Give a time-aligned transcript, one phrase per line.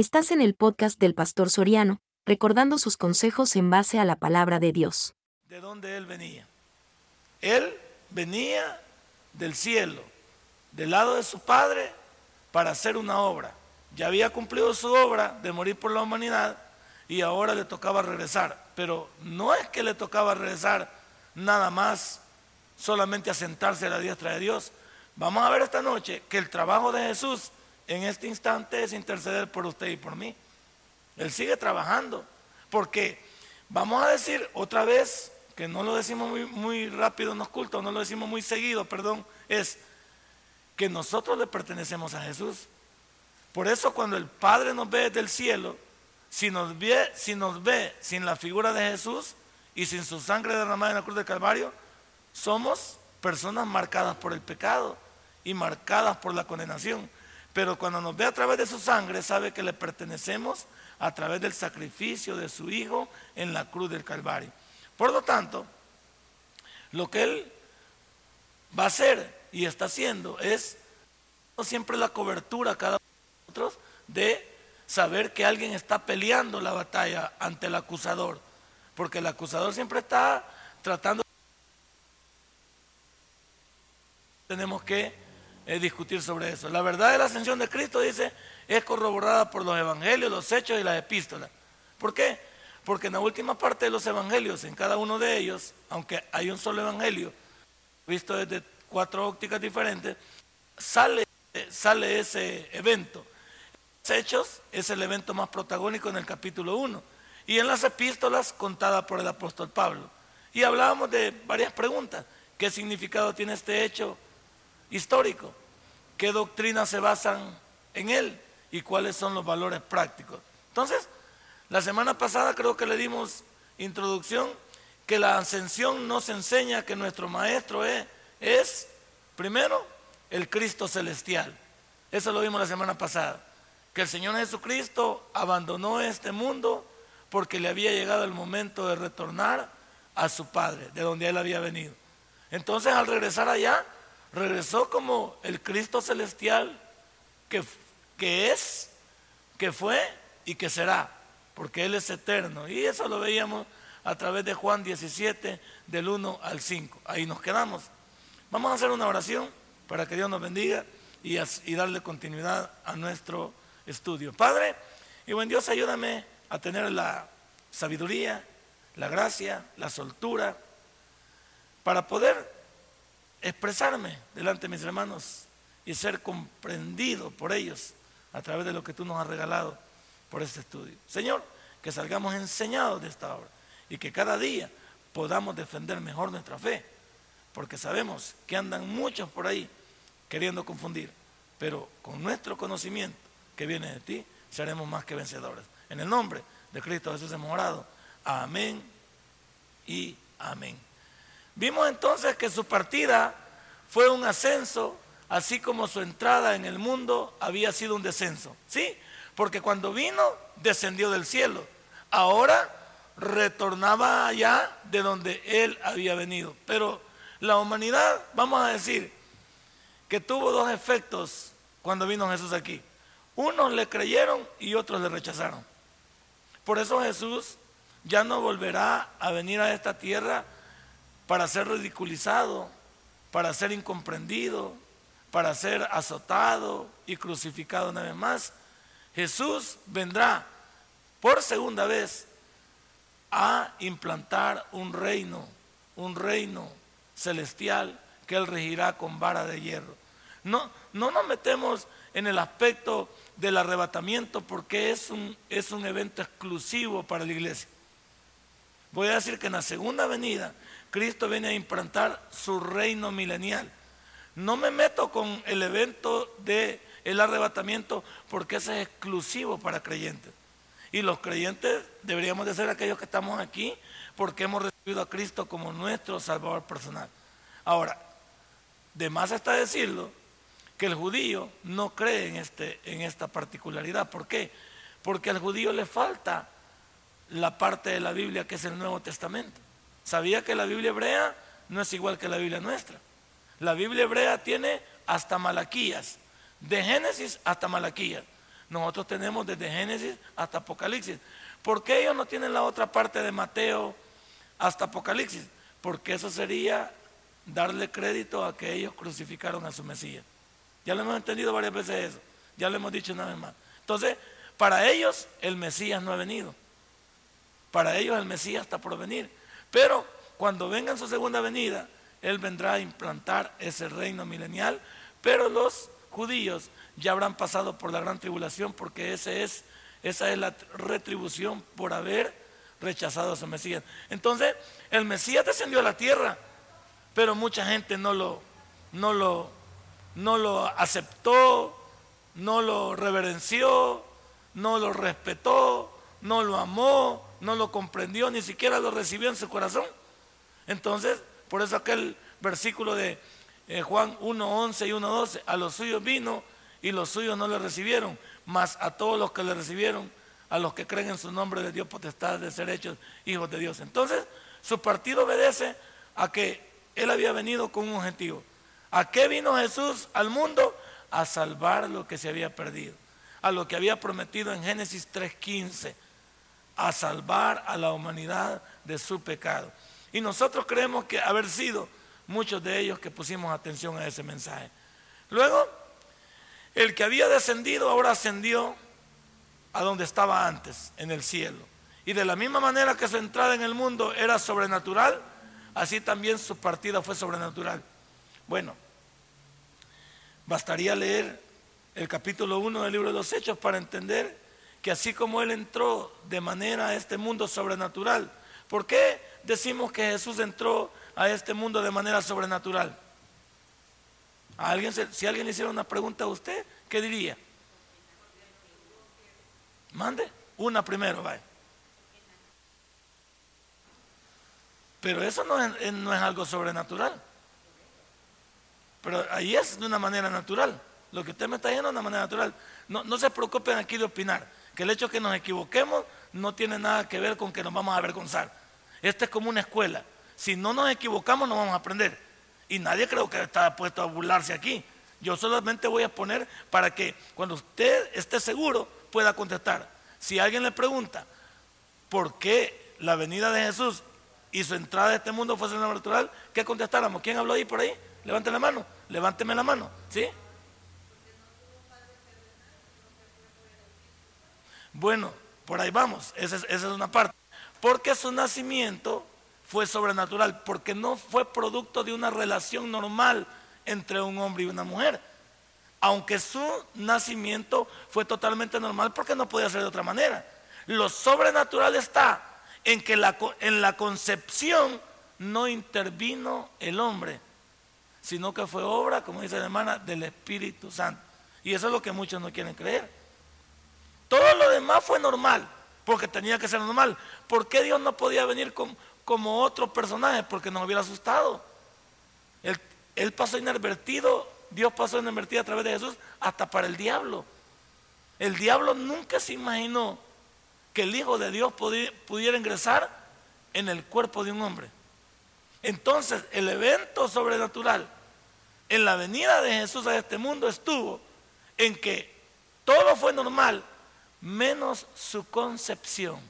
[0.00, 4.58] Estás en el podcast del Pastor Soriano, recordando sus consejos en base a la palabra
[4.58, 5.12] de Dios.
[5.50, 6.48] ¿De dónde él venía?
[7.42, 8.80] Él venía
[9.34, 10.02] del cielo,
[10.72, 11.92] del lado de su padre,
[12.50, 13.52] para hacer una obra.
[13.94, 16.56] Ya había cumplido su obra de morir por la humanidad
[17.06, 18.56] y ahora le tocaba regresar.
[18.74, 20.90] Pero no es que le tocaba regresar
[21.34, 22.22] nada más
[22.78, 24.72] solamente a sentarse a la diestra de Dios.
[25.16, 27.52] Vamos a ver esta noche que el trabajo de Jesús
[27.90, 30.34] en este instante es interceder por usted y por mí.
[31.16, 32.24] Él sigue trabajando.
[32.70, 33.20] Porque
[33.68, 37.82] vamos a decir otra vez, que no lo decimos muy, muy rápido en los cultos,
[37.82, 39.78] no lo decimos muy seguido, perdón, es
[40.76, 42.68] que nosotros le pertenecemos a Jesús.
[43.52, 45.76] Por eso cuando el Padre nos ve desde el cielo,
[46.30, 49.34] si nos ve, si nos ve sin la figura de Jesús
[49.74, 51.72] y sin su sangre derramada en la cruz del Calvario,
[52.32, 54.96] somos personas marcadas por el pecado
[55.42, 57.10] y marcadas por la condenación.
[57.52, 60.66] Pero cuando nos ve a través de su sangre, sabe que le pertenecemos
[60.98, 64.52] a través del sacrificio de su Hijo en la cruz del Calvario.
[64.96, 65.66] Por lo tanto,
[66.92, 67.52] lo que Él
[68.78, 70.76] va a hacer y está haciendo es
[71.64, 74.48] siempre la cobertura a cada uno de nosotros de
[74.86, 78.40] saber que alguien está peleando la batalla ante el acusador.
[78.94, 80.44] Porque el acusador siempre está
[80.82, 81.22] tratando
[84.50, 85.14] tenemos que
[85.78, 86.68] discutir sobre eso.
[86.68, 88.32] La verdad de la ascensión de Cristo, dice,
[88.66, 91.50] es corroborada por los evangelios, los hechos y las epístolas.
[91.98, 92.40] ¿Por qué?
[92.84, 96.50] Porque en la última parte de los evangelios, en cada uno de ellos, aunque hay
[96.50, 97.32] un solo evangelio,
[98.06, 100.16] visto desde cuatro ópticas diferentes,
[100.76, 101.26] sale,
[101.68, 103.24] sale ese evento.
[104.02, 107.02] Los hechos es el evento más protagónico en el capítulo 1.
[107.46, 110.10] Y en las epístolas contada por el apóstol Pablo.
[110.52, 112.24] Y hablábamos de varias preguntas.
[112.58, 114.16] ¿Qué significado tiene este hecho?
[114.90, 115.54] histórico,
[116.20, 117.58] qué doctrinas se basan
[117.94, 118.38] en él
[118.70, 120.38] y cuáles son los valores prácticos.
[120.68, 121.08] Entonces,
[121.70, 123.42] la semana pasada creo que le dimos
[123.78, 124.50] introducción
[125.06, 128.04] que la ascensión nos enseña que nuestro maestro es,
[128.38, 128.88] es
[129.34, 129.86] primero,
[130.28, 131.56] el Cristo celestial.
[132.12, 133.42] Eso lo vimos la semana pasada.
[133.94, 136.86] Que el Señor Jesucristo abandonó este mundo
[137.30, 139.70] porque le había llegado el momento de retornar
[140.14, 141.94] a su Padre, de donde él había venido.
[142.50, 143.86] Entonces, al regresar allá,
[144.32, 146.78] regresó como el Cristo celestial
[147.48, 147.62] que,
[148.16, 148.90] que es,
[149.58, 150.00] que fue
[150.44, 151.10] y que será,
[151.54, 152.68] porque Él es eterno.
[152.68, 153.66] Y eso lo veíamos
[154.04, 157.00] a través de Juan 17, del 1 al 5.
[157.04, 157.84] Ahí nos quedamos.
[158.50, 159.50] Vamos a hacer una oración
[159.86, 160.84] para que Dios nos bendiga
[161.22, 163.52] y, y darle continuidad a nuestro
[163.86, 164.32] estudio.
[164.32, 164.74] Padre,
[165.26, 167.28] y buen Dios, ayúdame a tener la
[167.70, 168.44] sabiduría,
[168.96, 170.56] la gracia, la soltura,
[171.82, 172.59] para poder
[173.42, 175.44] expresarme delante de mis hermanos
[175.84, 177.94] y ser comprendido por ellos
[178.32, 179.78] a través de lo que tú nos has regalado
[180.30, 180.94] por este estudio.
[181.06, 181.42] Señor,
[181.82, 183.48] que salgamos enseñados de esta obra
[183.88, 184.70] y que cada día
[185.12, 186.84] podamos defender mejor nuestra fe,
[187.52, 189.68] porque sabemos que andan muchos por ahí
[190.28, 191.10] queriendo confundir,
[191.58, 193.18] pero con nuestro conocimiento
[193.56, 195.64] que viene de ti, seremos más que vencedores.
[195.88, 196.42] En el nombre
[196.72, 197.86] de Cristo Jesús hemos orado.
[198.24, 198.82] Amén
[199.86, 200.89] y amén.
[201.60, 203.34] Vimos entonces que su partida
[203.90, 204.96] fue un ascenso,
[205.28, 208.56] así como su entrada en el mundo había sido un descenso.
[208.66, 208.96] ¿Sí?
[209.34, 210.22] Porque cuando vino,
[210.56, 211.62] descendió del cielo.
[212.10, 212.74] Ahora
[213.18, 216.56] retornaba allá de donde él había venido.
[216.64, 216.98] Pero
[217.40, 219.12] la humanidad, vamos a decir,
[220.08, 222.80] que tuvo dos efectos cuando vino Jesús aquí.
[223.36, 225.62] Unos le creyeron y otros le rechazaron.
[226.64, 227.58] Por eso Jesús
[228.04, 230.46] ya no volverá a venir a esta tierra
[231.30, 232.68] para ser ridiculizado,
[233.30, 234.74] para ser incomprendido,
[235.30, 238.52] para ser azotado y crucificado una vez más.
[239.14, 240.44] Jesús vendrá
[241.20, 242.26] por segunda vez
[243.30, 245.46] a implantar un reino,
[245.94, 246.68] un reino
[247.14, 249.94] celestial que Él regirá con vara de hierro.
[250.42, 256.22] No, no nos metemos en el aspecto del arrebatamiento porque es un, es un evento
[256.22, 257.68] exclusivo para la iglesia.
[258.90, 260.52] Voy a decir que en la segunda venida
[260.90, 263.70] Cristo viene a implantar su reino milenial.
[264.34, 270.32] No me meto con el evento del el arrebatamiento porque ese es exclusivo para creyentes.
[270.92, 273.74] Y los creyentes deberíamos de ser aquellos que estamos aquí
[274.16, 277.08] porque hemos recibido a Cristo como nuestro Salvador personal.
[277.64, 277.98] Ahora,
[278.94, 280.10] de más está decirlo
[280.76, 284.10] que el judío no cree en, este, en esta particularidad.
[284.10, 284.50] ¿Por qué?
[285.02, 286.48] Porque al judío le falta
[287.30, 289.60] la parte de la Biblia que es el Nuevo Testamento.
[290.04, 291.34] ¿Sabía que la Biblia hebrea
[291.68, 292.98] no es igual que la Biblia nuestra?
[293.58, 296.18] La Biblia hebrea tiene hasta Malaquías,
[296.60, 298.24] de Génesis hasta Malaquías.
[298.68, 301.18] Nosotros tenemos desde Génesis hasta Apocalipsis.
[301.62, 303.94] ¿Por qué ellos no tienen la otra parte de Mateo
[304.58, 305.42] hasta Apocalipsis?
[305.80, 306.90] Porque eso sería
[307.44, 310.24] darle crédito a que ellos crucificaron a su Mesías.
[310.84, 312.20] Ya lo hemos entendido varias veces eso.
[312.56, 313.54] Ya lo hemos dicho una vez más.
[313.80, 314.16] Entonces,
[314.56, 316.54] para ellos el Mesías no ha venido.
[317.70, 319.30] Para ellos el Mesías está por venir.
[319.70, 320.06] Pero
[320.36, 321.88] cuando venga en su segunda venida,
[322.22, 324.80] Él vendrá a implantar ese reino milenial.
[325.20, 329.64] Pero los judíos ya habrán pasado por la gran tribulación porque ese es,
[330.02, 332.34] esa es la retribución por haber
[332.80, 333.82] rechazado a su Mesías.
[334.08, 334.54] Entonces,
[334.90, 336.38] el Mesías descendió a la tierra,
[337.14, 338.40] pero mucha gente no lo,
[338.92, 339.50] no lo,
[340.14, 341.76] no lo aceptó,
[342.34, 344.04] no lo reverenció,
[344.54, 349.48] no lo respetó, no lo amó, no lo comprendió, ni siquiera lo recibió en su
[349.48, 349.84] corazón.
[350.66, 353.18] Entonces, por eso aquel versículo de
[353.68, 356.42] eh, Juan 1.11 y 1.12, a los suyos vino
[356.82, 360.10] y los suyos no le recibieron, mas a todos los que le recibieron,
[360.48, 363.58] a los que creen en su nombre de Dios potestad de ser hechos hijos de
[363.58, 363.80] Dios.
[363.80, 364.26] Entonces,
[364.62, 365.76] su partido obedece
[366.16, 368.42] a que él había venido con un objetivo.
[368.90, 370.76] ¿A qué vino Jesús al mundo?
[371.10, 372.94] A salvar lo que se había perdido,
[373.42, 375.94] a lo que había prometido en Génesis 3.15,
[376.86, 379.70] a salvar a la humanidad de su pecado.
[380.12, 381.88] Y nosotros creemos que haber sido
[382.26, 384.70] muchos de ellos que pusimos atención a ese mensaje.
[385.28, 385.68] Luego,
[386.74, 388.74] el que había descendido ahora ascendió
[389.72, 391.68] a donde estaba antes, en el cielo.
[392.06, 395.20] Y de la misma manera que su entrada en el mundo era sobrenatural,
[395.74, 397.82] así también su partida fue sobrenatural.
[398.46, 398.74] Bueno,
[400.46, 401.40] bastaría leer
[401.94, 404.39] el capítulo 1 del libro de los Hechos para entender
[404.82, 408.30] que así como Él entró de manera a este mundo sobrenatural,
[408.68, 412.98] ¿por qué decimos que Jesús entró a este mundo de manera sobrenatural?
[414.56, 417.36] alguien, si alguien hiciera una pregunta a usted, ¿qué diría?
[419.92, 421.40] Mande, una primero, vaya.
[425.00, 427.20] Pero eso no es, no es algo sobrenatural.
[429.02, 430.78] Pero ahí es de una manera natural.
[431.12, 432.54] Lo que usted me está diciendo es de una manera natural.
[432.86, 434.46] No, no se preocupen aquí de opinar.
[434.74, 437.72] Que el hecho de que nos equivoquemos no tiene nada que ver con que nos
[437.72, 438.52] vamos a avergonzar.
[439.02, 440.04] Esta es como una escuela.
[440.36, 442.18] Si no nos equivocamos, no vamos a aprender.
[442.68, 444.84] Y nadie creo que está puesto a burlarse aquí.
[445.20, 449.88] Yo solamente voy a poner para que cuando usted esté seguro pueda contestar.
[450.18, 451.26] Si alguien le pregunta
[452.08, 454.02] por qué la venida de Jesús
[454.52, 457.22] y su entrada a este mundo fue sobrenatural, ¿qué contestáramos?
[457.22, 457.92] ¿Quién habló ahí por ahí?
[458.24, 460.26] Levante la mano, levánteme la mano, ¿sí?
[465.00, 465.32] Bueno,
[465.64, 467.34] por ahí vamos, esa es, una parte.
[467.80, 469.26] Porque su nacimiento
[469.66, 473.46] fue sobrenatural, porque no fue producto de una relación normal
[473.86, 475.18] entre un hombre y una mujer.
[476.02, 476.62] Aunque su
[476.94, 480.46] nacimiento fue totalmente normal porque no podía ser de otra manera.
[480.84, 482.42] Lo sobrenatural está
[482.84, 485.00] en que en la concepción
[485.38, 487.40] no intervino el hombre,
[488.20, 491.22] sino que fue obra, como dice la hermana, del Espíritu Santo.
[491.64, 493.19] Y eso es lo que muchos no quieren creer.
[494.30, 495.68] Todo lo demás fue normal,
[496.06, 497.18] porque tenía que ser normal.
[497.46, 498.72] ¿Por qué Dios no podía venir
[499.26, 500.42] como otro personaje?
[500.44, 501.62] Porque nos hubiera asustado.
[502.62, 502.80] Él,
[503.14, 507.44] él pasó inadvertido Dios pasó en invertida a través de Jesús hasta para el diablo.
[508.38, 510.18] El diablo nunca se imaginó
[510.94, 513.10] que el Hijo de Dios pudiera ingresar
[513.74, 514.88] en el cuerpo de un hombre.
[515.82, 518.08] Entonces, el evento sobrenatural
[518.88, 521.20] en la venida de Jesús a este mundo estuvo
[521.76, 522.32] en que
[522.84, 523.82] todo fue normal,
[524.40, 526.40] menos su concepción.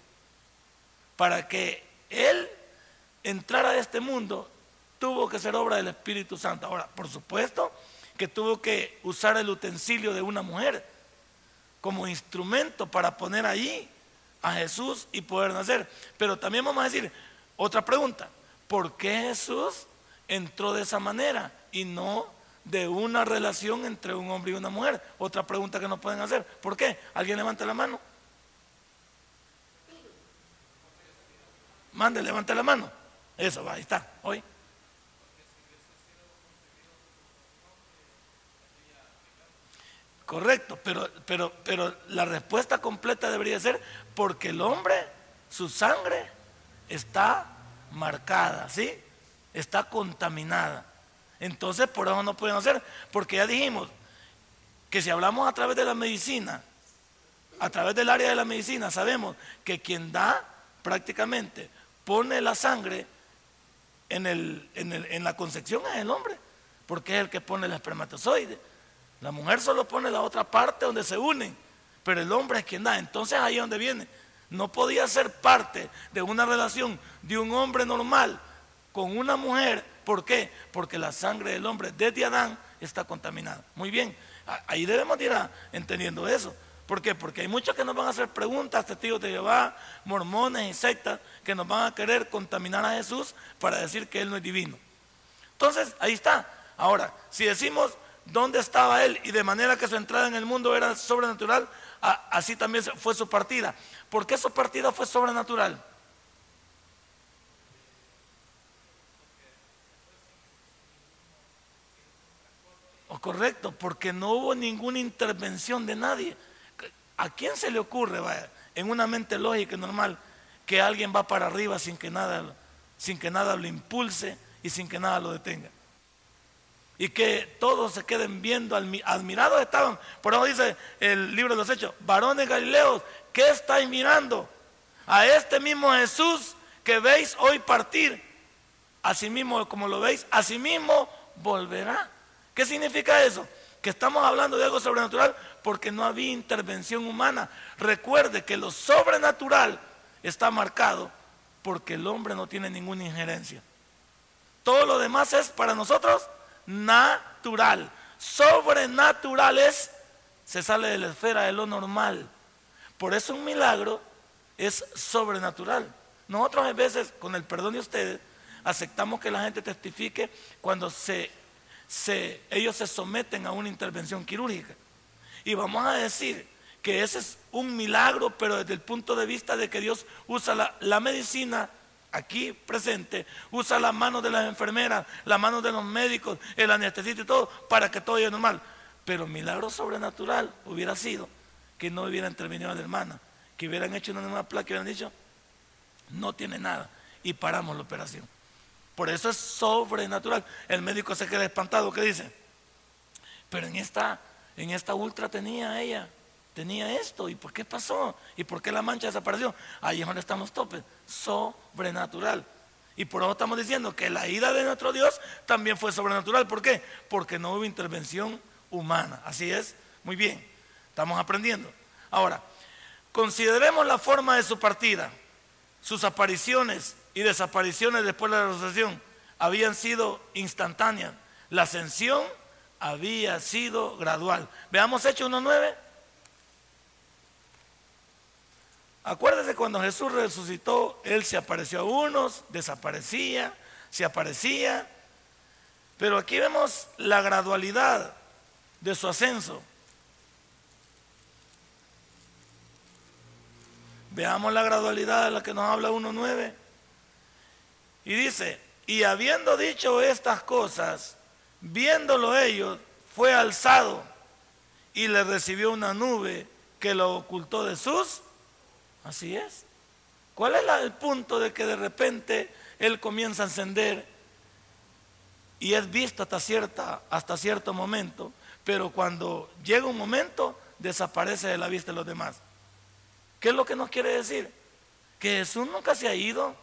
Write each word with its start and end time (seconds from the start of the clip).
Para 1.17 1.49
que 1.49 1.85
Él 2.09 2.49
entrara 3.23 3.71
a 3.71 3.77
este 3.77 4.01
mundo, 4.01 4.49
tuvo 4.99 5.29
que 5.29 5.39
ser 5.39 5.55
obra 5.55 5.77
del 5.77 5.89
Espíritu 5.89 6.37
Santo. 6.37 6.67
Ahora, 6.67 6.87
por 6.89 7.09
supuesto, 7.09 7.73
que 8.17 8.29
tuvo 8.29 8.61
que 8.61 8.99
usar 9.03 9.37
el 9.37 9.49
utensilio 9.49 10.13
de 10.13 10.23
una 10.23 10.43
mujer 10.43 10.85
como 11.81 12.07
instrumento 12.07 12.87
para 12.87 13.17
poner 13.17 13.47
allí 13.47 13.89
a 14.43 14.53
Jesús 14.53 15.09
y 15.13 15.23
poder 15.23 15.53
nacer. 15.53 15.89
Pero 16.17 16.39
también 16.39 16.65
vamos 16.65 16.83
a 16.83 16.89
decir 16.89 17.11
otra 17.57 17.85
pregunta, 17.85 18.29
¿por 18.69 18.97
qué 18.97 19.23
Jesús 19.23 19.87
entró 20.29 20.73
de 20.73 20.83
esa 20.83 20.99
manera 20.99 21.53
y 21.73 21.85
no 21.85 22.27
de 22.65 22.89
una 22.89 23.25
relación 23.25 23.85
entre 23.85 24.15
un 24.15 24.31
hombre 24.31 24.53
y 24.53 24.55
una 24.55 24.71
mujer? 24.71 25.03
Otra 25.19 25.47
pregunta 25.47 25.81
que 25.81 25.89
nos 25.89 26.01
pueden 26.01 26.21
hacer, 26.21 26.45
¿por 26.45 26.77
qué? 26.77 26.99
¿Alguien 27.15 27.37
levanta 27.37 27.65
la 27.65 27.75
mano? 27.75 28.01
Mande, 31.93 32.23
levante 32.23 32.55
la 32.55 32.63
mano. 32.63 32.91
Eso 33.37 33.65
va, 33.65 33.75
ahí 33.75 33.81
está, 33.81 34.07
hoy. 34.23 34.43
Correcto, 40.31 40.79
pero, 40.85 41.11
pero, 41.27 41.53
pero 41.65 41.97
la 42.07 42.25
respuesta 42.25 42.79
completa 42.79 43.33
debería 43.33 43.59
ser 43.59 43.83
porque 44.15 44.51
el 44.51 44.61
hombre, 44.61 44.95
su 45.49 45.69
sangre 45.69 46.31
está 46.89 47.47
marcada, 47.91 48.69
¿sí? 48.69 48.97
Está 49.53 49.89
contaminada. 49.89 50.87
Entonces, 51.41 51.89
por 51.89 52.07
eso 52.07 52.23
no 52.23 52.37
pueden 52.37 52.57
hacer, 52.57 52.83
porque 53.11 53.37
ya 53.37 53.47
dijimos 53.47 53.89
que 54.91 55.01
si 55.01 55.11
hablamos 55.11 55.49
a 55.49 55.53
través 55.53 55.77
de 55.77 55.85
la 55.85 55.95
medicina, 55.95 56.63
a 57.59 57.71
través 57.71 57.95
del 57.95 58.09
área 58.11 58.29
de 58.29 58.35
la 58.35 58.45
medicina, 58.45 58.91
sabemos 58.91 59.37
que 59.65 59.81
quien 59.81 60.13
da 60.13 60.45
prácticamente 60.83 61.71
pone 62.05 62.41
la 62.41 62.55
sangre 62.55 63.07
en, 64.09 64.27
el, 64.27 64.69
en, 64.75 64.93
el, 64.93 65.07
en 65.07 65.25
la 65.25 65.37
concepción 65.37 65.83
es 65.93 65.99
el 65.99 66.11
hombre, 66.11 66.37
porque 66.87 67.17
es 67.17 67.21
el 67.23 67.31
que 67.31 67.41
pone 67.41 67.67
el 67.67 67.73
espermatozoide. 67.73 68.59
La 69.21 69.31
mujer 69.31 69.61
solo 69.61 69.87
pone 69.87 70.11
la 70.11 70.23
otra 70.23 70.45
parte 70.45 70.87
donde 70.87 71.05
se 71.05 71.17
unen, 71.17 71.57
pero 72.03 72.21
el 72.21 72.33
hombre 72.33 72.61
es 72.61 72.65
quien 72.65 72.83
da. 72.83 72.99
Entonces 72.99 73.39
ahí 73.39 73.57
es 73.57 73.61
donde 73.61 73.79
viene. 73.79 74.07
No 74.49 74.73
podía 74.73 75.07
ser 75.07 75.33
parte 75.41 75.89
de 76.13 76.23
una 76.23 76.45
relación 76.45 76.99
de 77.23 77.39
un 77.39 77.53
hombre 77.53 77.87
normal 77.87 78.41
con 78.93 79.17
una 79.17 79.37
mujer. 79.37 79.85
¿Por 80.11 80.25
qué? 80.25 80.51
Porque 80.73 80.99
la 80.99 81.13
sangre 81.13 81.53
del 81.53 81.65
hombre 81.67 81.93
desde 81.97 82.25
Adán 82.25 82.59
está 82.81 83.05
contaminada. 83.05 83.63
Muy 83.77 83.93
bien, 83.93 84.17
ahí 84.67 84.85
debemos 84.85 85.21
ir 85.21 85.31
entendiendo 85.71 86.27
eso. 86.27 86.53
¿Por 86.89 87.01
qué? 87.01 87.15
Porque 87.15 87.43
hay 87.43 87.47
muchos 87.47 87.77
que 87.77 87.85
nos 87.85 87.95
van 87.95 88.09
a 88.09 88.11
hacer 88.11 88.27
preguntas, 88.27 88.85
testigos 88.85 89.21
de 89.21 89.31
Jehová, 89.31 89.77
mormones 90.05 90.69
y 90.69 90.75
sectas, 90.75 91.21
que 91.45 91.55
nos 91.55 91.69
van 91.69 91.87
a 91.87 91.95
querer 91.95 92.29
contaminar 92.29 92.85
a 92.85 92.95
Jesús 92.95 93.37
para 93.61 93.79
decir 93.79 94.09
que 94.09 94.21
Él 94.21 94.31
no 94.31 94.37
es 94.37 94.43
divino. 94.43 94.77
Entonces, 95.53 95.95
ahí 96.01 96.15
está. 96.15 96.45
Ahora, 96.77 97.15
si 97.31 97.45
decimos 97.45 97.97
dónde 98.25 98.59
estaba 98.59 99.05
Él 99.05 99.21
y 99.23 99.31
de 99.31 99.45
manera 99.45 99.77
que 99.77 99.87
su 99.87 99.95
entrada 99.95 100.27
en 100.27 100.35
el 100.35 100.45
mundo 100.45 100.75
era 100.75 100.97
sobrenatural, 100.97 101.69
así 102.01 102.57
también 102.57 102.83
fue 102.83 103.15
su 103.15 103.29
partida. 103.29 103.77
¿Por 104.09 104.27
qué 104.27 104.37
su 104.37 104.51
partida 104.51 104.91
fue 104.91 105.07
sobrenatural? 105.07 105.81
Correcto, 113.21 113.73
porque 113.73 114.13
no 114.13 114.31
hubo 114.31 114.55
ninguna 114.55 114.99
intervención 114.99 115.87
de 115.87 115.97
nadie. 115.97 116.37
¿A 117.17 117.31
quién 117.31 117.57
se 117.57 117.71
le 117.71 117.79
ocurre, 117.79 118.21
en 118.75 118.91
una 118.91 119.07
mente 119.07 119.39
lógica 119.39 119.75
y 119.75 119.79
normal, 119.79 120.19
que 120.67 120.81
alguien 120.81 121.13
va 121.15 121.27
para 121.27 121.47
arriba 121.47 121.79
sin 121.79 121.97
que 121.97 122.11
nada, 122.11 122.55
sin 122.97 123.19
que 123.19 123.31
nada 123.31 123.57
lo 123.57 123.67
impulse 123.67 124.39
y 124.63 124.71
sin 124.71 124.89
que 124.89 124.99
nada 124.99 125.21
lo 125.21 125.33
detenga? 125.33 125.71
y 127.01 127.09
que 127.09 127.57
todos 127.59 127.95
se 127.95 128.05
queden 128.05 128.43
viendo, 128.43 128.77
admirados 128.77 129.63
estaban. 129.63 129.99
Por 130.21 130.35
eso 130.35 130.45
dice 130.45 130.77
el 131.01 131.35
libro 131.35 131.55
de 131.55 131.57
los 131.57 131.71
Hechos, 131.71 131.95
varones 132.01 132.47
galileos, 132.47 133.01
¿qué 133.33 133.49
estáis 133.49 133.89
mirando? 133.89 134.47
A 135.07 135.25
este 135.25 135.61
mismo 135.61 135.91
Jesús 135.93 136.55
que 136.85 136.99
veis 136.99 137.35
hoy 137.41 137.59
partir, 137.59 138.23
así 139.03 139.31
mismo 139.31 139.67
como 139.67 139.89
lo 139.89 139.99
veis, 140.01 140.27
así 140.31 140.59
mismo 140.59 141.09
volverá. 141.37 142.11
¿Qué 142.55 142.67
significa 142.67 143.23
eso? 143.23 143.47
Que 143.81 143.91
estamos 143.91 144.25
hablando 144.25 144.57
de 144.57 144.65
algo 144.65 144.81
sobrenatural 144.81 145.35
porque 145.63 145.91
no 145.91 146.05
había 146.05 146.31
intervención 146.31 147.07
humana. 147.07 147.49
Recuerde 147.79 148.45
que 148.45 148.57
lo 148.57 148.71
sobrenatural 148.71 149.79
está 150.23 150.51
marcado 150.51 151.11
porque 151.63 151.95
el 151.95 152.07
hombre 152.07 152.35
no 152.35 152.47
tiene 152.47 152.71
ninguna 152.71 153.05
injerencia. 153.05 153.63
Todo 154.63 154.87
lo 154.87 154.99
demás 154.99 155.33
es 155.33 155.49
para 155.49 155.75
nosotros 155.75 156.29
natural. 156.67 157.91
Sobrenatural 158.19 159.59
es, 159.59 159.91
se 160.45 160.63
sale 160.63 160.89
de 160.89 160.99
la 160.99 161.09
esfera 161.09 161.43
de 161.43 161.53
lo 161.53 161.67
normal. 161.67 162.29
Por 162.99 163.15
eso 163.15 163.35
un 163.35 163.45
milagro 163.45 164.01
es 164.59 164.85
sobrenatural. 164.95 165.91
Nosotros 166.29 166.67
a 166.67 166.73
veces, 166.73 167.13
con 167.19 167.35
el 167.35 167.45
perdón 167.45 167.73
de 167.73 167.81
ustedes, 167.81 168.21
aceptamos 168.63 169.21
que 169.21 169.31
la 169.31 169.43
gente 169.43 169.63
testifique 169.63 170.31
cuando 170.61 170.91
se, 170.91 171.31
ellos 172.51 172.77
se 172.77 172.87
someten 172.87 173.47
a 173.47 173.53
una 173.53 173.69
intervención 173.69 174.25
quirúrgica. 174.25 174.75
Y 175.45 175.55
vamos 175.55 175.85
a 175.85 175.93
decir 175.93 176.47
que 176.83 177.03
ese 177.03 177.19
es 177.19 177.39
un 177.51 177.77
milagro, 177.77 178.31
pero 178.39 178.59
desde 178.59 178.75
el 178.75 178.81
punto 178.81 179.17
de 179.17 179.27
vista 179.27 179.57
de 179.57 179.69
que 179.69 179.81
Dios 179.81 180.07
usa 180.27 180.77
la, 180.81 181.01
medicina 181.01 181.69
aquí 182.13 182.53
presente, 182.53 183.27
usa 183.51 183.79
las 183.79 183.93
manos 183.93 184.23
de 184.23 184.31
las 184.31 184.47
enfermeras, 184.47 185.07
las 185.25 185.41
manos 185.41 185.63
de 185.63 185.73
los 185.73 185.85
médicos, 185.85 186.39
el 186.57 186.71
anestesista 186.71 187.23
y 187.23 187.27
todo, 187.27 187.49
para 187.69 187.91
que 187.91 188.01
todo 188.01 188.19
llegue 188.19 188.31
normal. 188.31 188.61
Pero 189.05 189.27
milagro 189.27 189.69
sobrenatural 189.69 190.53
hubiera 190.67 190.95
sido 190.95 191.29
que 191.77 191.91
no 191.91 192.03
hubiera 192.03 192.29
intervenido 192.29 192.73
la 192.73 192.81
hermana, 192.81 193.19
que 193.57 193.69
hubieran 193.69 193.95
hecho 193.95 194.13
una 194.13 194.21
nueva 194.21 194.45
placa 194.45 194.69
y 194.69 194.73
hubieran 194.73 194.87
dicho, 194.87 195.11
no 196.11 196.33
tiene 196.35 196.59
nada, 196.59 196.89
y 197.23 197.33
paramos 197.33 197.77
la 197.77 197.83
operación. 197.83 198.29
Por 199.01 199.09
eso 199.09 199.31
es 199.31 199.39
sobrenatural. 199.39 200.45
El 200.69 200.83
médico 200.83 201.15
se 201.15 201.27
queda 201.27 201.43
espantado, 201.43 201.91
¿qué 201.91 202.03
dice? 202.03 202.31
Pero 203.49 203.67
en 203.67 203.77
esta, 203.77 204.21
en 204.59 204.69
esta 204.69 204.95
ultra 204.95 205.31
tenía 205.31 205.81
ella 205.81 206.07
tenía 206.53 206.93
esto. 207.01 207.31
¿Y 207.31 207.35
por 207.35 207.51
qué 207.51 207.65
pasó? 207.65 208.15
¿Y 208.37 208.45
por 208.45 208.61
qué 208.61 208.71
la 208.71 208.83
mancha 208.83 209.07
desapareció? 209.07 209.55
Ahí 209.81 210.03
es 210.03 210.07
donde 210.07 210.21
están 210.21 210.39
los 210.39 210.53
topes. 210.53 210.83
Sobrenatural. 211.07 212.45
Y 212.95 213.07
por 213.07 213.23
eso 213.23 213.33
estamos 213.33 213.57
diciendo 213.57 213.97
que 213.97 214.11
la 214.11 214.29
ida 214.29 214.53
de 214.53 214.65
nuestro 214.65 214.93
Dios 214.93 215.19
también 215.47 215.79
fue 215.79 215.93
sobrenatural. 215.93 216.47
¿Por 216.47 216.61
qué? 216.61 216.83
Porque 217.09 217.39
no 217.39 217.55
hubo 217.55 217.65
intervención 217.65 218.39
humana. 218.71 219.23
Así 219.25 219.51
es. 219.51 219.77
Muy 220.05 220.15
bien. 220.15 220.47
Estamos 220.91 221.19
aprendiendo. 221.19 221.73
Ahora, 222.11 222.43
consideremos 223.13 223.87
la 223.87 223.97
forma 223.97 224.37
de 224.37 224.43
su 224.43 224.59
partida. 224.59 225.11
Sus 225.81 226.05
apariciones 226.05 226.97
y 227.15 227.23
desapariciones 227.23 228.05
después 228.05 228.31
de 228.31 228.39
la 228.39 228.49
resurrección 228.49 229.01
habían 229.39 229.75
sido 229.75 230.21
instantáneas. 230.35 231.13
La 231.49 231.63
ascensión 231.63 232.23
había 232.79 233.41
sido 233.41 233.97
gradual. 233.97 234.49
Veamos 234.71 235.05
Hechos 235.05 235.31
1.9. 235.31 235.75
Acuérdese 239.03 239.55
cuando 239.55 239.81
Jesús 239.81 240.13
resucitó, 240.13 241.01
Él 241.05 241.25
se 241.25 241.37
apareció 241.37 241.81
a 241.81 241.85
unos, 241.85 242.45
desaparecía, 242.51 243.55
se 243.91 244.05
aparecía. 244.05 244.87
Pero 245.97 246.19
aquí 246.19 246.39
vemos 246.39 246.87
la 246.99 247.21
gradualidad 247.23 248.15
de 248.81 248.95
su 248.95 249.09
ascenso. 249.09 249.63
Veamos 254.13 254.53
la 254.53 254.63
gradualidad 254.63 255.25
de 255.25 255.31
la 255.31 255.43
que 255.43 255.55
nos 255.55 255.65
habla 255.65 255.91
1.9. 255.91 256.60
Y 258.05 258.15
dice, 258.15 258.59
y 258.87 259.03
habiendo 259.05 259.57
dicho 259.57 260.01
estas 260.03 260.43
cosas, 260.43 261.17
viéndolo 261.61 262.37
ellos, 262.39 262.79
fue 263.15 263.33
alzado 263.33 264.03
y 264.95 265.09
le 265.09 265.25
recibió 265.25 265.71
una 265.71 265.95
nube 265.95 266.47
que 266.79 266.95
lo 266.95 267.17
ocultó 267.17 267.65
de 267.65 267.77
sus 267.77 268.23
Así 269.05 269.37
es. 269.37 269.65
¿Cuál 270.35 270.55
es 270.55 270.63
el 270.83 270.93
punto 270.93 271.39
de 271.39 271.53
que 271.53 271.67
de 271.67 271.77
repente 271.77 272.53
Él 272.79 273.01
comienza 273.01 273.43
a 273.43 273.47
encender 273.47 274.07
y 275.59 275.75
es 275.75 275.91
visto 275.91 276.23
hasta, 276.23 276.41
cierta, 276.41 277.03
hasta 277.11 277.37
cierto 277.37 277.75
momento, 277.75 278.33
pero 278.65 278.91
cuando 278.91 279.51
llega 279.65 279.87
un 279.87 279.97
momento 279.97 280.59
desaparece 280.79 281.49
de 281.49 281.59
la 281.59 281.69
vista 281.69 281.93
de 281.93 281.97
los 281.97 282.07
demás? 282.07 282.37
¿Qué 283.39 283.51
es 283.51 283.55
lo 283.55 283.65
que 283.65 283.77
nos 283.77 283.91
quiere 283.91 284.17
decir? 284.17 284.53
Que 285.19 285.39
Jesús 285.39 285.67
nunca 285.71 285.95
se 285.95 286.09
ha 286.09 286.15
ido. 286.15 286.55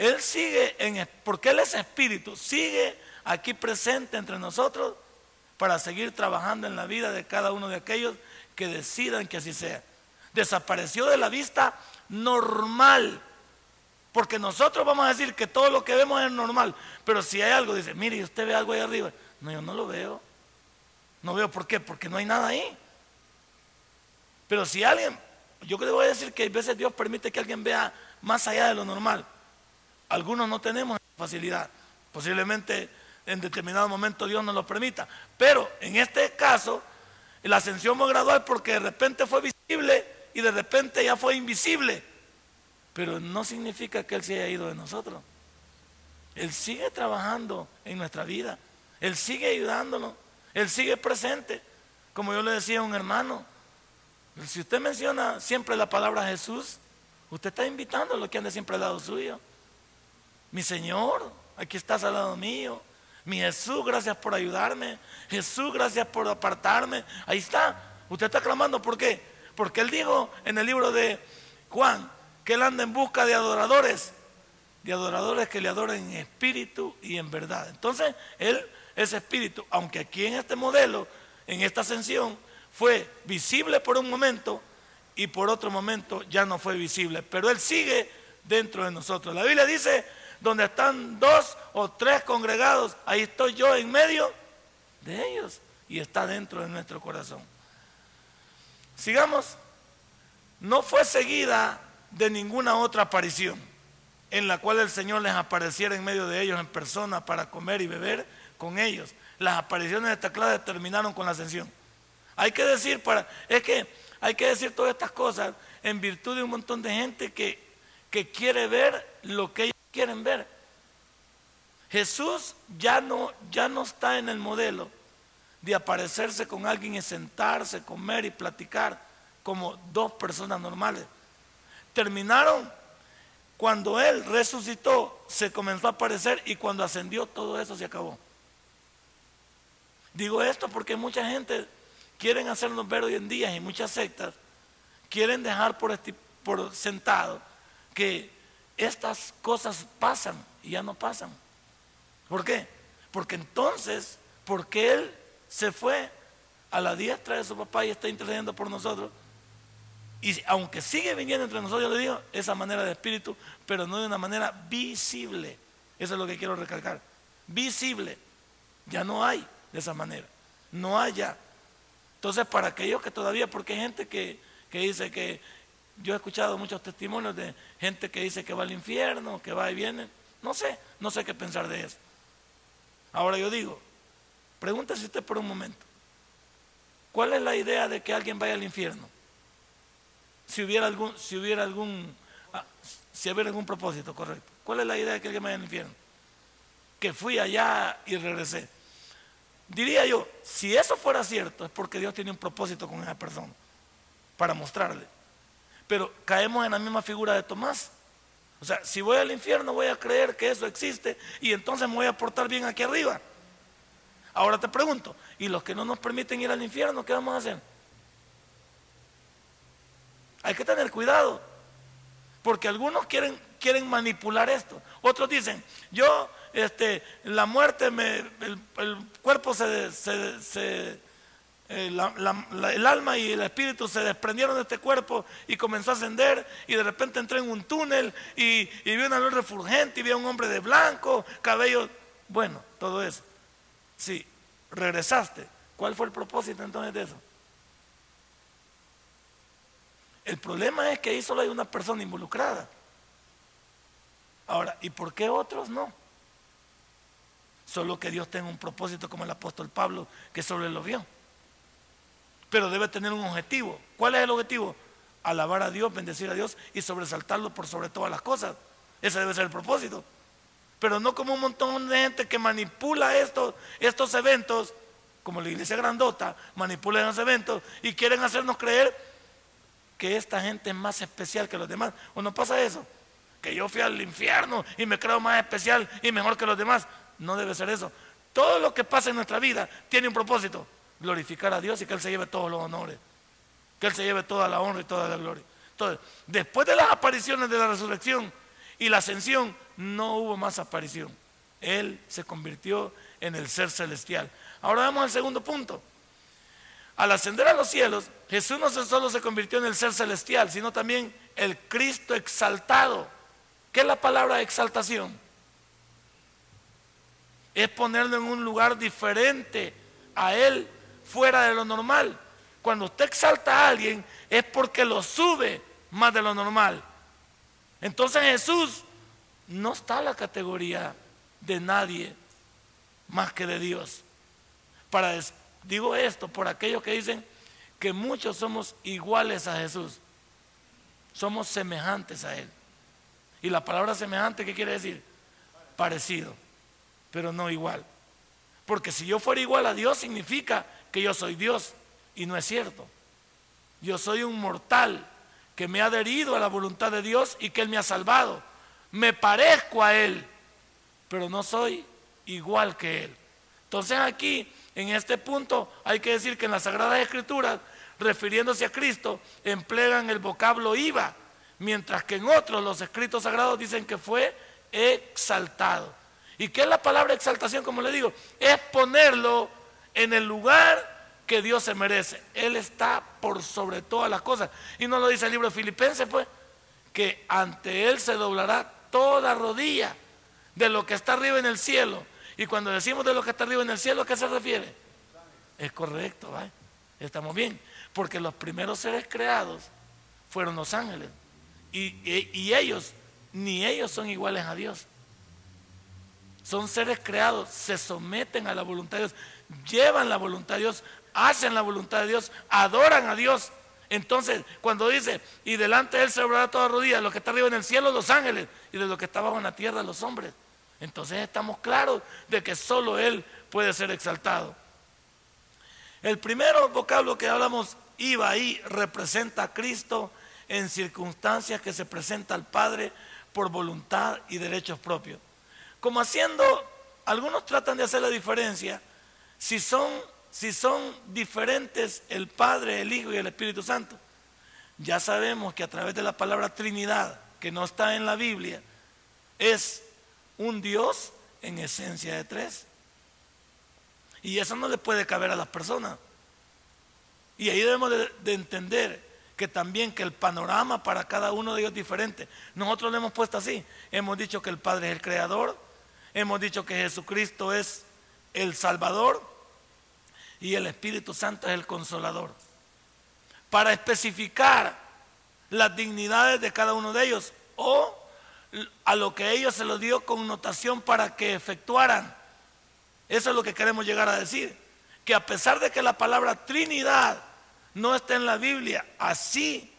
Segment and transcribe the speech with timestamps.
[0.00, 4.94] Él sigue en, porque Él es espíritu, sigue aquí presente entre nosotros
[5.58, 8.14] para seguir trabajando en la vida de cada uno de aquellos
[8.56, 9.82] que decidan que así sea
[10.32, 11.74] desapareció de la vista
[12.08, 13.20] normal.
[14.12, 16.74] Porque nosotros vamos a decir que todo lo que vemos es normal.
[17.04, 19.12] Pero si hay algo, dice, mire, usted ve algo ahí arriba.
[19.40, 20.20] No, yo no lo veo.
[21.22, 22.76] No veo por qué, porque no hay nada ahí.
[24.48, 25.18] Pero si alguien,
[25.60, 27.92] yo le voy a decir que a veces Dios permite que alguien vea
[28.22, 29.24] más allá de lo normal.
[30.10, 31.70] Algunos no tenemos facilidad.
[32.12, 32.90] Posiblemente
[33.26, 35.08] en determinado momento Dios nos lo permita.
[35.38, 36.82] Pero en este caso,
[37.42, 42.02] la ascensión fue gradual porque de repente fue visible y de repente ya fue invisible.
[42.92, 45.22] Pero no significa que Él se haya ido de nosotros.
[46.34, 48.58] Él sigue trabajando en nuestra vida.
[49.00, 50.14] Él sigue ayudándonos.
[50.54, 51.62] Él sigue presente.
[52.12, 53.44] Como yo le decía a un hermano,
[54.46, 56.78] si usted menciona siempre la palabra Jesús,
[57.30, 59.38] usted está invitando a lo que ande siempre al lado suyo.
[60.50, 62.82] Mi Señor, aquí estás al lado mío.
[63.24, 64.98] Mi Jesús, gracias por ayudarme.
[65.28, 67.04] Jesús, gracias por apartarme.
[67.26, 67.80] Ahí está.
[68.08, 69.22] Usted está clamando, ¿por qué?
[69.54, 71.18] Porque él dijo en el libro de
[71.68, 72.10] Juan
[72.44, 74.12] que él anda en busca de adoradores,
[74.82, 77.68] de adoradores que le adoren en espíritu y en verdad.
[77.68, 78.66] Entonces, él
[78.96, 81.06] es espíritu, aunque aquí en este modelo,
[81.46, 82.36] en esta ascensión,
[82.72, 84.62] fue visible por un momento
[85.14, 88.10] y por otro momento ya no fue visible, pero Él sigue
[88.44, 89.34] dentro de nosotros.
[89.34, 90.04] La Biblia dice,
[90.40, 94.32] donde están dos o tres congregados, ahí estoy yo en medio
[95.02, 97.42] de ellos y está dentro de nuestro corazón.
[98.96, 99.56] Sigamos,
[100.60, 101.80] no fue seguida
[102.10, 103.58] de ninguna otra aparición
[104.30, 107.82] en la cual el Señor les apareciera en medio de ellos en persona para comer
[107.82, 108.26] y beber
[108.58, 109.14] con ellos.
[109.38, 111.70] Las apariciones de esta clase terminaron con la ascensión.
[112.36, 113.86] Hay que decir para, es que
[114.20, 117.58] hay que decir todas estas cosas en virtud de un montón de gente que,
[118.10, 120.46] que quiere ver lo que ellos quieren ver.
[121.90, 124.88] Jesús ya no, ya no está en el modelo
[125.60, 129.00] de aparecerse con alguien y sentarse, comer y platicar
[129.42, 131.04] como dos personas normales.
[131.92, 132.70] Terminaron
[133.56, 138.18] cuando Él resucitó, se comenzó a aparecer y cuando ascendió todo eso se acabó.
[140.14, 141.68] Digo esto porque mucha gente
[142.18, 144.34] quieren hacernos ver hoy en día y muchas sectas
[145.08, 145.98] quieren dejar por,
[146.42, 147.42] por sentado
[147.94, 148.30] que
[148.84, 151.30] estas cosas pasan y ya no pasan.
[152.28, 152.66] ¿Por qué?
[153.10, 155.14] Porque entonces, porque Él
[155.48, 156.10] se fue
[156.70, 159.10] a la diestra de su papá y está intercediendo por nosotros,
[160.22, 163.98] y aunque sigue viniendo entre nosotros, yo le digo, esa manera de espíritu, pero no
[163.98, 165.56] de una manera visible.
[165.98, 167.00] Eso es lo que quiero recalcar.
[167.46, 168.18] Visible.
[168.86, 170.26] Ya no hay de esa manera.
[170.72, 171.36] No hay ya.
[172.16, 174.38] Entonces, para aquellos que todavía, porque hay gente que,
[174.70, 175.40] que dice que,
[176.02, 179.70] yo he escuchado muchos testimonios de gente que dice que va al infierno, que va
[179.70, 180.08] y viene.
[180.42, 181.96] No sé, no sé qué pensar de eso.
[183.12, 183.80] Ahora yo digo,
[184.58, 185.84] pregúntese usted por un momento,
[187.12, 189.08] ¿cuál es la idea de que alguien vaya al infierno?
[190.50, 192.12] si hubiera algún, si hubiera algún,
[192.52, 192.64] ah,
[193.12, 194.52] si hubiera algún propósito, correcto.
[194.64, 195.92] ¿Cuál es la idea de que alguien vaya al infierno?
[196.98, 198.68] Que fui allá y regresé.
[199.68, 203.52] Diría yo, si eso fuera cierto, es porque Dios tiene un propósito con esa persona,
[204.36, 205.06] para mostrarle.
[205.90, 207.90] Pero caemos en la misma figura de Tomás.
[208.60, 211.96] O sea, si voy al infierno voy a creer que eso existe y entonces me
[211.96, 213.20] voy a portar bien aquí arriba.
[214.32, 217.38] Ahora te pregunto, ¿y los que no nos permiten ir al infierno, qué vamos a
[217.38, 217.60] hacer?
[220.44, 221.42] Hay que tener cuidado,
[222.44, 224.80] porque algunos quieren, quieren manipular esto.
[225.02, 231.00] Otros dicen, yo, este, la muerte, me, el, cuerpo se, se,
[231.72, 236.44] eh, el alma y el espíritu se desprendieron de este cuerpo y comenzó a ascender
[236.66, 240.10] y de repente entré en un túnel y, y vi una luz refulgente y vi
[240.10, 241.88] a un hombre de blanco, cabello,
[242.26, 243.22] bueno, todo eso.
[243.96, 244.26] Sí,
[244.72, 245.46] regresaste.
[245.76, 247.16] ¿Cuál fue el propósito entonces de eso?
[250.24, 252.68] El problema es que ahí solo hay una persona involucrada.
[254.48, 255.92] Ahora, ¿y por qué otros no?
[257.64, 261.06] Solo que Dios tenga un propósito como el apóstol Pablo, que solo él lo vio.
[262.50, 263.80] Pero debe tener un objetivo.
[263.96, 264.76] ¿Cuál es el objetivo?
[265.22, 268.56] Alabar a Dios, bendecir a Dios y sobresaltarlo por sobre todas las cosas.
[269.00, 270.04] Ese debe ser el propósito.
[270.80, 273.54] Pero no como un montón de gente que manipula estos,
[274.14, 274.74] eventos,
[275.22, 278.96] como la iglesia grandota, manipula esos eventos y quieren hacernos creer
[279.98, 281.92] que esta gente es más especial que los demás.
[282.14, 282.84] ¿O no pasa eso?
[283.42, 286.88] Que yo fui al infierno y me creo más especial y mejor que los demás.
[287.18, 287.92] No debe ser eso.
[288.32, 290.66] Todo lo que pasa en nuestra vida tiene un propósito.
[291.00, 292.98] Glorificar a Dios y que Él se lleve todos los honores.
[293.78, 295.42] Que Él se lleve toda la honra y toda la gloria.
[295.72, 298.32] Entonces, después de las apariciones de la resurrección
[298.78, 301.10] y la ascensión, no hubo más aparición.
[301.60, 304.30] Él se convirtió en el ser celestial.
[304.62, 305.82] Ahora vamos al segundo punto.
[306.96, 310.70] Al ascender a los cielos, Jesús no solo se convirtió en el ser celestial, sino
[310.70, 313.08] también el Cristo exaltado.
[313.72, 315.18] ¿Qué es la palabra exaltación?
[317.54, 319.72] Es ponerlo en un lugar diferente
[320.14, 320.68] a Él,
[321.10, 322.18] fuera de lo normal.
[322.62, 326.82] Cuando usted exalta a alguien es porque lo sube más de lo normal.
[327.80, 328.84] Entonces Jesús
[329.48, 330.94] no está en la categoría
[331.40, 332.14] de nadie
[333.08, 334.02] más que de Dios.
[334.90, 335.18] Para,
[335.64, 337.24] Digo esto por aquellos que dicen
[337.78, 339.98] que muchos somos iguales a Jesús.
[341.12, 342.48] Somos semejantes a Él.
[343.42, 345.02] Y la palabra semejante, ¿qué quiere decir?
[345.76, 346.34] Parecido,
[347.10, 347.84] pero no igual.
[348.66, 351.74] Porque si yo fuera igual a Dios, significa que yo soy Dios.
[352.14, 352.86] Y no es cierto.
[353.80, 355.06] Yo soy un mortal
[355.56, 358.42] que me ha adherido a la voluntad de Dios y que Él me ha salvado.
[358.92, 360.26] Me parezco a Él,
[361.08, 361.84] pero no soy
[362.26, 363.16] igual que Él.
[363.64, 367.60] Entonces aquí en este punto hay que decir que en las Sagradas Escrituras,
[367.98, 371.14] refiriéndose a Cristo, emplean el vocablo iba,
[371.58, 374.34] mientras que en otros los escritos sagrados dicen que fue
[374.72, 375.94] exaltado.
[376.38, 377.62] ¿Y qué es la palabra exaltación?
[377.62, 379.50] Como le digo, es ponerlo
[379.94, 382.22] en el lugar que Dios se merece.
[382.34, 384.50] Él está por sobre todas las cosas.
[384.78, 386.26] Y no lo dice el libro de Filipenses, pues,
[386.92, 389.94] que ante Él se doblará toda rodilla
[390.54, 392.04] de lo que está arriba en el cielo.
[392.36, 394.74] Y cuando decimos de lo que está arriba en el cielo, ¿a qué se refiere?
[395.58, 396.50] Es correcto, ¿vale?
[396.98, 397.58] estamos bien.
[397.92, 399.64] Porque los primeros seres creados
[400.28, 401.08] fueron los ángeles.
[401.72, 402.92] Y, ellos,
[403.32, 404.86] ni ellos son iguales a Dios.
[406.42, 409.14] Son seres creados, se someten a la voluntad de Dios,
[409.68, 410.82] llevan la voluntad de Dios,
[411.14, 413.50] hacen la voluntad de Dios, adoran a Dios.
[413.88, 417.48] Entonces, cuando dice, y delante de él se obrará toda rodilla, lo que está arriba
[417.48, 420.02] en el cielo, los ángeles, y de lo que está abajo en la tierra, los
[420.02, 420.32] hombres.
[420.78, 424.54] Entonces estamos claros de que solo él puede ser exaltado.
[426.02, 430.10] El primer vocablo que hablamos, iba ahí, representa a Cristo
[430.48, 432.92] en circunstancias que se presenta al Padre
[433.32, 435.18] por voluntad y derechos propios.
[435.80, 436.44] Como haciendo,
[437.04, 438.80] algunos tratan de hacer la diferencia,
[439.40, 439.90] si son,
[440.30, 443.98] si son diferentes el Padre, el Hijo y el Espíritu Santo.
[444.76, 448.62] Ya sabemos que a través de la palabra Trinidad, que no está en la Biblia,
[449.38, 449.82] es
[450.36, 452.66] un Dios en esencia de tres.
[454.22, 455.96] Y eso no le puede caber a las personas.
[457.38, 459.02] Y ahí debemos de, entender
[459.38, 462.28] que también que el panorama para cada uno de ellos es diferente.
[462.54, 463.64] Nosotros lo hemos puesto así.
[463.90, 465.58] Hemos dicho que el Padre es el Creador.
[466.12, 467.84] Hemos dicho que Jesucristo es
[468.34, 469.29] el Salvador.
[470.40, 472.34] Y el Espíritu Santo es el Consolador.
[473.50, 474.78] Para especificar
[475.50, 477.96] las dignidades de cada uno de ellos o
[478.84, 482.20] a lo que ellos se lo dio connotación para que efectuaran
[483.10, 484.56] eso es lo que queremos llegar a decir.
[485.04, 487.20] Que a pesar de que la palabra Trinidad
[487.74, 489.74] no está en la Biblia así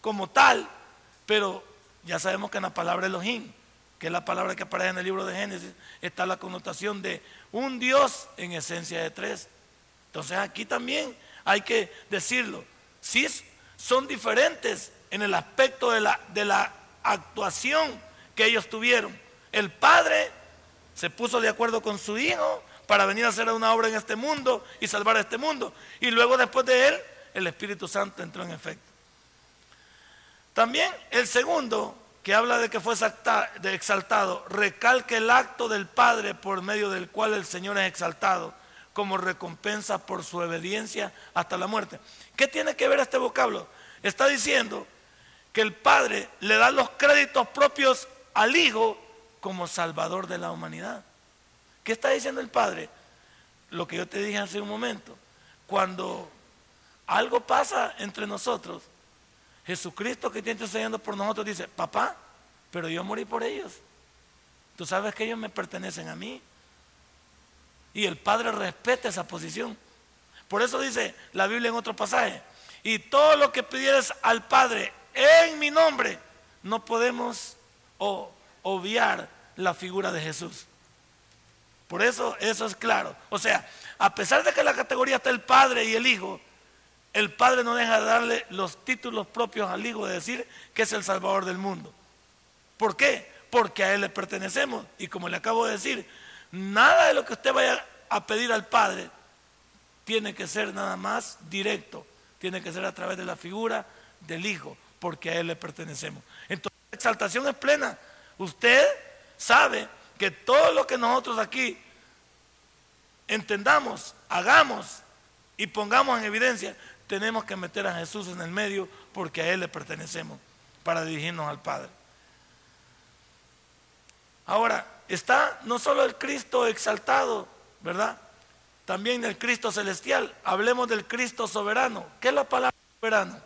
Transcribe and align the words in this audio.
como 0.00 0.30
tal, 0.30 0.68
pero 1.26 1.64
ya 2.04 2.20
sabemos 2.20 2.48
que 2.48 2.58
en 2.58 2.62
la 2.62 2.72
palabra 2.72 3.08
Elohim, 3.08 3.52
que 3.98 4.06
es 4.06 4.12
la 4.12 4.24
palabra 4.24 4.54
que 4.54 4.62
aparece 4.62 4.90
en 4.90 4.98
el 4.98 5.04
libro 5.04 5.26
de 5.26 5.34
Génesis, 5.34 5.72
está 6.00 6.26
la 6.26 6.38
connotación 6.38 7.02
de 7.02 7.20
un 7.50 7.80
Dios 7.80 8.28
en 8.36 8.52
esencia 8.52 9.02
de 9.02 9.10
tres. 9.10 9.48
Entonces 10.10 10.38
aquí 10.38 10.64
también 10.64 11.16
hay 11.44 11.60
que 11.60 11.92
decirlo. 12.10 12.64
Sí 13.00 13.28
son 13.76 14.08
diferentes 14.08 14.90
en 15.08 15.22
el 15.22 15.32
aspecto 15.34 15.92
de 15.92 16.00
la, 16.00 16.18
de 16.34 16.44
la 16.44 16.72
actuación 17.04 18.00
que 18.34 18.46
ellos 18.46 18.68
tuvieron. 18.68 19.16
El 19.52 19.70
Padre 19.70 20.32
se 20.96 21.10
puso 21.10 21.40
de 21.40 21.48
acuerdo 21.48 21.80
con 21.80 21.96
su 21.96 22.18
hijo 22.18 22.62
para 22.88 23.06
venir 23.06 23.24
a 23.24 23.28
hacer 23.28 23.48
una 23.50 23.72
obra 23.72 23.86
en 23.86 23.94
este 23.94 24.16
mundo 24.16 24.66
y 24.80 24.88
salvar 24.88 25.16
a 25.16 25.20
este 25.20 25.38
mundo. 25.38 25.72
Y 26.00 26.10
luego 26.10 26.36
después 26.36 26.66
de 26.66 26.88
él, 26.88 27.00
el 27.34 27.46
Espíritu 27.46 27.86
Santo 27.86 28.24
entró 28.24 28.42
en 28.42 28.50
efecto. 28.50 28.90
También 30.52 30.92
el 31.12 31.28
segundo, 31.28 31.96
que 32.24 32.34
habla 32.34 32.58
de 32.58 32.68
que 32.68 32.80
fue 32.80 32.94
exaltado, 32.94 34.44
recalca 34.48 35.16
el 35.16 35.30
acto 35.30 35.68
del 35.68 35.86
Padre 35.86 36.34
por 36.34 36.62
medio 36.62 36.90
del 36.90 37.08
cual 37.08 37.34
el 37.34 37.46
Señor 37.46 37.78
es 37.78 37.86
exaltado 37.86 38.59
como 38.92 39.16
recompensa 39.16 40.04
por 40.04 40.24
su 40.24 40.38
obediencia 40.38 41.12
hasta 41.34 41.56
la 41.56 41.66
muerte. 41.66 42.00
¿Qué 42.36 42.48
tiene 42.48 42.76
que 42.76 42.88
ver 42.88 43.00
este 43.00 43.18
vocablo? 43.18 43.66
Está 44.02 44.26
diciendo 44.26 44.86
que 45.52 45.60
el 45.60 45.74
Padre 45.74 46.28
le 46.40 46.56
da 46.56 46.70
los 46.70 46.90
créditos 46.90 47.48
propios 47.48 48.08
al 48.34 48.54
Hijo 48.56 48.98
como 49.40 49.66
salvador 49.66 50.26
de 50.26 50.38
la 50.38 50.50
humanidad. 50.50 51.04
¿Qué 51.84 51.92
está 51.92 52.10
diciendo 52.10 52.40
el 52.40 52.48
Padre? 52.48 52.88
Lo 53.70 53.86
que 53.86 53.96
yo 53.96 54.08
te 54.08 54.22
dije 54.22 54.38
hace 54.38 54.60
un 54.60 54.68
momento. 54.68 55.16
Cuando 55.66 56.28
algo 57.06 57.40
pasa 57.40 57.94
entre 57.98 58.26
nosotros, 58.26 58.82
Jesucristo 59.66 60.30
que 60.30 60.40
está 60.40 60.50
intercediendo 60.50 60.98
por 60.98 61.16
nosotros 61.16 61.46
dice, 61.46 61.68
papá, 61.68 62.16
pero 62.70 62.88
yo 62.88 63.04
morí 63.04 63.24
por 63.24 63.42
ellos. 63.42 63.72
Tú 64.76 64.86
sabes 64.86 65.14
que 65.14 65.24
ellos 65.24 65.38
me 65.38 65.48
pertenecen 65.48 66.08
a 66.08 66.16
mí. 66.16 66.40
Y 67.92 68.06
el 68.06 68.16
Padre 68.16 68.52
respeta 68.52 69.08
esa 69.08 69.26
posición. 69.26 69.76
Por 70.48 70.62
eso 70.62 70.80
dice 70.80 71.14
la 71.32 71.46
Biblia 71.46 71.68
en 71.68 71.76
otro 71.76 71.94
pasaje, 71.94 72.42
y 72.82 72.98
todo 72.98 73.36
lo 73.36 73.52
que 73.52 73.62
pidieras 73.62 74.14
al 74.22 74.46
Padre 74.46 74.92
en 75.14 75.58
mi 75.58 75.70
nombre, 75.70 76.18
no 76.62 76.84
podemos 76.84 77.56
obviar 78.62 79.28
la 79.56 79.74
figura 79.74 80.12
de 80.12 80.20
Jesús. 80.20 80.66
Por 81.88 82.02
eso 82.02 82.36
eso 82.40 82.66
es 82.66 82.76
claro. 82.76 83.16
O 83.30 83.38
sea, 83.38 83.68
a 83.98 84.14
pesar 84.14 84.44
de 84.44 84.52
que 84.52 84.62
la 84.62 84.74
categoría 84.74 85.16
está 85.16 85.30
el 85.30 85.40
Padre 85.40 85.84
y 85.84 85.94
el 85.94 86.06
Hijo, 86.06 86.40
el 87.12 87.32
Padre 87.32 87.64
no 87.64 87.74
deja 87.74 88.00
de 88.00 88.06
darle 88.06 88.46
los 88.50 88.84
títulos 88.84 89.26
propios 89.26 89.68
al 89.68 89.84
Hijo 89.84 90.06
de 90.06 90.14
decir 90.14 90.46
que 90.72 90.82
es 90.82 90.92
el 90.92 91.02
Salvador 91.02 91.44
del 91.44 91.58
mundo. 91.58 91.92
¿Por 92.76 92.96
qué? 92.96 93.30
Porque 93.50 93.82
a 93.82 93.94
Él 93.94 94.02
le 94.02 94.08
pertenecemos. 94.08 94.86
Y 94.98 95.08
como 95.08 95.28
le 95.28 95.36
acabo 95.36 95.66
de 95.66 95.72
decir, 95.72 96.08
nada 96.52 97.08
de 97.08 97.14
lo 97.14 97.24
que 97.24 97.34
usted 97.34 97.52
vaya 97.52 97.84
a 98.08 98.26
pedir 98.26 98.52
al 98.52 98.66
Padre 98.66 99.10
tiene 100.04 100.34
que 100.34 100.46
ser 100.46 100.74
nada 100.74 100.96
más 100.96 101.38
directo. 101.48 102.06
Tiene 102.38 102.62
que 102.62 102.72
ser 102.72 102.84
a 102.84 102.94
través 102.94 103.16
de 103.16 103.24
la 103.24 103.36
figura 103.36 103.86
del 104.20 104.46
Hijo, 104.46 104.76
porque 104.98 105.30
a 105.30 105.34
Él 105.34 105.46
le 105.46 105.56
pertenecemos. 105.56 106.22
Entonces, 106.48 106.78
la 106.90 106.96
exaltación 106.96 107.46
es 107.46 107.54
plena. 107.54 107.96
Usted 108.38 108.84
sabe 109.36 109.86
que 110.18 110.30
todo 110.30 110.72
lo 110.72 110.86
que 110.86 110.98
nosotros 110.98 111.38
aquí 111.38 111.78
entendamos, 113.28 114.14
hagamos 114.28 115.02
y 115.56 115.66
pongamos 115.68 116.18
en 116.18 116.24
evidencia, 116.24 116.76
tenemos 117.06 117.44
que 117.44 117.56
meter 117.56 117.86
a 117.86 117.94
Jesús 117.94 118.28
en 118.28 118.40
el 118.40 118.50
medio 118.50 118.88
porque 119.12 119.42
a 119.42 119.52
Él 119.52 119.60
le 119.60 119.68
pertenecemos 119.68 120.38
para 120.82 121.04
dirigirnos 121.04 121.48
al 121.48 121.60
Padre. 121.60 121.88
Ahora, 124.46 124.84
está 125.14 125.60
no 125.64 125.78
solo 125.78 126.04
el 126.04 126.16
Cristo 126.16 126.66
exaltado, 126.66 127.46
¿verdad? 127.82 128.18
También 128.84 129.24
el 129.24 129.36
Cristo 129.36 129.70
celestial. 129.70 130.34
Hablemos 130.44 130.88
del 130.88 131.06
Cristo 131.06 131.46
soberano. 131.46 132.06
¿Qué 132.20 132.28
es 132.28 132.34
la 132.34 132.48
palabra 132.48 132.76
soberano? 132.98 133.40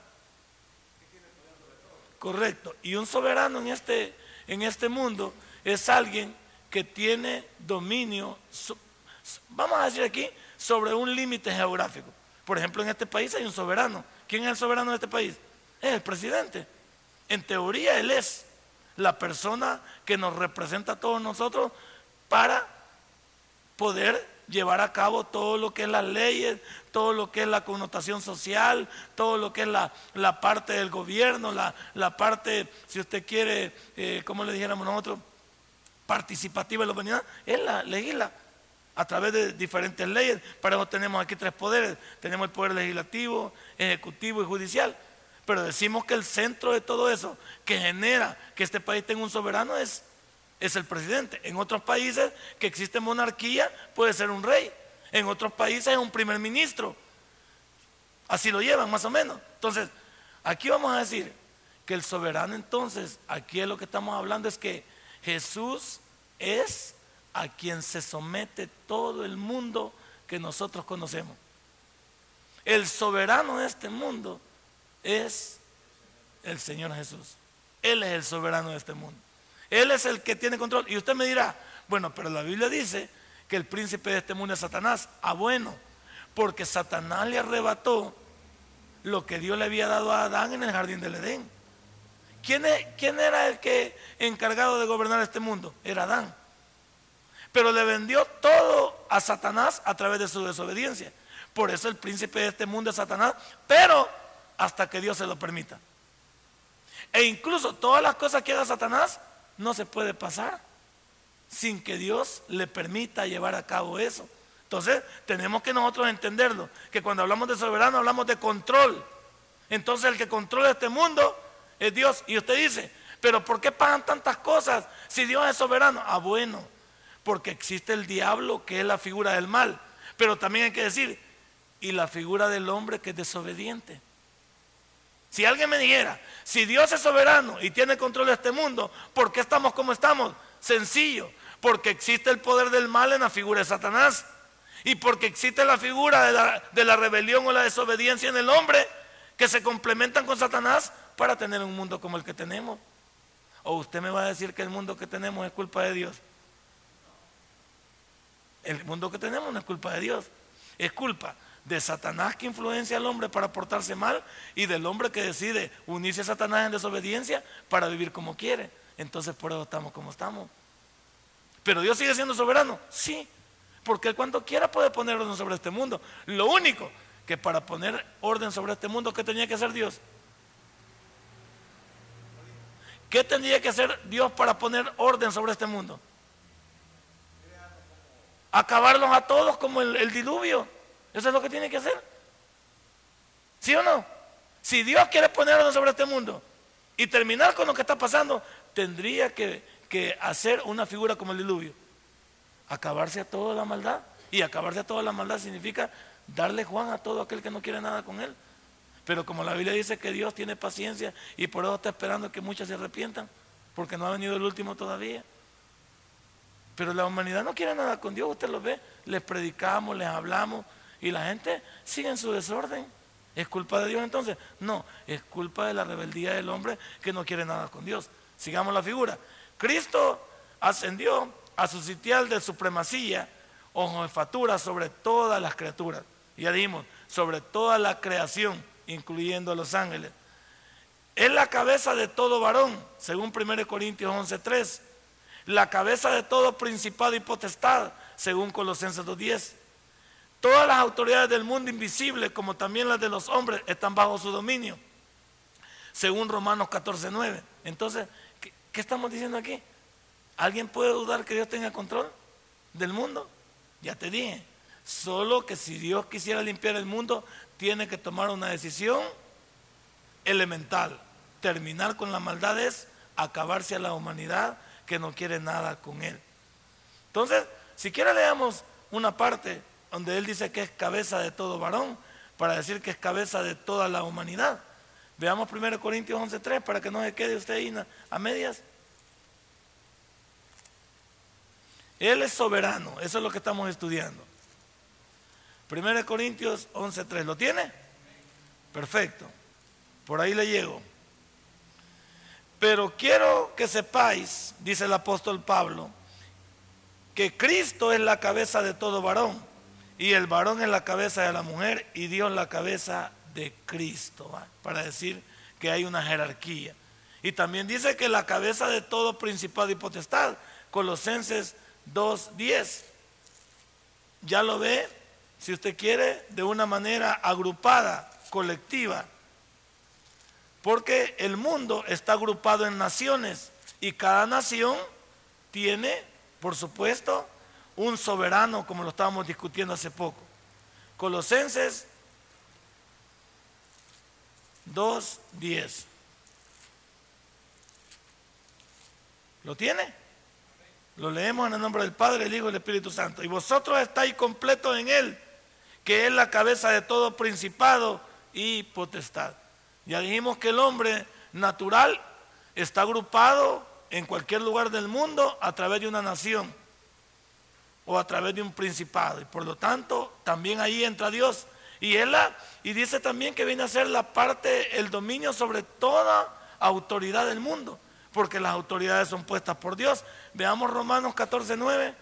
Correcto. 2.18 2.74
Y 2.82 2.94
un 2.94 3.06
soberano 3.06 3.58
en 3.58 3.68
este 3.68 4.14
en 4.46 4.62
este 4.62 4.88
mundo 4.88 5.34
es 5.64 5.88
alguien 5.88 6.34
que 6.70 6.84
tiene 6.84 7.44
dominio, 7.58 8.36
vamos 9.50 9.78
a 9.78 9.84
decir 9.84 10.02
aquí, 10.02 10.28
sobre 10.56 10.92
un 10.92 11.14
límite 11.14 11.52
geográfico. 11.52 12.08
Por 12.44 12.58
ejemplo, 12.58 12.82
en 12.82 12.88
este 12.88 13.06
país 13.06 13.34
hay 13.34 13.44
un 13.44 13.52
soberano. 13.52 14.04
¿Quién 14.26 14.42
es 14.42 14.50
el 14.50 14.56
soberano 14.56 14.90
de 14.90 14.96
este 14.96 15.08
país? 15.08 15.36
Es 15.80 15.92
el 15.92 16.02
presidente. 16.02 16.66
En 17.28 17.42
teoría, 17.42 17.98
él 17.98 18.10
es 18.10 18.44
la 18.96 19.18
persona 19.18 19.80
que 20.04 20.16
nos 20.16 20.36
representa 20.36 20.92
a 20.92 21.00
todos 21.00 21.20
nosotros 21.20 21.72
para 22.28 22.66
poder 23.76 24.34
llevar 24.48 24.80
a 24.80 24.92
cabo 24.92 25.24
todo 25.24 25.56
lo 25.56 25.72
que 25.72 25.84
es 25.84 25.88
las 25.88 26.04
leyes, 26.04 26.60
todo 26.92 27.12
lo 27.12 27.30
que 27.30 27.42
es 27.42 27.48
la 27.48 27.64
connotación 27.64 28.20
social, 28.20 28.88
todo 29.14 29.38
lo 29.38 29.52
que 29.52 29.62
es 29.62 29.68
la, 29.68 30.40
parte 30.40 30.74
del 30.74 30.90
gobierno, 30.90 31.52
la, 31.52 32.16
parte, 32.16 32.68
si 32.86 33.00
usted 33.00 33.24
quiere, 33.26 33.72
eh, 33.96 34.22
como 34.24 34.44
le 34.44 34.52
dijéramos 34.52 34.86
nosotros, 34.86 35.18
participativa 36.06 36.82
de 36.82 36.86
la 36.86 36.92
humanidad, 36.92 37.22
él 37.46 37.64
la 37.64 37.82
legisla 37.82 38.30
a 38.96 39.04
través 39.06 39.32
de 39.32 39.52
diferentes 39.52 40.06
leyes. 40.06 40.40
Para 40.60 40.76
eso 40.76 40.86
tenemos 40.86 41.20
aquí 41.20 41.36
tres 41.36 41.52
poderes. 41.52 41.96
Tenemos 42.20 42.46
el 42.46 42.52
poder 42.52 42.74
legislativo, 42.74 43.52
ejecutivo 43.76 44.42
y 44.42 44.46
judicial. 44.46 44.96
Pero 45.46 45.62
decimos 45.62 46.04
que 46.04 46.14
el 46.14 46.24
centro 46.24 46.72
de 46.72 46.80
todo 46.80 47.10
eso 47.10 47.36
que 47.64 47.78
genera 47.78 48.38
que 48.54 48.64
este 48.64 48.80
país 48.80 49.04
tenga 49.04 49.22
un 49.22 49.30
soberano 49.30 49.76
es 49.76 50.02
es 50.60 50.76
el 50.76 50.84
presidente. 50.84 51.40
En 51.44 51.56
otros 51.56 51.82
países 51.82 52.32
que 52.58 52.66
existe 52.66 53.00
monarquía 53.00 53.70
puede 53.94 54.12
ser 54.12 54.30
un 54.30 54.42
rey. 54.42 54.72
En 55.12 55.26
otros 55.26 55.52
países 55.52 55.88
es 55.88 55.98
un 55.98 56.10
primer 56.10 56.38
ministro. 56.38 56.96
Así 58.28 58.50
lo 58.50 58.62
llevan 58.62 58.90
más 58.90 59.04
o 59.04 59.10
menos. 59.10 59.38
Entonces, 59.56 59.88
aquí 60.42 60.70
vamos 60.70 60.90
a 60.90 61.00
decir 61.00 61.32
que 61.84 61.94
el 61.94 62.02
soberano 62.02 62.54
entonces, 62.54 63.18
aquí 63.28 63.60
es 63.60 63.68
lo 63.68 63.76
que 63.76 63.84
estamos 63.84 64.16
hablando, 64.16 64.48
es 64.48 64.56
que 64.56 64.84
Jesús 65.22 66.00
es 66.38 66.94
a 67.34 67.48
quien 67.48 67.82
se 67.82 68.00
somete 68.00 68.68
todo 68.86 69.24
el 69.24 69.36
mundo 69.36 69.92
que 70.26 70.38
nosotros 70.38 70.84
conocemos. 70.86 71.36
El 72.64 72.88
soberano 72.88 73.58
de 73.58 73.66
este 73.66 73.90
mundo 73.90 74.40
es 75.04 75.58
el 76.42 76.58
Señor 76.58 76.94
Jesús. 76.94 77.36
Él 77.82 78.02
es 78.02 78.12
el 78.12 78.24
soberano 78.24 78.70
de 78.70 78.76
este 78.76 78.94
mundo. 78.94 79.18
Él 79.70 79.90
es 79.90 80.06
el 80.06 80.22
que 80.22 80.34
tiene 80.34 80.58
control. 80.58 80.86
Y 80.88 80.96
usted 80.96 81.14
me 81.14 81.26
dirá, 81.26 81.54
bueno, 81.88 82.14
pero 82.14 82.30
la 82.30 82.42
Biblia 82.42 82.68
dice 82.68 83.08
que 83.46 83.56
el 83.56 83.66
príncipe 83.66 84.10
de 84.10 84.18
este 84.18 84.34
mundo 84.34 84.54
es 84.54 84.60
Satanás. 84.60 85.08
Ah, 85.22 85.34
bueno, 85.34 85.74
porque 86.34 86.66
Satanás 86.66 87.28
le 87.28 87.38
arrebató 87.38 88.14
lo 89.02 89.26
que 89.26 89.38
Dios 89.38 89.58
le 89.58 89.66
había 89.66 89.86
dado 89.86 90.12
a 90.12 90.24
Adán 90.24 90.54
en 90.54 90.62
el 90.62 90.72
jardín 90.72 91.00
del 91.00 91.14
Edén. 91.16 91.48
¿Quién, 92.42 92.64
¿Quién, 92.98 93.18
era 93.20 93.48
el 93.48 93.58
que 93.58 93.96
encargado 94.18 94.78
de 94.78 94.86
gobernar 94.86 95.20
este 95.20 95.40
mundo? 95.40 95.74
Era 95.84 96.04
Adán. 96.04 96.34
Pero 97.52 97.72
le 97.72 97.84
vendió 97.84 98.24
todo 98.40 99.06
a 99.08 99.20
Satanás 99.20 99.80
a 99.84 99.94
través 99.94 100.18
de 100.18 100.28
su 100.28 100.44
desobediencia. 100.44 101.12
Por 101.52 101.70
eso 101.70 101.88
el 101.88 101.96
príncipe 101.96 102.40
de 102.40 102.48
este 102.48 102.66
mundo 102.66 102.90
es 102.90 102.96
Satanás, 102.96 103.34
pero 103.66 104.08
hasta 104.56 104.88
que 104.88 105.00
Dios 105.00 105.18
se 105.18 105.26
lo 105.26 105.38
permita. 105.38 105.78
E 107.12 107.22
incluso 107.24 107.74
todas 107.74 108.02
las 108.02 108.16
cosas 108.16 108.42
que 108.42 108.52
haga 108.52 108.64
Satanás 108.64 109.20
no 109.56 109.74
se 109.74 109.86
puede 109.86 110.14
pasar 110.14 110.60
sin 111.48 111.82
que 111.82 111.96
Dios 111.96 112.42
le 112.48 112.66
permita 112.66 113.26
llevar 113.26 113.54
a 113.54 113.66
cabo 113.66 113.98
eso. 113.98 114.28
Entonces 114.64 115.02
tenemos 115.26 115.62
que 115.62 115.72
nosotros 115.72 116.08
entenderlo, 116.08 116.68
que 116.90 117.02
cuando 117.02 117.22
hablamos 117.22 117.48
de 117.48 117.56
soberano 117.56 117.98
hablamos 117.98 118.26
de 118.26 118.36
control. 118.36 119.04
Entonces 119.70 120.10
el 120.10 120.18
que 120.18 120.28
controla 120.28 120.70
este 120.70 120.88
mundo 120.88 121.38
es 121.78 121.94
Dios. 121.94 122.24
Y 122.26 122.36
usted 122.36 122.56
dice, 122.56 122.90
pero 123.20 123.44
¿por 123.44 123.60
qué 123.60 123.70
pagan 123.70 124.04
tantas 124.04 124.38
cosas 124.38 124.86
si 125.08 125.24
Dios 125.24 125.48
es 125.48 125.56
soberano? 125.56 126.02
Ah, 126.04 126.18
bueno, 126.18 126.66
porque 127.22 127.50
existe 127.50 127.92
el 127.92 128.06
diablo 128.06 128.64
que 128.64 128.80
es 128.80 128.86
la 128.86 128.98
figura 128.98 129.32
del 129.32 129.46
mal. 129.46 129.80
Pero 130.16 130.36
también 130.36 130.66
hay 130.66 130.72
que 130.72 130.84
decir, 130.84 131.20
y 131.80 131.92
la 131.92 132.08
figura 132.08 132.48
del 132.48 132.68
hombre 132.68 132.98
que 132.98 133.10
es 133.10 133.16
desobediente. 133.16 134.00
Si 135.34 135.44
alguien 135.44 135.68
me 135.68 135.78
dijera, 135.78 136.20
si 136.44 136.64
Dios 136.64 136.92
es 136.92 137.00
soberano 137.00 137.60
y 137.60 137.72
tiene 137.72 137.96
control 137.96 138.28
de 138.28 138.34
este 138.34 138.52
mundo, 138.52 138.88
¿por 139.12 139.32
qué 139.32 139.40
estamos 139.40 139.74
como 139.74 139.90
estamos? 139.90 140.32
Sencillo, 140.60 141.28
porque 141.60 141.90
existe 141.90 142.30
el 142.30 142.38
poder 142.38 142.70
del 142.70 142.86
mal 142.86 143.12
en 143.12 143.22
la 143.22 143.28
figura 143.28 143.58
de 143.58 143.64
Satanás 143.64 144.24
y 144.84 144.94
porque 144.94 145.26
existe 145.26 145.64
la 145.64 145.76
figura 145.76 146.60
de 146.70 146.84
la, 146.84 146.94
rebelión 146.94 147.44
o 147.48 147.50
la 147.50 147.64
desobediencia 147.64 148.28
en 148.28 148.36
el 148.36 148.48
hombre 148.48 148.86
que 149.36 149.48
se 149.48 149.60
complementan 149.60 150.24
con 150.24 150.38
Satanás 150.38 150.92
para 151.16 151.36
tener 151.36 151.64
un 151.64 151.74
mundo 151.74 152.00
como 152.00 152.16
el 152.16 152.22
que 152.22 152.32
tenemos. 152.32 152.78
¿O 153.64 153.76
usted 153.78 154.00
me 154.00 154.10
va 154.10 154.22
a 154.22 154.28
decir 154.28 154.54
que 154.54 154.62
el 154.62 154.70
mundo 154.70 154.96
que 154.96 155.08
tenemos 155.08 155.44
es 155.44 155.52
culpa 155.52 155.82
de 155.82 155.94
Dios? 155.94 156.16
El 158.62 158.84
mundo 158.84 159.10
que 159.10 159.18
tenemos 159.18 159.52
no 159.52 159.58
es 159.58 159.64
culpa 159.64 159.94
de 159.94 160.00
Dios, 160.00 160.26
es 160.78 160.92
culpa 160.92 161.34
de 161.64 161.80
Satanás 161.80 162.36
que 162.36 162.46
influencia 162.46 162.96
al 162.96 163.06
hombre 163.06 163.28
para 163.28 163.52
portarse 163.52 163.94
mal 163.94 164.22
y 164.54 164.66
del 164.66 164.84
hombre 164.86 165.10
que 165.10 165.22
decide 165.22 165.70
unirse 165.86 166.20
a 166.20 166.24
Satanás 166.24 166.66
en 166.66 166.72
desobediencia 166.72 167.42
para 167.68 167.88
vivir 167.88 168.12
como 168.12 168.36
quiere. 168.36 168.70
Entonces 168.98 169.34
por 169.34 169.52
eso 169.52 169.62
estamos 169.62 169.92
como 169.92 170.10
estamos. 170.10 170.48
Pero 171.62 171.80
Dios 171.80 171.96
sigue 171.96 172.14
siendo 172.14 172.34
soberano, 172.34 172.78
sí, 172.90 173.26
porque 173.82 174.12
cuando 174.12 174.44
quiera 174.44 174.70
puede 174.70 174.90
poner 174.90 175.16
orden 175.16 175.36
sobre 175.36 175.54
este 175.54 175.70
mundo. 175.70 176.00
Lo 176.26 176.46
único 176.46 176.90
que 177.26 177.38
para 177.38 177.64
poner 177.64 178.04
orden 178.20 178.52
sobre 178.52 178.74
este 178.74 178.86
mundo, 178.86 179.14
¿qué 179.14 179.24
tenía 179.24 179.46
que 179.46 179.54
hacer 179.54 179.72
Dios? 179.72 179.98
¿Qué 183.08 183.24
tendría 183.24 183.62
que 183.62 183.70
hacer 183.70 183.98
Dios 184.10 184.30
para 184.32 184.58
poner 184.58 184.92
orden 184.98 185.32
sobre 185.32 185.52
este 185.52 185.66
mundo? 185.66 185.98
Acabarlos 188.52 189.10
a 189.10 189.22
todos 189.22 189.56
como 189.56 189.80
el 189.80 190.10
diluvio. 190.12 190.73
Eso 191.14 191.28
es 191.28 191.32
lo 191.34 191.40
que 191.40 191.48
tiene 191.48 191.70
que 191.70 191.76
hacer. 191.76 192.02
¿Sí 193.60 193.74
o 193.74 193.82
no? 193.82 194.04
Si 194.60 194.82
Dios 194.82 195.08
quiere 195.08 195.28
poner 195.28 195.54
orden 195.54 195.72
sobre 195.72 195.90
este 195.90 196.04
mundo 196.04 196.42
y 196.96 197.06
terminar 197.06 197.54
con 197.54 197.66
lo 197.66 197.72
que 197.72 197.82
está 197.82 197.96
pasando, 197.96 198.42
tendría 198.74 199.32
que, 199.32 199.72
hacer 200.20 200.60
una 200.64 200.86
figura 200.86 201.14
como 201.14 201.30
el 201.30 201.38
diluvio. 201.38 201.72
Acabarse 202.68 203.20
a 203.20 203.24
toda 203.24 203.54
la 203.54 203.64
maldad. 203.64 204.00
Y 204.32 204.42
acabarse 204.42 204.80
a 204.80 204.84
toda 204.84 205.00
la 205.04 205.12
maldad 205.12 205.38
significa 205.38 205.90
darle 206.26 206.64
Juan 206.64 206.90
a 206.90 206.98
todo 206.98 207.22
aquel 207.22 207.40
que 207.40 207.50
no 207.50 207.62
quiere 207.62 207.80
nada 207.80 208.02
con 208.02 208.20
él. 208.20 208.34
Pero 209.04 209.24
como 209.24 209.44
la 209.44 209.54
Biblia 209.54 209.72
dice 209.72 209.98
que 209.98 210.10
Dios 210.10 210.34
tiene 210.34 210.56
paciencia 210.56 211.14
y 211.36 211.46
por 211.46 211.64
eso 211.64 211.76
está 211.76 211.90
esperando 211.90 212.32
que 212.32 212.40
muchos 212.40 212.66
se 212.66 212.74
arrepientan, 212.74 213.28
porque 213.76 213.96
no 213.96 214.06
ha 214.06 214.10
venido 214.10 214.34
el 214.34 214.42
último 214.42 214.74
todavía. 214.74 215.22
Pero 216.74 216.92
la 216.92 217.06
humanidad 217.06 217.44
no 217.44 217.54
quiere 217.54 217.74
nada 217.74 218.00
con 218.00 218.14
Dios, 218.14 218.30
usted 218.30 218.48
lo 218.48 218.60
ve, 218.60 218.80
les 219.04 219.22
predicamos, 219.22 219.96
les 219.96 220.08
hablamos, 220.08 220.64
y 221.04 221.10
la 221.10 221.26
gente 221.26 221.62
sigue 221.84 222.08
en 222.08 222.16
su 222.16 222.32
desorden. 222.32 222.86
¿Es 223.36 223.46
culpa 223.46 223.80
de 223.80 223.88
Dios 223.88 224.02
entonces? 224.02 224.38
No, 224.60 224.86
es 225.06 225.22
culpa 225.22 225.66
de 225.66 225.74
la 225.74 225.84
rebeldía 225.84 226.32
del 226.32 226.48
hombre 226.48 226.78
que 227.02 227.12
no 227.12 227.26
quiere 227.26 227.44
nada 227.44 227.68
con 227.68 227.84
Dios. 227.84 228.08
Sigamos 228.38 228.72
la 228.72 228.82
figura. 228.82 229.18
Cristo 229.58 230.26
ascendió 230.60 231.28
a 231.56 231.68
su 231.68 231.82
sitial 231.82 232.30
de 232.30 232.40
supremacía 232.40 233.28
o 233.74 234.02
jefatura 234.02 234.58
sobre 234.58 234.88
todas 234.88 235.42
las 235.42 235.54
criaturas. 235.56 236.02
Ya 236.38 236.52
dijimos, 236.52 236.86
sobre 237.06 237.42
toda 237.42 237.78
la 237.78 238.00
creación, 238.00 238.64
incluyendo 238.86 239.52
a 239.52 239.56
los 239.56 239.74
ángeles. 239.74 240.10
Es 241.16 241.30
la 241.30 241.48
cabeza 241.48 241.94
de 241.94 242.08
todo 242.08 242.40
varón, 242.40 242.74
según 242.96 243.30
1 243.30 243.66
Corintios 243.66 244.10
11:3. 244.10 244.80
La 245.44 245.68
cabeza 245.68 246.08
de 246.12 246.22
todo 246.22 246.56
principado 246.56 247.14
y 247.14 247.20
potestad, 247.20 247.92
según 248.16 248.50
Colosenses 248.50 249.04
2:10 249.04 249.63
Todas 250.44 250.68
las 250.68 250.76
autoridades 250.76 251.30
del 251.30 251.42
mundo 251.42 251.70
invisible, 251.70 252.30
como 252.30 252.54
también 252.54 252.86
las 252.86 253.00
de 253.00 253.08
los 253.08 253.30
hombres, 253.30 253.62
están 253.66 253.94
bajo 253.94 254.18
su 254.18 254.30
dominio, 254.30 254.78
según 255.90 256.28
Romanos 256.28 256.68
14:9. 256.68 257.40
Entonces, 257.64 258.06
¿qué, 258.42 258.52
¿qué, 258.70 258.82
estamos 258.82 259.10
diciendo 259.10 259.38
aquí? 259.38 259.62
¿Alguien 260.36 260.68
puede 260.68 260.90
dudar 260.90 261.24
que 261.24 261.32
Dios 261.32 261.48
tenga 261.48 261.70
control 261.70 262.12
del 262.74 262.92
mundo? 262.92 263.26
Ya 263.80 263.94
te 263.94 264.10
dije, 264.10 264.44
solo 264.84 265.46
que 265.46 265.56
si 265.56 265.78
Dios 265.78 266.04
quisiera 266.10 266.42
limpiar 266.42 266.76
el 266.76 266.84
mundo, 266.84 267.24
tiene 267.56 267.88
que 267.88 267.96
tomar 267.96 268.28
una 268.28 268.48
decisión 268.48 269.02
elemental. 270.26 271.00
Terminar 271.40 271.96
con 271.96 272.12
la 272.12 272.20
maldad 272.20 272.60
es 272.60 272.86
acabarse 273.16 273.76
a 273.76 273.78
la 273.78 273.94
humanidad 273.94 274.58
que 274.84 274.98
no 274.98 275.14
quiere 275.14 275.40
nada 275.40 275.80
con 275.80 276.02
él. 276.02 276.20
Entonces, 277.06 277.46
si 277.76 277.90
quiera 277.90 278.12
leamos 278.12 278.62
una 278.90 279.16
parte 279.16 279.62
donde 279.94 280.18
él 280.18 280.26
dice 280.26 280.50
que 280.50 280.60
es 280.60 280.70
cabeza 280.70 281.20
de 281.20 281.30
todo 281.30 281.60
varón, 281.60 281.96
para 282.36 282.56
decir 282.56 282.82
que 282.82 282.90
es 282.90 282.96
cabeza 282.96 283.44
de 283.44 283.54
toda 283.54 283.88
la 283.88 284.02
humanidad. 284.02 284.58
Veamos 285.18 285.48
1 285.52 285.78
Corintios 285.78 286.20
11.3 286.20 286.62
para 286.62 286.80
que 286.80 286.90
no 286.90 287.00
se 287.00 287.14
quede 287.14 287.36
usted 287.36 287.54
ahí 287.54 287.72
a 288.10 288.18
medias. 288.18 288.60
Él 292.00 292.22
es 292.22 292.32
soberano, 292.32 293.00
eso 293.00 293.18
es 293.18 293.22
lo 293.22 293.30
que 293.30 293.38
estamos 293.38 293.70
estudiando. 293.70 294.20
1 295.70 296.06
Corintios 296.06 296.66
11.3, 296.72 297.22
¿lo 297.22 297.36
tiene? 297.36 297.70
Perfecto, 298.72 299.26
por 300.06 300.20
ahí 300.20 300.34
le 300.34 300.48
llego. 300.48 300.82
Pero 302.58 302.92
quiero 302.98 303.54
que 303.54 303.68
sepáis, 303.68 304.56
dice 304.58 304.86
el 304.86 304.92
apóstol 304.92 305.40
Pablo, 305.40 305.88
que 307.14 307.36
Cristo 307.36 307.92
es 307.92 308.00
la 308.00 308.18
cabeza 308.18 308.60
de 308.60 308.74
todo 308.74 309.00
varón 309.00 309.53
y 310.04 310.12
el 310.12 310.26
varón 310.26 310.60
en 310.60 310.70
la 310.70 310.84
cabeza 310.84 311.22
de 311.22 311.32
la 311.32 311.40
mujer 311.40 311.86
y 311.94 312.08
Dios 312.08 312.28
en 312.28 312.36
la 312.36 312.50
cabeza 312.50 313.10
de 313.32 313.54
Cristo, 313.64 314.30
para 314.62 314.82
decir 314.82 315.22
que 315.58 315.70
hay 315.70 315.86
una 315.86 316.02
jerarquía. 316.02 316.74
Y 317.22 317.32
también 317.32 317.66
dice 317.66 317.96
que 317.96 318.10
la 318.10 318.26
cabeza 318.26 318.68
de 318.68 318.82
todo 318.82 319.18
principado 319.18 319.70
y 319.70 319.76
potestad, 319.76 320.36
Colosenses 320.70 321.56
2.10. 321.94 322.82
Ya 324.20 324.42
lo 324.42 324.58
ve, 324.58 324.86
si 325.38 325.54
usted 325.54 325.74
quiere, 325.74 326.26
de 326.28 326.42
una 326.42 326.66
manera 326.66 327.14
agrupada, 327.14 328.12
colectiva. 328.28 329.06
Porque 330.60 331.14
el 331.18 331.38
mundo 331.38 331.82
está 331.88 332.12
agrupado 332.12 332.66
en 332.66 332.76
naciones 332.76 333.52
y 333.80 333.92
cada 333.92 334.26
nación 334.26 334.76
tiene, 335.50 335.94
por 336.40 336.56
supuesto, 336.56 337.26
un 337.76 337.98
soberano 337.98 338.66
como 338.66 338.82
lo 338.82 338.90
estábamos 338.90 339.26
discutiendo 339.26 339.74
hace 339.74 339.90
poco. 339.90 340.20
Colosenses 340.96 341.86
2.10. 344.72 345.84
¿Lo 349.44 349.56
tiene? 349.56 349.92
Lo 350.96 351.10
leemos 351.10 351.48
en 351.48 351.54
el 351.54 351.60
nombre 351.60 351.82
del 351.82 351.92
Padre, 351.92 352.24
el 352.26 352.34
Hijo 352.34 352.46
y 352.46 352.50
el 352.50 352.56
Espíritu 352.56 352.90
Santo. 352.90 353.22
Y 353.22 353.26
vosotros 353.26 353.78
estáis 353.80 354.14
completos 354.14 354.78
en 354.78 354.88
Él, 354.88 355.18
que 355.82 356.06
es 356.06 356.12
la 356.12 356.30
cabeza 356.30 356.70
de 356.70 356.80
todo 356.80 357.16
principado 357.16 358.00
y 358.32 358.62
potestad. 358.62 359.34
Ya 359.86 360.00
dijimos 360.00 360.38
que 360.38 360.50
el 360.50 360.58
hombre 360.58 361.06
natural 361.32 362.00
está 362.54 362.82
agrupado 362.82 363.66
en 363.90 364.06
cualquier 364.06 364.40
lugar 364.40 364.70
del 364.70 364.88
mundo 364.88 365.36
a 365.42 365.52
través 365.52 365.80
de 365.80 365.88
una 365.88 366.00
nación 366.00 366.63
o 367.86 367.98
a 367.98 368.06
través 368.06 368.34
de 368.34 368.42
un 368.42 368.52
principado. 368.52 369.20
Y 369.20 369.24
por 369.24 369.44
lo 369.44 369.56
tanto, 369.56 370.18
también 370.24 370.60
ahí 370.60 370.84
entra 370.84 371.10
Dios. 371.10 371.46
Y 371.80 371.96
él 371.96 372.14
y 372.62 372.72
dice 372.72 373.00
también 373.00 373.34
que 373.34 373.44
viene 373.44 373.62
a 373.62 373.68
ser 373.68 373.88
la 373.88 374.12
parte, 374.12 374.78
el 374.78 374.90
dominio 374.90 375.32
sobre 375.32 375.62
toda 375.62 376.34
autoridad 376.58 377.26
del 377.26 377.40
mundo, 377.40 377.78
porque 378.12 378.40
las 378.40 378.52
autoridades 378.52 379.08
son 379.08 379.24
puestas 379.24 379.56
por 379.56 379.76
Dios. 379.76 380.04
Veamos 380.32 380.70
Romanos 380.70 381.14
14, 381.14 381.56
9. 381.56 381.94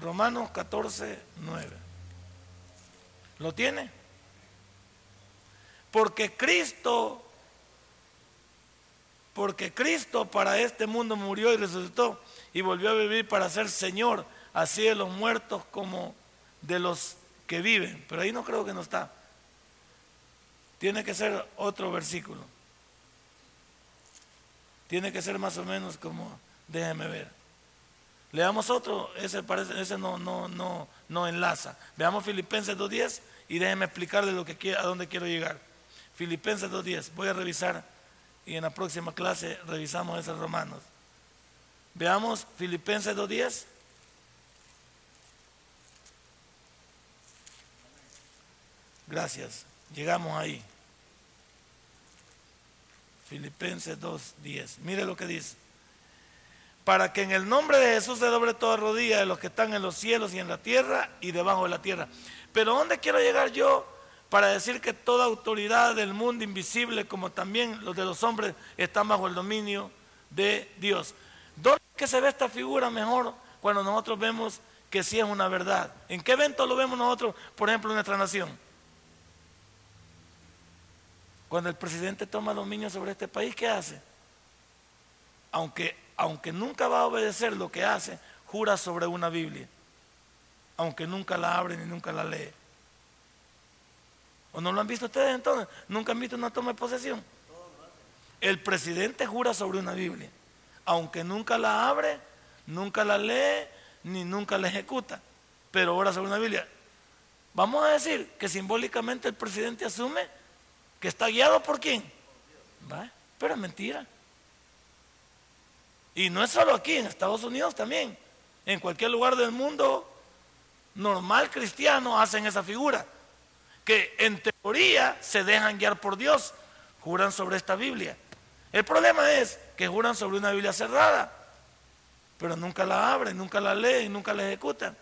Romanos 0.00 0.50
14, 0.50 1.18
9. 1.40 1.76
¿Lo 3.40 3.52
tiene? 3.52 3.97
Porque 5.98 6.30
Cristo, 6.30 7.20
porque 9.34 9.74
Cristo 9.74 10.26
para 10.26 10.60
este 10.60 10.86
mundo 10.86 11.16
murió 11.16 11.52
y 11.52 11.56
resucitó 11.56 12.22
y 12.52 12.60
volvió 12.60 12.90
a 12.90 12.94
vivir 12.94 13.26
para 13.26 13.50
ser 13.50 13.68
Señor, 13.68 14.24
así 14.54 14.82
de 14.82 14.94
los 14.94 15.10
muertos 15.10 15.64
como 15.72 16.14
de 16.62 16.78
los 16.78 17.16
que 17.48 17.62
viven. 17.62 18.04
Pero 18.08 18.22
ahí 18.22 18.30
no 18.30 18.44
creo 18.44 18.64
que 18.64 18.72
no 18.72 18.80
está. 18.80 19.10
Tiene 20.78 21.02
que 21.02 21.14
ser 21.14 21.44
otro 21.56 21.90
versículo. 21.90 22.42
Tiene 24.86 25.12
que 25.12 25.20
ser 25.20 25.36
más 25.40 25.58
o 25.58 25.64
menos 25.64 25.98
como, 25.98 26.38
déjeme 26.68 27.08
ver. 27.08 27.28
Leamos 28.30 28.70
otro, 28.70 29.10
ese, 29.16 29.42
parece, 29.42 29.80
ese 29.80 29.98
no, 29.98 30.16
no, 30.16 30.46
no, 30.46 30.86
no 31.08 31.26
enlaza. 31.26 31.76
Veamos 31.96 32.24
Filipenses 32.24 32.78
2.10 32.78 33.20
y 33.48 33.58
déjenme 33.58 33.86
explicarle 33.86 34.30
lo 34.30 34.44
que, 34.44 34.76
a 34.76 34.82
dónde 34.82 35.08
quiero 35.08 35.26
llegar. 35.26 35.66
Filipenses 36.18 36.68
2.10, 36.68 37.12
voy 37.14 37.28
a 37.28 37.32
revisar 37.32 37.84
y 38.44 38.56
en 38.56 38.62
la 38.62 38.70
próxima 38.70 39.14
clase 39.14 39.56
revisamos 39.68 40.18
esos 40.18 40.36
romanos. 40.36 40.80
Veamos 41.94 42.44
Filipenses 42.56 43.16
2.10. 43.16 43.66
Gracias, 49.06 49.64
llegamos 49.94 50.36
ahí. 50.36 50.60
Filipenses 53.28 54.00
2.10, 54.00 54.78
mire 54.78 55.04
lo 55.04 55.16
que 55.16 55.26
dice 55.28 55.54
para 56.82 57.12
que 57.12 57.20
en 57.20 57.30
el 57.30 57.48
nombre 57.48 57.78
de 57.78 57.94
Jesús 57.94 58.18
se 58.18 58.26
doble 58.26 58.54
toda 58.54 58.78
rodilla 58.78 59.18
de 59.18 59.26
los 59.26 59.38
que 59.38 59.48
están 59.48 59.74
en 59.74 59.82
los 59.82 59.94
cielos 59.94 60.32
y 60.32 60.38
en 60.38 60.48
la 60.48 60.56
tierra 60.56 61.10
y 61.20 61.32
debajo 61.32 61.64
de 61.64 61.68
la 61.68 61.82
tierra. 61.82 62.08
Pero 62.54 62.74
¿dónde 62.74 62.98
quiero 62.98 63.18
llegar 63.18 63.52
yo 63.52 63.86
para 64.30 64.48
decir 64.48 64.80
que 64.80 64.92
toda 64.92 65.24
autoridad 65.24 65.94
del 65.94 66.12
mundo 66.12 66.44
invisible, 66.44 67.06
como 67.06 67.30
también 67.30 67.84
los 67.84 67.96
de 67.96 68.04
los 68.04 68.22
hombres, 68.22 68.54
están 68.76 69.08
bajo 69.08 69.26
el 69.26 69.34
dominio 69.34 69.90
de 70.30 70.70
Dios? 70.78 71.14
¿Dónde 71.56 71.80
se 72.06 72.20
ve 72.20 72.28
esta 72.28 72.48
figura 72.48 72.90
mejor 72.90 73.34
cuando 73.60 73.82
nosotros 73.82 74.18
vemos 74.18 74.60
que 74.90 75.02
sí 75.02 75.18
es 75.18 75.24
una 75.24 75.48
verdad? 75.48 75.92
¿En 76.08 76.20
qué 76.20 76.32
evento 76.32 76.66
lo 76.66 76.76
vemos 76.76 76.98
nosotros, 76.98 77.34
por 77.56 77.68
ejemplo, 77.68 77.90
en 77.90 77.96
nuestra 77.96 78.16
nación? 78.16 78.56
Cuando 81.48 81.70
el 81.70 81.76
presidente 81.76 82.26
toma 82.26 82.52
dominio 82.52 82.90
sobre 82.90 83.12
este 83.12 83.26
país, 83.26 83.54
¿qué 83.54 83.68
hace? 83.68 84.00
Aunque 85.50 86.08
aunque 86.18 86.52
nunca 86.52 86.88
va 86.88 87.00
a 87.00 87.06
obedecer 87.06 87.56
lo 87.56 87.70
que 87.70 87.84
hace, 87.84 88.18
jura 88.46 88.76
sobre 88.76 89.06
una 89.06 89.28
Biblia, 89.28 89.68
aunque 90.76 91.06
nunca 91.06 91.38
la 91.38 91.56
abre 91.56 91.76
ni 91.76 91.84
nunca 91.86 92.10
la 92.10 92.24
lee. 92.24 92.50
¿O 94.52 94.60
no 94.60 94.72
lo 94.72 94.80
han 94.80 94.86
visto 94.86 95.06
ustedes 95.06 95.34
entonces? 95.34 95.68
¿Nunca 95.88 96.12
han 96.12 96.20
visto 96.20 96.36
una 96.36 96.50
toma 96.50 96.72
de 96.72 96.78
posesión? 96.78 97.22
El 98.40 98.60
presidente 98.60 99.26
jura 99.26 99.52
sobre 99.52 99.78
una 99.78 99.92
Biblia, 99.92 100.30
aunque 100.84 101.24
nunca 101.24 101.58
la 101.58 101.88
abre, 101.88 102.18
nunca 102.66 103.04
la 103.04 103.18
lee, 103.18 103.66
ni 104.04 104.24
nunca 104.24 104.58
la 104.58 104.68
ejecuta, 104.68 105.20
pero 105.70 105.94
jura 105.94 106.12
sobre 106.12 106.28
una 106.28 106.38
Biblia. 106.38 106.66
Vamos 107.54 107.84
a 107.84 107.88
decir 107.88 108.30
que 108.38 108.48
simbólicamente 108.48 109.28
el 109.28 109.34
presidente 109.34 109.84
asume 109.84 110.20
que 111.00 111.08
está 111.08 111.26
guiado 111.26 111.62
por 111.62 111.80
quién. 111.80 112.04
¿Va? 112.90 113.10
Pero 113.38 113.54
es 113.54 113.60
mentira. 113.60 114.06
Y 116.14 116.30
no 116.30 116.42
es 116.42 116.50
solo 116.50 116.74
aquí, 116.74 116.96
en 116.96 117.06
Estados 117.06 117.44
Unidos 117.44 117.74
también. 117.74 118.16
En 118.66 118.80
cualquier 118.80 119.10
lugar 119.10 119.36
del 119.36 119.50
mundo 119.50 120.08
normal 120.94 121.50
cristiano 121.50 122.20
hacen 122.20 122.46
esa 122.46 122.62
figura. 122.62 123.06
Que 123.88 124.14
en 124.18 124.38
teoría 124.42 125.16
se 125.22 125.44
dejan 125.44 125.78
guiar 125.78 125.98
por 125.98 126.18
Dios. 126.18 126.52
Juran 127.00 127.32
sobre 127.32 127.56
esta 127.56 127.74
Biblia. 127.74 128.18
El 128.70 128.84
problema 128.84 129.32
es 129.32 129.58
que 129.78 129.88
juran 129.88 130.14
sobre 130.14 130.36
una 130.36 130.50
Biblia 130.50 130.74
cerrada. 130.74 131.32
Pero 132.36 132.54
nunca 132.54 132.84
la 132.84 133.14
abren, 133.14 133.34
nunca 133.34 133.62
la 133.62 133.74
leen, 133.74 134.12
nunca 134.12 134.34
la 134.34 134.46
ejecutan. 134.46 134.94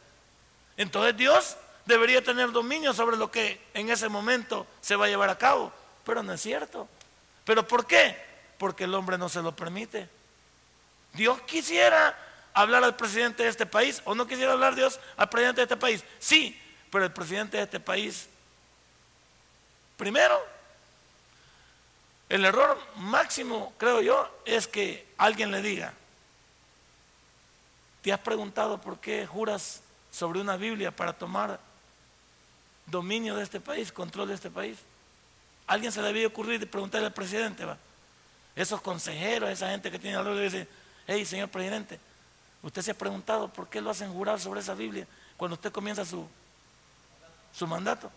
Entonces 0.76 1.16
Dios 1.16 1.56
debería 1.84 2.22
tener 2.22 2.52
dominio 2.52 2.94
sobre 2.94 3.16
lo 3.16 3.28
que 3.28 3.60
en 3.74 3.90
ese 3.90 4.08
momento 4.08 4.68
se 4.80 4.94
va 4.94 5.06
a 5.06 5.08
llevar 5.08 5.30
a 5.30 5.36
cabo. 5.36 5.72
Pero 6.04 6.22
no 6.22 6.32
es 6.32 6.40
cierto. 6.40 6.88
¿Pero 7.44 7.66
por 7.66 7.88
qué? 7.88 8.16
Porque 8.56 8.84
el 8.84 8.94
hombre 8.94 9.18
no 9.18 9.28
se 9.28 9.42
lo 9.42 9.50
permite. 9.56 10.08
Dios 11.12 11.40
quisiera 11.40 12.16
hablar 12.54 12.84
al 12.84 12.94
presidente 12.94 13.42
de 13.42 13.48
este 13.48 13.66
país 13.66 14.00
o 14.04 14.14
no 14.14 14.28
quisiera 14.28 14.52
hablar 14.52 14.76
Dios 14.76 15.00
al 15.16 15.28
presidente 15.28 15.62
de 15.62 15.64
este 15.64 15.76
país. 15.76 16.04
Sí, 16.20 16.56
pero 16.92 17.04
el 17.04 17.12
presidente 17.12 17.56
de 17.56 17.64
este 17.64 17.80
país, 17.80 18.28
primero, 19.96 20.38
el 22.28 22.44
error 22.44 22.78
máximo, 22.96 23.72
creo 23.78 24.02
yo, 24.02 24.28
es 24.44 24.66
que 24.66 25.06
alguien 25.16 25.50
le 25.50 25.62
diga, 25.62 25.92
¿te 28.02 28.12
has 28.12 28.20
preguntado 28.20 28.80
por 28.80 28.98
qué 28.98 29.26
juras 29.26 29.80
sobre 30.10 30.40
una 30.40 30.56
Biblia 30.56 30.90
para 30.90 31.12
tomar 31.12 31.60
dominio 32.86 33.36
de 33.36 33.44
este 33.44 33.60
país, 33.60 33.92
control 33.92 34.28
de 34.28 34.34
este 34.34 34.50
país? 34.50 34.78
Alguien 35.66 35.92
se 35.92 36.02
le 36.02 36.08
había 36.08 36.26
ocurrido 36.26 36.66
preguntarle 36.66 37.06
al 37.06 37.12
presidente, 37.12 37.64
va. 37.64 37.76
Esos 38.54 38.80
consejeros, 38.80 39.50
esa 39.50 39.70
gente 39.70 39.90
que 39.90 39.98
tiene 39.98 40.16
alrededor, 40.16 40.44
dice, 40.44 40.68
hey, 41.06 41.24
señor 41.24 41.48
presidente, 41.48 42.00
usted 42.62 42.82
se 42.82 42.90
ha 42.92 42.94
preguntado 42.94 43.48
por 43.48 43.68
qué 43.68 43.80
lo 43.80 43.90
hacen 43.90 44.12
jurar 44.12 44.40
sobre 44.40 44.60
esa 44.60 44.74
Biblia 44.74 45.06
cuando 45.36 45.54
usted 45.54 45.70
comienza 45.70 46.04
su, 46.04 46.26
su 47.52 47.66
mandato. 47.66 48.10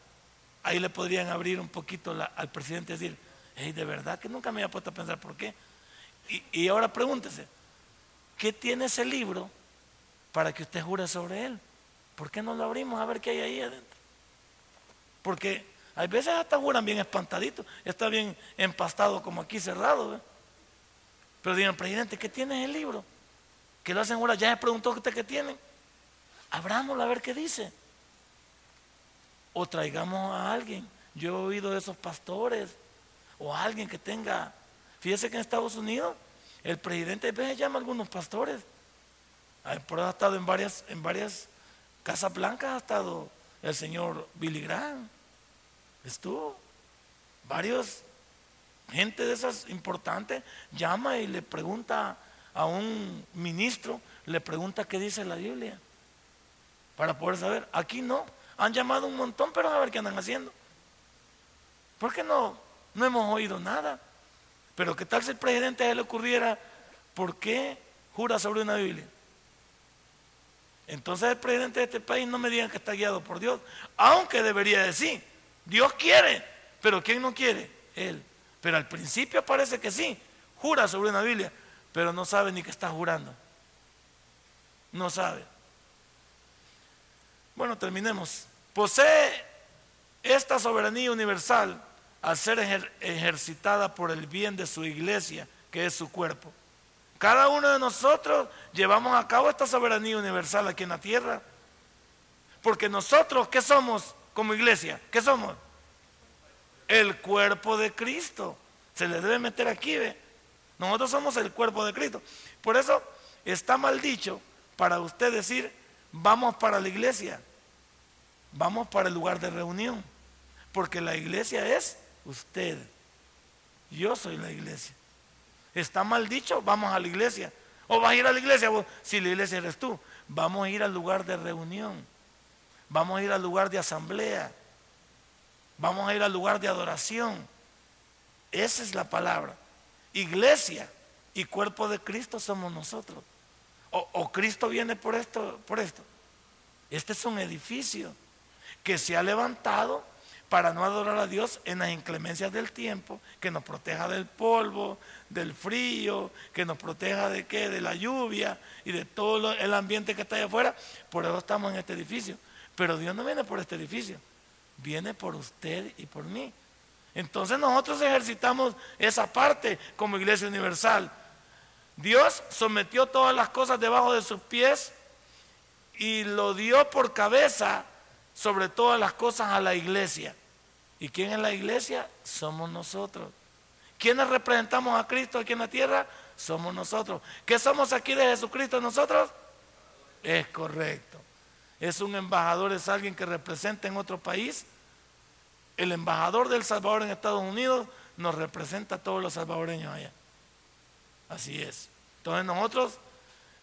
Ahí 0.63 0.80
le 0.80 0.89
podrían 0.89 1.28
abrir 1.28 1.60
un 1.60 1.69
poquito 1.69 2.15
al 2.36 2.52
presidente 2.52 2.93
y 2.93 2.98
decir, 2.98 3.17
hey, 3.56 3.72
de 3.72 3.86
verdad 3.86 4.19
que 4.19 4.30
nunca 4.30 4.52
me 4.52 4.62
había 4.62 4.72
puesto 4.72 4.89
a 4.89 4.93
pensar 4.93 5.19
por 5.19 5.36
qué. 5.36 5.54
Y, 6.52 6.67
ahora 6.67 6.91
pregúntese, 6.91 7.48
¿qué 8.38 8.54
tiene 8.54 8.86
ese 8.86 9.04
libro 9.04 9.50
para 10.32 10.54
que 10.54 10.63
usted 10.63 10.82
jure 10.82 11.08
sobre 11.08 11.45
él? 11.45 11.60
¿Por 12.15 12.30
qué 12.30 12.41
no 12.41 12.54
lo 12.54 12.63
abrimos 12.63 13.00
a 13.00 13.06
ver 13.06 13.19
qué 13.19 13.32
hay 13.32 13.39
ahí 13.39 13.62
adentro? 13.62 13.98
Porque 15.24 15.65
hay 15.95 16.08
veces 16.08 16.34
hasta 16.34 16.58
juran 16.58 16.86
bien 16.86 17.00
espantaditos, 17.00 17.65
está 17.84 18.10
bien 18.10 18.38
empastado 18.58 19.24
como 19.24 19.41
aquí 19.41 19.60
cerrado. 19.60 20.22
Pero 21.41 21.56
digan, 21.56 21.76
presidente, 21.76 22.17
¿qué 22.17 22.30
tiene 22.30 22.63
el 22.65 22.74
libro? 22.74 23.04
Que 23.84 23.93
lo 23.93 24.02
hacen 24.02 24.17
ahora, 24.17 24.36
ya 24.36 24.52
me 24.52 24.58
preguntó 24.58 24.91
usted 24.91 25.13
qué 25.13 25.24
tiene. 25.24 25.56
Abrámoslo 26.52 27.02
a 27.02 27.08
ver 27.08 27.22
qué 27.22 27.34
dice. 27.34 27.72
O 29.54 29.66
traigamos 29.66 30.32
a 30.32 30.52
alguien. 30.52 30.88
Yo 31.16 31.30
he 31.30 31.46
oído 31.48 31.72
de 31.72 31.80
esos 31.80 31.98
pastores. 31.98 32.76
O 33.38 33.56
alguien 33.56 33.88
que 33.88 33.98
tenga. 33.98 34.54
Fíjese 35.00 35.30
que 35.30 35.36
en 35.36 35.42
Estados 35.42 35.76
Unidos 35.76 36.15
el 36.63 36.78
presidente 36.78 37.30
a 37.30 37.32
veces 37.32 37.58
llama 37.58 37.76
a 37.76 37.80
algunos 37.80 38.10
pastores. 38.10 38.62
Por 39.88 40.00
ha 40.00 40.10
estado 40.10 40.36
en 40.36 40.46
varias, 40.46 40.84
en 40.88 41.02
varias 41.02 41.48
casas 42.04 42.34
blancas, 42.34 42.73
ha 42.73 42.78
estado 42.78 43.30
el 43.62 43.76
señor 43.76 44.28
Billy 44.36 44.62
Graham. 44.62 45.08
Estuvo. 46.04 46.58
Varios 47.48 48.04
gente 48.92 49.26
de 49.26 49.34
esas 49.34 49.69
importantes 49.69 50.44
llama 50.71 51.17
y 51.17 51.28
le 51.28 51.42
pregunta 51.42 52.17
a 52.54 52.65
un 52.65 53.26
ministro, 53.34 54.02
le 54.26 54.42
pregunta 54.42 54.86
qué 54.86 55.00
dice 55.00 55.23
la 55.23 55.36
Biblia, 55.36 55.80
para 56.98 57.17
poder 57.17 57.38
saber. 57.38 57.67
Aquí 57.71 58.02
no, 58.02 58.26
han 58.60 58.74
llamado 58.74 59.08
un 59.08 59.16
montón, 59.16 59.52
pero 59.54 59.70
a 59.70 59.80
ver 59.80 59.90
qué 59.90 60.00
andan 60.00 60.20
haciendo. 60.20 60.52
¿Por 61.98 62.14
qué 62.14 62.24
no, 62.24 62.60
no 62.94 63.06
hemos 63.06 63.34
oído 63.34 63.58
nada? 63.60 64.00
Pero 64.76 64.96
qué 64.96 65.06
tal 65.06 65.24
si 65.24 65.32
el 65.32 65.38
presidente 65.38 65.86
a 65.86 65.92
él 65.92 65.98
le 65.98 66.04
ocurriera, 66.04 66.60
¿por 67.14 67.38
qué 67.38 67.78
jura 68.14 68.38
sobre 68.38 68.62
una 68.62 68.76
Biblia? 68.76 69.06
Entonces 70.88 71.30
el 71.30 71.38
presidente 71.38 71.80
de 71.80 71.86
este 71.86 72.00
país 72.02 72.28
no 72.28 72.38
me 72.38 72.50
digan 72.50 72.70
que 72.70 72.78
está 72.78 72.92
guiado 72.92 73.24
por 73.24 73.40
Dios, 73.40 73.62
aunque 73.96 74.44
debería 74.44 74.84
decir, 74.84 75.24
Dios 75.64 75.94
quiere, 75.94 76.44
pero 76.82 77.02
¿quién 77.02 77.22
no 77.22 77.34
quiere? 77.34 77.72
Él. 77.96 78.22
Pero 78.60 78.76
al 78.76 78.90
principio 78.90 79.46
parece 79.46 79.80
que 79.80 79.90
sí, 79.90 80.18
jura 80.58 80.86
sobre 80.88 81.12
una 81.12 81.22
Biblia, 81.22 81.52
pero 81.94 82.12
no 82.12 82.26
sabe 82.26 82.52
ni 82.52 82.62
que 82.62 82.72
está 82.72 82.90
jurando. 82.90 83.34
No 84.92 85.10
sabe. 85.10 85.46
Bueno, 87.56 87.78
terminemos. 87.78 88.48
Posee 88.74 89.46
esta 90.24 90.60
soberanía 90.60 91.12
universal 91.12 91.82
al 92.22 92.38
ser 92.38 92.60
ejercitada 93.00 93.96
por 93.96 94.12
el 94.12 94.28
bien 94.28 94.56
de 94.56 94.67
su 94.67 94.84
iglesia, 94.86 95.48
que 95.72 95.86
es 95.86 95.94
su 95.94 96.12
cuerpo. 96.12 96.52
Cada 97.17 97.50
uno 97.50 97.70
de 97.70 97.80
nosotros 97.80 98.48
llevamos 98.74 99.13
a 99.15 99.28
cabo 99.28 99.50
esta 99.50 99.67
soberanía 99.67 100.17
universal 100.17 100.67
aquí 100.67 100.84
en 100.84 100.90
la 100.90 101.00
tierra. 101.00 101.42
Porque 102.62 102.90
nosotros, 102.90 103.48
¿qué 103.50 103.62
somos 103.62 104.15
como 104.34 104.54
iglesia? 104.54 105.00
¿Qué 105.12 105.22
somos? 105.22 105.56
El 106.88 107.17
cuerpo 107.17 107.78
de 107.78 107.94
Cristo. 107.94 108.58
Se 108.96 109.08
le 109.08 109.22
debe 109.22 109.40
meter 109.40 109.67
aquí, 109.67 109.98
¿ve? 109.98 110.17
Nosotros 110.78 111.12
somos 111.12 111.38
el 111.38 111.52
cuerpo 111.52 111.86
de 111.86 111.94
Cristo. 111.94 112.22
Por 112.62 112.78
eso 112.78 113.02
está 113.46 113.78
mal 113.78 114.00
dicho 114.02 114.42
para 114.78 115.00
usted 115.00 115.32
decir, 115.32 115.72
vamos 116.12 116.56
para 116.56 116.80
la 116.80 116.88
iglesia, 116.88 117.42
vamos 118.52 118.87
para 118.87 119.08
el 119.08 119.13
lugar 119.13 119.39
de 119.39 119.50
reunión. 119.50 120.04
Porque 120.71 121.02
la 121.02 121.15
iglesia 121.15 121.75
es 121.75 121.97
usted. 122.25 122.77
Yo 123.89 124.15
soy 124.15 124.37
la 124.37 124.52
iglesia. 124.52 124.95
Está 125.73 126.04
mal 126.04 126.29
dicho, 126.29 126.62
vamos 126.62 126.93
a 126.93 127.00
la 127.00 127.08
iglesia. 127.08 127.52
O 127.87 128.00
vas 128.00 128.12
a 128.12 128.15
ir 128.15 128.27
a 128.27 128.31
la 128.31 128.39
iglesia, 128.39 128.69
si 129.02 129.19
la 129.19 129.29
iglesia 129.29 129.58
eres 129.58 129.77
tú. 129.77 130.00
Vamos 130.27 130.65
a 130.65 130.69
ir 130.69 130.83
al 130.83 130.93
lugar 130.93 131.25
de 131.25 131.37
reunión. 131.37 132.06
Vamos 132.87 133.19
a 133.19 133.23
ir 133.23 133.31
al 133.31 133.41
lugar 133.41 133.69
de 133.69 133.79
asamblea. 133.79 134.52
Vamos 135.77 136.08
a 136.08 136.13
ir 136.13 136.21
al 136.21 136.31
lugar 136.31 136.60
de 136.60 136.67
adoración. 136.67 137.47
Esa 138.52 138.83
es 138.83 138.93
la 138.93 139.10
palabra. 139.10 139.56
Iglesia 140.13 140.89
y 141.33 141.45
cuerpo 141.45 141.87
de 141.87 142.00
Cristo 142.00 142.39
somos 142.39 142.71
nosotros. 142.71 143.23
O, 143.91 144.08
o, 144.12 144.31
Cristo 144.31 144.69
viene 144.69 144.95
por 144.95 145.15
esto, 145.15 145.60
por 145.65 145.79
esto. 145.79 146.04
Este 146.91 147.13
es 147.13 147.25
un 147.25 147.39
edificio 147.39 148.13
que 148.84 148.98
se 148.98 149.17
ha 149.17 149.23
levantado 149.23 150.04
para 150.50 150.73
no 150.73 150.84
adorar 150.84 151.17
a 151.17 151.27
Dios 151.27 151.62
en 151.63 151.80
las 151.80 151.92
inclemencias 151.92 152.52
del 152.52 152.71
tiempo, 152.71 153.21
que 153.40 153.52
nos 153.52 153.63
proteja 153.63 154.08
del 154.08 154.25
polvo, 154.25 154.98
del 155.30 155.54
frío, 155.54 156.32
que 156.54 156.65
nos 156.65 156.77
proteja 156.77 157.30
de 157.30 157.46
qué, 157.46 157.69
de 157.69 157.82
la 157.82 157.94
lluvia 157.94 158.60
y 158.84 158.92
de 158.92 159.06
todo 159.06 159.54
el 159.54 159.73
ambiente 159.73 160.15
que 160.15 160.23
está 160.23 160.38
allá 160.38 160.46
afuera. 160.46 160.75
Por 161.12 161.23
eso 161.25 161.38
estamos 161.38 161.71
en 161.71 161.80
este 161.80 161.94
edificio. 161.94 162.36
Pero 162.75 162.98
Dios 162.98 163.15
no 163.15 163.23
viene 163.23 163.44
por 163.44 163.60
este 163.60 163.75
edificio, 163.75 164.19
viene 164.77 165.13
por 165.13 165.36
usted 165.36 165.94
y 165.98 166.08
por 166.08 166.23
mí. 166.23 166.52
Entonces 167.13 167.60
nosotros 167.60 168.02
ejercitamos 168.02 168.75
esa 168.98 169.32
parte 169.32 169.77
como 169.96 170.17
iglesia 170.17 170.48
universal. 170.48 171.12
Dios 171.96 172.42
sometió 172.50 173.06
todas 173.06 173.36
las 173.36 173.50
cosas 173.50 173.80
debajo 173.80 174.13
de 174.13 174.21
sus 174.21 174.40
pies 174.42 174.94
y 175.98 176.23
lo 176.23 176.54
dio 176.54 176.90
por 176.90 177.13
cabeza 177.13 177.84
sobre 178.40 178.69
todas 178.69 178.98
las 178.98 179.12
cosas 179.12 179.52
a 179.52 179.60
la 179.60 179.75
iglesia. 179.75 180.33
¿Y 180.98 181.10
quién 181.10 181.33
es 181.33 181.40
la 181.40 181.52
iglesia? 181.52 182.08
Somos 182.23 182.69
nosotros. 182.69 183.29
¿Quiénes 183.98 184.29
representamos 184.29 184.98
a 184.98 185.06
Cristo 185.06 185.40
aquí 185.40 185.52
en 185.52 185.60
la 185.60 185.67
tierra? 185.67 186.08
Somos 186.37 186.73
nosotros. 186.73 187.21
¿Qué 187.46 187.60
somos 187.60 187.92
aquí 187.92 188.15
de 188.15 188.23
Jesucristo 188.23 188.79
nosotros? 188.79 189.29
Es 190.23 190.48
correcto. 190.48 191.19
Es 191.81 192.00
un 192.00 192.15
embajador, 192.15 192.71
es 192.71 192.87
alguien 192.87 193.13
que 193.13 193.25
representa 193.25 193.90
en 193.90 193.98
otro 193.98 194.17
país. 194.17 194.65
El 195.75 195.92
embajador 195.92 196.48
del 196.48 196.63
Salvador 196.63 197.04
en 197.04 197.10
Estados 197.10 197.42
Unidos 197.42 197.87
nos 198.15 198.35
representa 198.35 198.96
a 198.96 199.00
todos 199.00 199.21
los 199.21 199.33
salvadoreños 199.33 199.94
allá. 199.94 200.13
Así 201.27 201.62
es. 201.62 201.90
Entonces 202.19 202.46
nosotros 202.46 203.00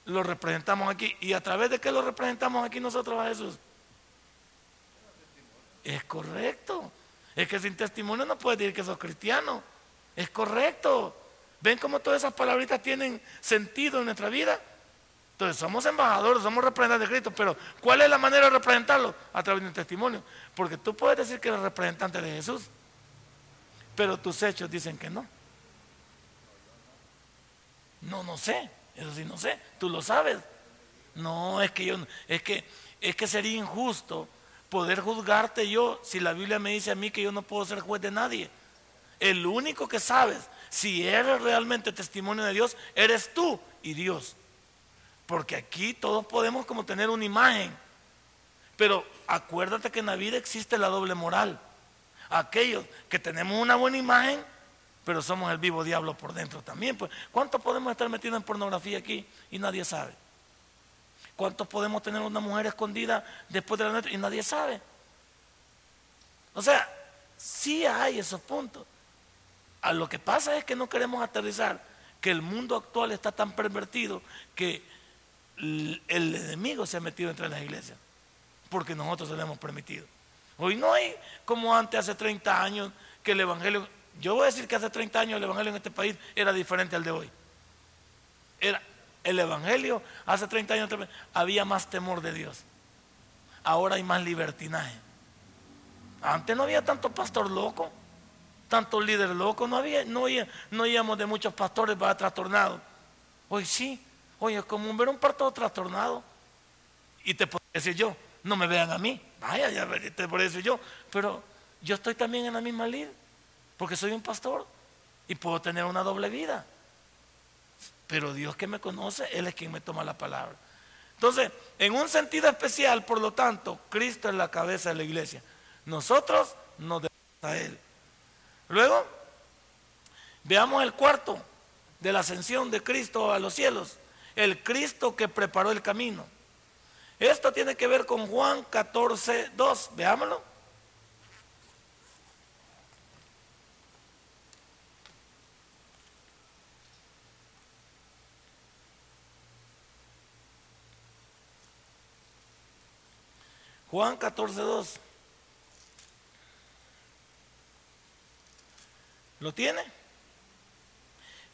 lo 0.05 0.23
representamos 0.23 0.91
aquí. 0.91 1.17
¿Y 1.21 1.33
a 1.33 1.43
través 1.43 1.71
de 1.71 1.79
qué 1.79 1.91
lo 1.91 2.03
representamos 2.03 2.63
aquí 2.63 2.79
nosotros 2.79 3.19
a 3.19 3.29
Jesús? 3.29 3.59
Es 5.87 6.03
correcto. 6.03 6.91
Es 7.37 7.47
que 7.47 7.61
sin 7.61 7.77
testimonio 7.77 8.27
no 8.27 8.37
puedes 8.37 8.59
decir 8.59 8.75
que 8.75 8.83
sos 8.83 8.99
cristiano. 8.99 9.63
Es 10.17 10.29
correcto. 10.31 11.17
¿Ven 11.61 11.79
cómo 11.79 12.01
todas 12.01 12.23
esas 12.23 12.35
palabritas 12.35 12.83
tienen 12.83 13.23
sentido 13.41 14.01
en 14.01 14.07
nuestra 14.07 14.29
vida? 14.29 14.61
Entonces 15.33 15.57
somos 15.57 15.87
embajadores, 15.87 16.43
somos 16.43 16.65
representantes 16.65 17.09
de 17.09 17.15
Cristo, 17.15 17.31
pero 17.31 17.57
¿cuál 17.81 18.03
es 18.03 18.11
la 18.11 18.19
manera 18.19 18.47
de 18.47 18.51
representarlo? 18.51 19.15
A 19.33 19.45
través 19.45 19.63
de 19.63 19.69
un 19.69 19.75
testimonio. 19.75 20.25
Porque 20.57 20.77
tú 20.77 20.97
puedes 20.97 21.19
decir 21.19 21.39
que 21.39 21.49
eres 21.49 21.61
representante 21.61 22.21
de 22.21 22.33
Jesús, 22.33 22.63
pero 23.95 24.19
tus 24.19 24.43
hechos 24.43 24.69
dicen 24.69 24.99
que 24.99 25.09
no. 25.09 25.25
No, 28.01 28.25
no 28.25 28.37
sé, 28.37 28.71
eso 28.97 29.15
sí 29.15 29.25
no 29.25 29.39
sé, 29.39 29.61
tú 29.79 29.89
lo 29.89 30.03
sabes. 30.03 30.39
No, 31.15 31.63
es 31.63 31.71
que 31.71 31.85
yo, 31.85 31.97
es 32.27 32.43
que, 32.43 32.65
es 33.01 33.15
que 33.15 33.27
sería 33.29 33.57
injusto 33.57 34.29
poder 34.69 35.01
juzgarte 35.01 35.69
yo 35.69 36.01
si 36.03 36.21
la 36.21 36.33
Biblia 36.33 36.59
me 36.59 36.71
dice 36.71 36.91
a 36.91 36.95
mí 36.95 37.11
que 37.11 37.23
yo 37.23 37.33
no 37.33 37.43
puedo 37.43 37.65
ser 37.65 37.81
juez 37.81 38.03
de 38.03 38.11
nadie. 38.11 38.51
El 39.21 39.47
único 39.47 39.89
que 39.89 40.01
sabes 40.01 40.49
si 40.69 41.07
eres 41.07 41.41
realmente 41.41 41.93
testimonio 41.93 42.45
de 42.45 42.53
Dios, 42.53 42.77
eres 42.95 43.33
tú 43.33 43.59
y 43.83 43.95
Dios. 43.95 44.37
Porque 45.27 45.57
aquí 45.57 45.95
todos 45.95 46.27
podemos 46.27 46.67
como 46.67 46.85
tener 46.85 47.09
una 47.11 47.25
imagen. 47.25 47.75
Pero 48.77 49.07
acuérdate 49.27 49.91
que 49.91 50.01
en 50.01 50.07
la 50.07 50.17
vida 50.17 50.37
existe 50.37 50.79
la 50.79 50.89
doble 50.89 51.15
moral. 51.15 51.59
Aquellos 52.29 52.85
que 53.09 53.19
tenemos 53.19 53.61
una 53.61 53.77
buena 53.77 53.97
imagen, 53.97 54.45
pero 55.05 55.23
somos 55.23 55.51
el 55.51 55.59
vivo 55.59 55.85
diablo 55.85 56.17
por 56.17 56.35
dentro 56.35 56.63
también. 56.63 56.97
Pues, 56.99 57.11
¿Cuántos 57.33 57.61
podemos 57.63 57.91
estar 57.91 58.09
metidos 58.09 58.37
en 58.37 58.43
pornografía 58.43 58.99
aquí 58.99 59.27
y 59.51 59.59
nadie 59.59 59.85
sabe? 59.85 60.13
¿Cuántos 61.37 61.69
podemos 61.69 62.03
tener 62.03 62.23
una 62.23 62.41
mujer 62.41 62.67
escondida 62.67 63.25
después 63.49 63.79
de 63.79 63.85
la 63.85 63.93
noche 63.93 64.11
y 64.11 64.17
nadie 64.17 64.43
sabe? 64.43 64.81
O 66.55 66.63
sea, 66.63 66.89
sí 67.37 67.85
hay 67.85 68.19
esos 68.19 68.41
puntos. 68.41 68.87
A 69.83 69.93
lo 69.93 70.09
que 70.09 70.19
pasa 70.19 70.57
es 70.57 70.65
que 70.65 70.75
no 70.75 70.89
queremos 70.89 71.23
aterrizar 71.23 71.81
que 72.21 72.31
el 72.31 72.41
mundo 72.41 72.75
actual 72.75 73.13
está 73.13 73.31
tan 73.31 73.53
pervertido 73.53 74.23
que 74.55 74.83
el 75.59 76.01
enemigo 76.09 76.87
se 76.87 76.97
ha 76.97 77.01
metido 77.01 77.31
entre 77.31 77.49
las 77.49 77.63
iglesias, 77.63 77.97
porque 78.69 78.95
nosotros 78.95 79.29
se 79.29 79.37
lo 79.37 79.43
hemos 79.43 79.59
permitido. 79.59 80.07
Hoy 80.59 80.77
no 80.77 80.93
hay 80.93 81.15
como 81.45 81.75
antes, 81.75 82.01
hace 82.01 82.15
30 82.15 82.63
años, 82.63 82.93
que 83.23 83.33
el 83.33 83.41
Evangelio, 83.41 83.87
yo 84.21 84.35
voy 84.35 84.45
a 84.45 84.47
decir 84.47 84.67
que 84.67 84.77
hace 84.77 84.89
30 84.89 85.21
años 85.21 85.37
el 85.37 85.45
Evangelio 85.45 85.71
en 85.71 85.77
este 85.77 85.91
país 85.91 86.17
era 86.35 86.53
diferente 86.53 86.97
al 86.97 87.05
de 87.05 87.11
hoy. 87.11 87.31
Era, 88.61 88.81
el 89.27 89.39
Evangelio, 89.41 90.03
hace 90.25 90.47
30 90.47 90.75
años 90.75 90.91
había 91.35 91.65
más 91.65 91.91
temor 91.91 92.21
de 92.21 92.33
Dios. 92.33 92.63
Ahora 93.65 93.97
hay 93.97 94.05
más 94.05 94.23
libertinaje. 94.23 94.95
Antes 96.23 96.57
no 96.57 96.63
había 96.63 96.85
tanto 96.85 97.11
pastor 97.11 97.51
loco, 97.51 97.91
tanto 98.69 99.01
líder 99.01 99.31
loco, 99.31 99.67
no 99.67 99.77
había, 99.77 100.05
no, 100.05 100.27
no 100.71 100.83
oíamos 100.85 101.19
de 101.19 101.27
muchos 101.27 101.53
pastores 101.53 101.97
para 101.97 102.17
trastornados. 102.17 102.81
Hoy 103.49 103.65
sí, 103.65 104.01
hoy 104.39 104.55
es 104.55 104.65
común 104.65 104.97
ver 104.97 105.09
un 105.09 105.19
pastor 105.19 105.53
trastornado. 105.53 106.23
Y 107.25 107.35
te 107.35 107.49
puedo 107.49 107.65
decir 107.73 107.95
yo, 107.97 108.17
no 108.45 108.55
me 108.55 108.69
vean 108.69 108.93
a 108.93 108.99
mí, 108.99 109.21
vaya, 109.41 109.71
ya 109.71 109.89
te 110.15 110.29
puedo 110.29 110.45
decir 110.45 110.63
yo, 110.63 110.79
pero 111.11 111.43
yo 111.83 111.97
estoy 111.97 112.15
también 112.15 112.47
en 112.47 112.55
la 112.55 112.61
misma 112.61 112.87
lid, 112.87 113.09
porque 113.77 113.97
soy 113.97 114.13
un 114.13 114.23
pastor 114.23 114.65
y 115.27 115.35
puedo 115.35 115.61
tener 115.61 115.85
una 115.85 116.05
doble 116.05 116.29
vida. 116.29 116.65
Pero 118.07 118.33
Dios 118.33 118.57
que 118.57 118.67
me 118.67 118.81
conoce, 118.81 119.27
Él 119.33 119.47
es 119.47 119.55
quien 119.55 119.73
me 119.73 119.81
toma 119.81 120.05
la 120.05 120.17
palabra. 120.17 120.55
Entonces, 121.15 121.51
en 121.79 121.95
un 121.95 122.09
sentido 122.09 122.49
especial, 122.49 123.05
por 123.05 123.21
lo 123.21 123.33
tanto, 123.33 123.81
Cristo 123.89 124.29
es 124.29 124.35
la 124.35 124.51
cabeza 124.51 124.91
de 124.91 124.97
la 124.97 125.03
iglesia. 125.03 125.43
Nosotros 125.87 126.55
nos 126.79 127.03
debemos 127.03 127.43
a 127.43 127.57
Él. 127.57 127.79
Luego, 128.69 129.07
veamos 130.45 130.83
el 130.83 130.93
cuarto 130.93 131.39
de 132.01 132.13
la 132.13 132.21
ascensión 132.21 132.71
de 132.71 132.83
Cristo 132.83 133.33
a 133.33 133.39
los 133.39 133.55
cielos. 133.55 133.97
El 134.35 134.63
Cristo 134.63 135.17
que 135.17 135.29
preparó 135.29 135.71
el 135.71 135.81
camino. 135.81 136.27
Esto 137.19 137.53
tiene 137.53 137.77
que 137.77 137.87
ver 137.87 138.05
con 138.05 138.27
Juan 138.27 138.65
14, 138.69 139.53
2. 139.57 139.91
Veámoslo. 139.95 140.43
Juan 153.97 154.19
14, 154.19 154.61
2. 154.61 155.01
¿Lo 159.41 159.55
tiene? 159.55 159.81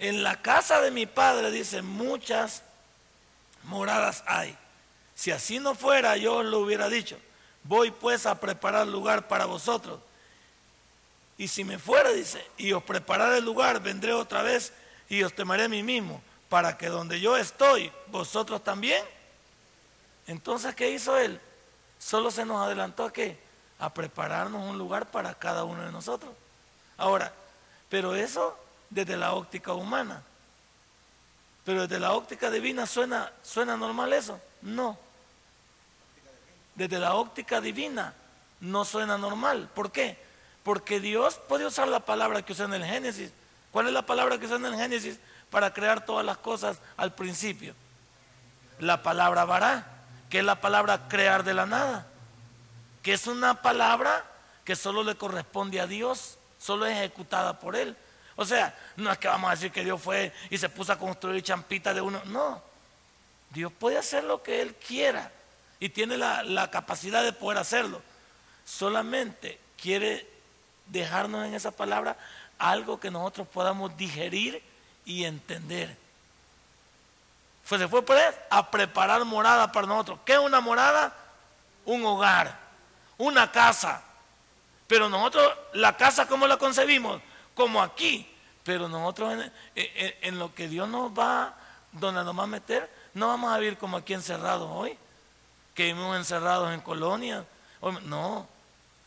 En 0.00 0.24
la 0.24 0.42
casa 0.42 0.80
de 0.80 0.90
mi 0.90 1.06
padre, 1.06 1.52
dice, 1.52 1.82
muchas 1.82 2.64
moradas 3.62 4.24
hay. 4.26 4.58
Si 5.14 5.30
así 5.30 5.60
no 5.60 5.76
fuera, 5.76 6.16
yo 6.16 6.42
lo 6.42 6.58
hubiera 6.58 6.88
dicho. 6.88 7.16
Voy 7.62 7.92
pues 7.92 8.26
a 8.26 8.40
preparar 8.40 8.88
lugar 8.88 9.28
para 9.28 9.44
vosotros. 9.44 10.00
Y 11.38 11.46
si 11.46 11.62
me 11.62 11.78
fuera, 11.78 12.10
dice, 12.10 12.44
y 12.58 12.72
os 12.72 12.82
prepararé 12.82 13.38
el 13.38 13.44
lugar, 13.44 13.80
vendré 13.80 14.14
otra 14.14 14.42
vez 14.42 14.72
y 15.08 15.22
os 15.22 15.32
temeré 15.32 15.66
a 15.66 15.68
mí 15.68 15.84
mismo, 15.84 16.20
para 16.48 16.76
que 16.76 16.88
donde 16.88 17.20
yo 17.20 17.36
estoy, 17.36 17.92
vosotros 18.08 18.64
también 18.64 19.04
Entonces, 20.26 20.74
¿qué 20.74 20.90
hizo 20.90 21.16
él? 21.16 21.40
Solo 22.04 22.30
se 22.30 22.44
nos 22.44 22.60
adelantó 22.60 23.04
a 23.04 23.12
qué? 23.12 23.38
A 23.78 23.94
prepararnos 23.94 24.68
un 24.68 24.76
lugar 24.76 25.10
para 25.10 25.34
cada 25.34 25.64
uno 25.64 25.82
de 25.84 25.92
nosotros. 25.92 26.32
Ahora, 26.98 27.32
pero 27.88 28.14
eso 28.14 28.58
desde 28.90 29.16
la 29.16 29.32
óptica 29.34 29.72
humana. 29.72 30.22
Pero 31.64 31.82
desde 31.82 32.00
la 32.00 32.12
óptica 32.12 32.50
divina 32.50 32.86
suena, 32.86 33.30
suena 33.42 33.76
normal 33.76 34.12
eso. 34.12 34.40
No. 34.62 34.98
Desde 36.74 36.98
la 36.98 37.14
óptica 37.14 37.60
divina 37.60 38.14
no 38.60 38.84
suena 38.84 39.16
normal. 39.16 39.70
¿Por 39.72 39.92
qué? 39.92 40.18
Porque 40.64 41.00
Dios 41.00 41.40
puede 41.48 41.66
usar 41.66 41.88
la 41.88 42.00
palabra 42.00 42.42
que 42.42 42.52
usa 42.52 42.64
en 42.64 42.74
el 42.74 42.84
Génesis. 42.84 43.30
¿Cuál 43.70 43.86
es 43.86 43.92
la 43.92 44.04
palabra 44.04 44.38
que 44.38 44.46
usa 44.46 44.56
en 44.56 44.66
el 44.66 44.76
Génesis 44.76 45.18
para 45.50 45.72
crear 45.72 46.04
todas 46.04 46.26
las 46.26 46.36
cosas 46.38 46.78
al 46.96 47.14
principio? 47.14 47.74
La 48.80 49.02
palabra 49.02 49.44
vará, 49.44 49.91
que 50.32 50.38
es 50.38 50.44
la 50.46 50.62
palabra 50.62 51.08
crear 51.08 51.44
de 51.44 51.52
la 51.52 51.66
nada, 51.66 52.06
que 53.02 53.12
es 53.12 53.26
una 53.26 53.60
palabra 53.60 54.24
que 54.64 54.74
solo 54.74 55.04
le 55.04 55.14
corresponde 55.14 55.78
a 55.78 55.86
Dios, 55.86 56.38
solo 56.58 56.86
es 56.86 56.96
ejecutada 56.96 57.60
por 57.60 57.76
Él. 57.76 57.94
O 58.36 58.46
sea, 58.46 58.74
no 58.96 59.12
es 59.12 59.18
que 59.18 59.28
vamos 59.28 59.48
a 59.48 59.54
decir 59.56 59.70
que 59.70 59.84
Dios 59.84 60.00
fue 60.00 60.32
y 60.48 60.56
se 60.56 60.70
puso 60.70 60.90
a 60.90 60.98
construir 60.98 61.42
champitas 61.42 61.94
de 61.94 62.00
uno. 62.00 62.22
No, 62.24 62.62
Dios 63.50 63.70
puede 63.78 63.98
hacer 63.98 64.24
lo 64.24 64.42
que 64.42 64.62
Él 64.62 64.74
quiera 64.74 65.30
y 65.78 65.90
tiene 65.90 66.16
la, 66.16 66.42
la 66.42 66.70
capacidad 66.70 67.22
de 67.22 67.34
poder 67.34 67.58
hacerlo. 67.58 68.00
Solamente 68.64 69.60
quiere 69.76 70.26
dejarnos 70.86 71.46
en 71.46 71.52
esa 71.52 71.72
palabra 71.72 72.16
algo 72.58 72.98
que 72.98 73.10
nosotros 73.10 73.48
podamos 73.48 73.94
digerir 73.98 74.62
y 75.04 75.24
entender. 75.24 75.94
Pues 77.68 77.80
se 77.80 77.88
fue 77.88 78.04
pues 78.04 78.22
a 78.50 78.70
preparar 78.70 79.24
morada 79.24 79.72
para 79.72 79.86
nosotros. 79.86 80.18
¿Qué 80.24 80.34
es 80.34 80.38
una 80.38 80.60
morada? 80.60 81.14
Un 81.84 82.04
hogar, 82.04 82.58
una 83.16 83.50
casa. 83.50 84.02
Pero 84.86 85.08
nosotros, 85.08 85.50
la 85.72 85.96
casa, 85.96 86.28
¿cómo 86.28 86.46
la 86.46 86.58
concebimos? 86.58 87.22
Como 87.54 87.80
aquí. 87.80 88.28
Pero 88.62 88.88
nosotros 88.88 89.50
en, 89.74 90.38
lo 90.38 90.54
que 90.54 90.68
Dios 90.68 90.88
nos 90.88 91.12
va, 91.12 91.54
donde 91.92 92.22
nos 92.24 92.38
va 92.38 92.42
a 92.42 92.46
meter, 92.46 92.90
no 93.14 93.28
vamos 93.28 93.52
a 93.52 93.58
vivir 93.58 93.78
como 93.78 93.96
aquí 93.96 94.12
encerrados 94.12 94.68
hoy. 94.70 94.98
Que 95.74 95.84
vivimos 95.84 96.16
encerrados 96.16 96.72
en 96.74 96.80
colonias. 96.80 97.44
No, 98.02 98.46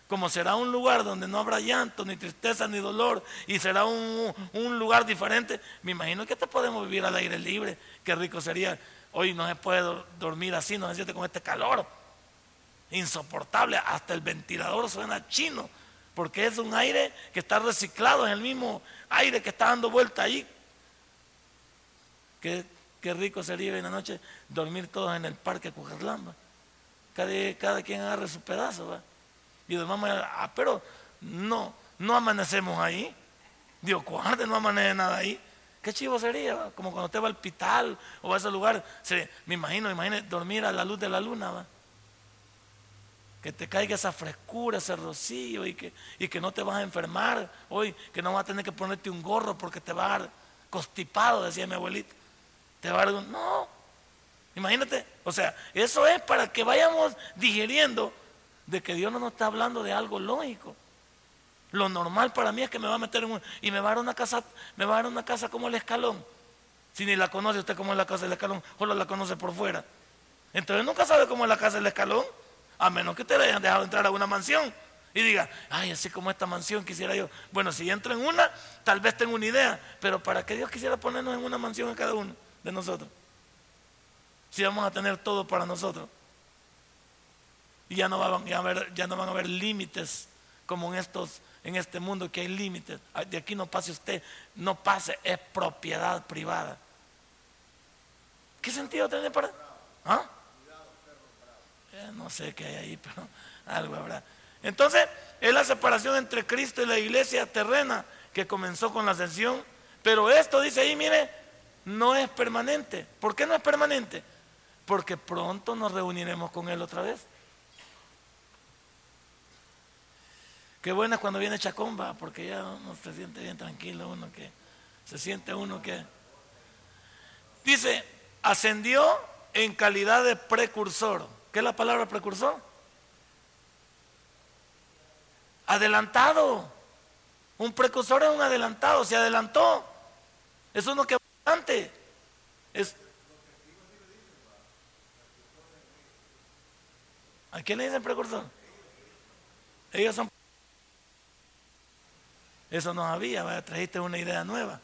como 0.08 0.30
será 0.30 0.56
un 0.56 0.72
lugar 0.72 1.04
donde 1.04 1.28
no 1.28 1.40
habrá 1.40 1.60
llanto, 1.60 2.06
ni 2.06 2.16
tristeza, 2.16 2.68
ni 2.68 2.78
dolor, 2.78 3.24
y 3.48 3.58
será 3.60 3.86
un, 3.86 4.34
lugar 4.78 5.06
diferente, 5.06 5.60
me 5.82 5.92
imagino 5.92 6.26
que 6.26 6.36
te 6.36 6.46
podemos 6.46 6.86
vivir 6.86 7.04
al 7.06 7.16
aire 7.16 7.40
libre, 7.40 7.78
qué 8.04 8.14
rico 8.16 8.40
sería. 8.40 8.78
Hoy 9.14 9.34
no 9.34 9.48
se 9.48 9.56
puede 9.56 10.04
dormir 10.20 10.54
así, 10.54 10.78
no 10.78 10.88
se 10.90 10.96
siente 10.96 11.14
con 11.14 11.26
este 11.26 11.42
calor, 11.42 11.88
insoportable, 12.92 13.78
hasta 13.78 14.14
el 14.14 14.22
ventilador 14.22 14.90
suena 14.90 15.28
chino, 15.28 15.70
porque 16.14 16.46
es 16.46 16.58
un 16.60 16.74
aire 16.76 17.12
que 17.34 17.40
está 17.40 17.60
reciclado, 17.60 18.28
es 18.28 18.34
el 18.34 18.42
mismo 18.42 18.82
aire 19.10 19.42
que 19.42 19.50
está 19.50 19.68
dando 19.68 19.90
vuelta 19.90 20.24
ahí. 20.24 20.48
Qué, 22.42 22.64
rico 23.02 23.44
sería 23.44 23.78
en 23.78 23.84
la 23.84 23.90
noche 23.92 24.20
dormir 24.50 24.88
todos 24.88 25.16
en 25.16 25.26
el 25.26 25.36
parque 25.36 25.72
Cujerlamba. 25.72 26.34
Cada, 27.16 27.32
cada 27.56 27.84
quien 27.84 28.02
agarre 28.02 28.28
su 28.28 28.42
pedazo, 28.42 28.88
¿va? 28.88 29.02
Y 29.68 29.76
demás 29.76 30.00
ah, 30.24 30.52
pero 30.56 30.82
no, 31.22 31.74
no 32.00 32.16
amanecemos 32.16 32.80
ahí. 32.80 33.14
Dios 33.82 34.04
guarde, 34.04 34.48
no 34.48 34.56
amanece 34.56 34.94
nada 34.94 35.18
ahí. 35.18 35.40
Qué 35.82 35.94
chivo 35.94 36.18
sería, 36.18 36.72
como 36.76 36.92
cuando 36.92 37.06
usted 37.06 37.22
va 37.22 37.28
al 37.28 37.36
hospital 37.36 37.98
o 38.24 38.34
a 38.34 38.38
ese 38.38 38.50
lugar, 38.50 38.84
se, 39.04 39.30
me 39.46 39.54
imagino, 39.54 39.88
me 39.88 39.94
imagino 39.94 40.20
dormir 40.24 40.66
a 40.66 40.72
la 40.72 40.84
luz 40.84 41.00
de 41.00 41.10
la 41.10 41.20
luna, 41.20 41.52
¿va? 41.52 41.66
que 43.46 43.54
te 43.54 43.70
caiga 43.70 43.94
esa 43.94 44.12
frescura, 44.12 44.80
ese 44.80 44.96
rocío 44.96 45.68
y 45.68 45.76
que, 45.76 45.94
y 46.18 46.28
que 46.28 46.42
no 46.42 46.52
te 46.52 46.64
vas 46.64 46.78
a 46.78 46.82
enfermar 46.82 47.48
hoy, 47.70 47.94
que 48.12 48.24
no 48.24 48.34
vas 48.34 48.42
a 48.42 48.46
tener 48.48 48.66
que 48.66 48.72
ponerte 48.72 49.12
un 49.12 49.22
gorro 49.22 49.56
porque 49.56 49.80
te 49.80 49.94
va 49.94 50.08
a 50.08 50.20
dar 50.20 50.30
constipado, 50.72 51.44
decía 51.44 51.68
mi 51.68 51.76
abuelito. 51.76 52.12
Te 52.82 52.90
va 52.90 53.04
a 53.04 53.06
dar 53.06 53.24
No, 53.24 53.68
imagínate, 54.56 55.06
o 55.24 55.32
sea, 55.32 55.56
eso 55.76 56.08
es 56.08 56.20
para 56.24 56.52
que 56.52 56.64
vayamos 56.64 57.16
digiriendo 57.36 58.12
de 58.68 58.82
que 58.82 58.96
Dios 58.96 59.12
no 59.12 59.20
nos 59.20 59.32
está 59.32 59.48
hablando 59.48 59.84
de 59.84 59.94
algo 59.94 60.20
lógico. 60.20 60.76
Lo 61.72 61.90
normal 61.90 62.34
para 62.34 62.52
mí 62.52 62.64
es 62.64 62.70
que 62.70 62.80
me 62.80 62.88
va 62.88 62.96
a 62.96 63.00
meter 63.00 63.24
en 63.24 63.32
un, 63.32 63.42
y 63.62 63.72
me 63.72 63.80
va 63.80 63.90
a 63.90 63.96
dar 63.96 64.04
una 64.04 64.14
casa, 64.14 64.44
me 64.76 64.86
va 64.86 64.94
a 64.94 65.04
dar 65.04 65.12
una 65.12 65.26
casa 65.26 65.50
como 65.50 65.68
el 65.68 65.76
escalón. 65.76 66.24
Si 66.94 67.06
ni 67.06 67.16
la 67.16 67.30
conoce 67.30 67.60
usted 67.60 67.76
como 67.76 67.92
es 67.92 67.98
la 67.98 68.06
casa 68.06 68.24
del 68.24 68.34
escalón, 68.34 68.64
solo 68.80 68.94
la 68.94 69.06
conoce 69.06 69.36
por 69.36 69.54
fuera. 69.54 69.84
Entonces 70.54 70.86
nunca 70.86 71.06
sabe 71.06 71.28
cómo 71.28 71.44
es 71.44 71.50
la 71.50 71.58
casa 71.58 71.78
del 71.78 71.88
escalón, 71.88 72.24
a 72.78 72.90
menos 72.90 73.16
que 73.16 73.24
usted 73.24 73.38
le 73.38 73.46
hayan 73.46 73.62
dejado 73.62 73.84
entrar 73.84 74.06
a 74.06 74.12
una 74.12 74.26
mansión 74.26 74.74
y 75.14 75.22
diga, 75.22 75.50
ay, 75.70 75.92
así 75.92 76.10
como 76.10 76.30
esta 76.30 76.46
mansión 76.46 76.84
quisiera 76.84 77.16
yo. 77.16 77.30
Bueno, 77.52 77.72
si 77.72 77.90
entro 77.90 78.14
en 78.14 78.26
una, 78.26 78.52
tal 78.84 79.00
vez 79.00 79.16
tengo 79.18 79.36
una 79.36 79.46
idea, 79.46 79.80
pero 80.02 80.22
¿para 80.22 80.46
qué 80.46 80.56
Dios 80.58 80.70
quisiera 80.70 80.98
ponernos 80.98 81.34
en 81.34 81.44
una 81.44 81.58
mansión 81.58 81.90
en 81.90 81.96
cada 81.96 82.14
uno 82.14 82.34
de 82.64 82.72
nosotros? 82.72 83.10
Si 84.50 84.62
vamos 84.64 84.86
a 84.86 84.92
tener 84.92 85.18
todo 85.18 85.48
para 85.48 85.66
nosotros. 85.66 86.10
Y 87.90 87.96
ya 87.96 88.10
no 88.10 88.18
van 88.18 88.52
a 88.52 88.58
haber, 88.58 88.94
ya 88.94 89.08
no 89.08 89.16
van 89.16 89.30
a 89.30 89.32
haber 89.32 89.48
límites 89.48 90.28
como 90.66 90.94
en 90.94 91.00
estos 91.00 91.42
en 91.66 91.76
este 91.76 92.00
mundo 92.00 92.32
que 92.32 92.42
hay 92.42 92.48
límites. 92.48 93.00
De 93.28 93.38
aquí 93.38 93.56
no 93.56 93.66
pase 93.66 93.92
usted, 93.92 94.22
no 94.56 94.76
pase, 94.76 95.18
es 95.24 95.40
propiedad 95.40 96.24
privada. 96.26 96.78
¿Qué 98.62 98.72
sentido 98.72 99.10
tiene 99.10 99.32
para? 99.32 99.52
¿Ah? 100.06 100.24
Eh, 101.92 102.12
no 102.14 102.30
sé 102.30 102.54
qué 102.54 102.66
hay 102.66 102.76
ahí, 102.76 102.98
pero 103.04 103.28
algo 103.66 103.96
habrá. 103.96 104.24
Entonces, 104.62 105.08
es 105.42 105.54
la 105.54 105.64
separación 105.64 106.16
entre 106.16 106.46
Cristo 106.46 106.84
y 106.84 106.86
la 106.86 107.00
iglesia 107.00 107.52
terrena 107.52 108.06
que 108.32 108.46
comenzó 108.46 108.94
con 108.94 109.06
la 109.06 109.14
ascensión. 109.14 109.64
Pero 110.04 110.30
esto 110.30 110.62
dice 110.62 110.82
ahí, 110.82 110.96
mire, 110.96 111.30
no 111.86 112.16
es 112.16 112.30
permanente. 112.30 113.08
¿Por 113.20 113.36
qué 113.36 113.48
no 113.48 113.56
es 113.56 113.62
permanente? 113.62 114.24
Porque 114.86 115.18
pronto 115.18 115.76
nos 115.76 115.92
reuniremos 115.94 116.52
con 116.52 116.70
Él 116.70 116.82
otra 116.82 117.02
vez. 117.02 117.26
Qué 120.86 120.92
bueno 120.92 121.16
es 121.16 121.20
cuando 121.20 121.40
viene 121.40 121.58
Chacomba, 121.58 122.14
porque 122.14 122.46
ya 122.46 122.62
no 122.62 122.96
se 123.04 123.12
siente 123.12 123.40
bien 123.42 123.58
tranquilo 123.58 124.08
uno 124.08 124.32
que 124.32 124.52
se 125.04 125.18
siente 125.18 125.52
uno 125.52 125.82
que 125.82 126.06
dice, 127.64 128.06
ascendió 128.44 129.04
en 129.56 129.74
calidad 129.74 130.24
de 130.24 130.36
precursor. 130.36 131.28
¿Qué 131.52 131.58
es 131.58 131.66
la 131.66 131.76
palabra 131.76 132.08
precursor? 132.08 132.62
Adelantado. 135.66 136.72
Un 137.58 137.74
precursor 137.74 138.22
es 138.22 138.30
un 138.30 138.44
adelantado, 138.44 139.04
se 139.06 139.16
adelantó. 139.16 139.84
Es 140.72 140.86
uno 140.86 141.08
que 141.08 141.16
va 141.16 141.54
antes. 141.54 141.90
Es, 142.76 142.96
¿A 147.50 147.64
quién 147.64 147.80
le 147.80 147.86
dicen 147.86 148.04
precursor? 148.04 148.44
Ellos 149.92 150.14
son 150.14 150.35
eso 152.72 152.94
no 152.94 153.06
había, 153.06 153.64
trajiste 153.64 154.00
una 154.00 154.18
idea 154.18 154.44
nueva. 154.44 154.80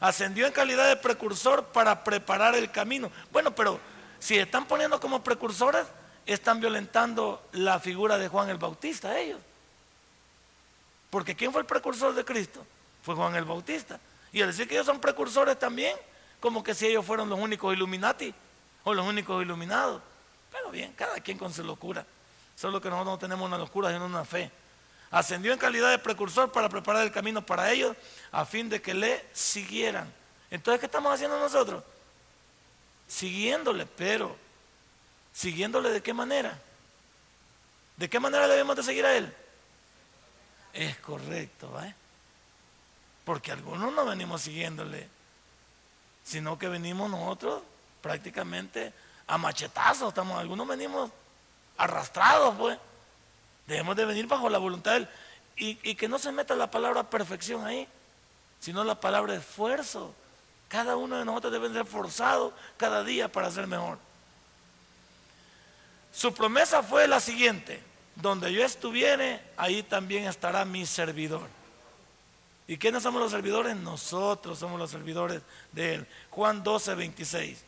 Ascendió 0.00 0.46
en 0.46 0.52
calidad 0.52 0.88
de 0.88 0.96
precursor 0.96 1.66
para 1.66 2.02
preparar 2.02 2.54
el 2.56 2.70
camino. 2.70 3.10
Bueno, 3.30 3.54
pero 3.54 3.78
si 4.18 4.36
están 4.36 4.66
poniendo 4.66 4.98
como 4.98 5.22
precursores, 5.22 5.86
están 6.26 6.60
violentando 6.60 7.48
la 7.52 7.78
figura 7.78 8.18
de 8.18 8.28
Juan 8.28 8.50
el 8.50 8.58
Bautista, 8.58 9.18
ellos. 9.18 9.40
Porque 11.10 11.36
¿quién 11.36 11.52
fue 11.52 11.60
el 11.60 11.66
precursor 11.66 12.14
de 12.14 12.24
Cristo? 12.24 12.66
Fue 13.02 13.14
Juan 13.14 13.36
el 13.36 13.44
Bautista. 13.44 14.00
Y 14.32 14.40
al 14.40 14.48
decir 14.48 14.66
que 14.66 14.74
ellos 14.74 14.86
son 14.86 15.00
precursores 15.00 15.58
también, 15.58 15.96
como 16.40 16.64
que 16.64 16.74
si 16.74 16.86
ellos 16.86 17.04
fueron 17.04 17.28
los 17.28 17.38
únicos 17.38 17.72
Illuminati 17.72 18.34
o 18.84 18.94
los 18.94 19.06
únicos 19.06 19.42
iluminados. 19.42 20.02
Pero 20.50 20.70
bien, 20.70 20.92
cada 20.94 21.20
quien 21.20 21.38
con 21.38 21.52
su 21.52 21.62
locura. 21.62 22.04
Solo 22.56 22.80
que 22.80 22.90
nosotros 22.90 23.14
no 23.14 23.18
tenemos 23.18 23.46
una 23.46 23.58
locura, 23.58 23.92
sino 23.92 24.06
una 24.06 24.24
fe 24.24 24.50
ascendió 25.12 25.52
en 25.52 25.58
calidad 25.58 25.90
de 25.90 25.98
precursor 25.98 26.50
para 26.50 26.70
preparar 26.70 27.02
el 27.02 27.12
camino 27.12 27.44
para 27.44 27.70
ellos 27.70 27.96
a 28.32 28.44
fin 28.44 28.68
de 28.68 28.80
que 28.82 28.94
le 28.94 29.24
siguieran. 29.32 30.12
Entonces, 30.50 30.80
¿qué 30.80 30.86
estamos 30.86 31.12
haciendo 31.12 31.38
nosotros? 31.38 31.84
Siguiéndole, 33.06 33.86
pero 33.86 34.34
siguiéndole 35.32 35.90
de 35.90 36.02
qué 36.02 36.14
manera? 36.14 36.58
¿De 37.96 38.08
qué 38.08 38.18
manera 38.18 38.48
debemos 38.48 38.74
de 38.74 38.82
seguir 38.82 39.04
a 39.04 39.14
él? 39.14 39.32
Es 40.72 40.96
correcto, 40.98 41.78
¿eh? 41.82 41.94
Porque 43.26 43.52
algunos 43.52 43.92
no 43.92 44.06
venimos 44.06 44.40
siguiéndole, 44.40 45.08
sino 46.24 46.58
que 46.58 46.68
venimos 46.68 47.10
nosotros 47.10 47.62
prácticamente 48.00 48.92
a 49.26 49.36
machetazos, 49.36 50.08
estamos, 50.08 50.40
algunos 50.40 50.66
venimos 50.66 51.10
arrastrados, 51.76 52.54
pues. 52.56 52.78
Debemos 53.72 53.96
de 53.96 54.04
venir 54.04 54.26
bajo 54.26 54.50
la 54.50 54.58
voluntad 54.58 54.90
de 54.90 54.96
Él. 54.98 55.08
Y, 55.56 55.94
que 55.94 56.06
no 56.06 56.18
se 56.18 56.30
meta 56.30 56.54
la 56.54 56.70
palabra 56.70 57.08
perfección 57.08 57.64
ahí, 57.64 57.88
sino 58.60 58.84
la 58.84 59.00
palabra 59.00 59.34
esfuerzo. 59.34 60.14
Cada 60.68 60.96
uno 60.96 61.16
de 61.16 61.24
nosotros 61.24 61.54
debe 61.54 61.72
ser 61.72 61.86
forzado 61.86 62.52
cada 62.76 63.02
día 63.02 63.32
para 63.32 63.50
ser 63.50 63.66
mejor. 63.66 63.98
Su 66.12 66.34
promesa 66.34 66.82
fue 66.82 67.08
la 67.08 67.18
siguiente, 67.18 67.82
donde 68.14 68.52
yo 68.52 68.62
estuviere, 68.62 69.40
ahí 69.56 69.82
también 69.82 70.24
estará 70.24 70.66
mi 70.66 70.84
servidor. 70.84 71.48
¿Y 72.68 72.76
quiénes 72.76 73.02
somos 73.02 73.22
los 73.22 73.30
servidores? 73.30 73.74
Nosotros 73.74 74.58
somos 74.58 74.78
los 74.78 74.90
servidores 74.90 75.40
de 75.72 75.94
Él. 75.94 76.06
Juan 76.28 76.62
12, 76.62 76.94
26. 76.94 77.64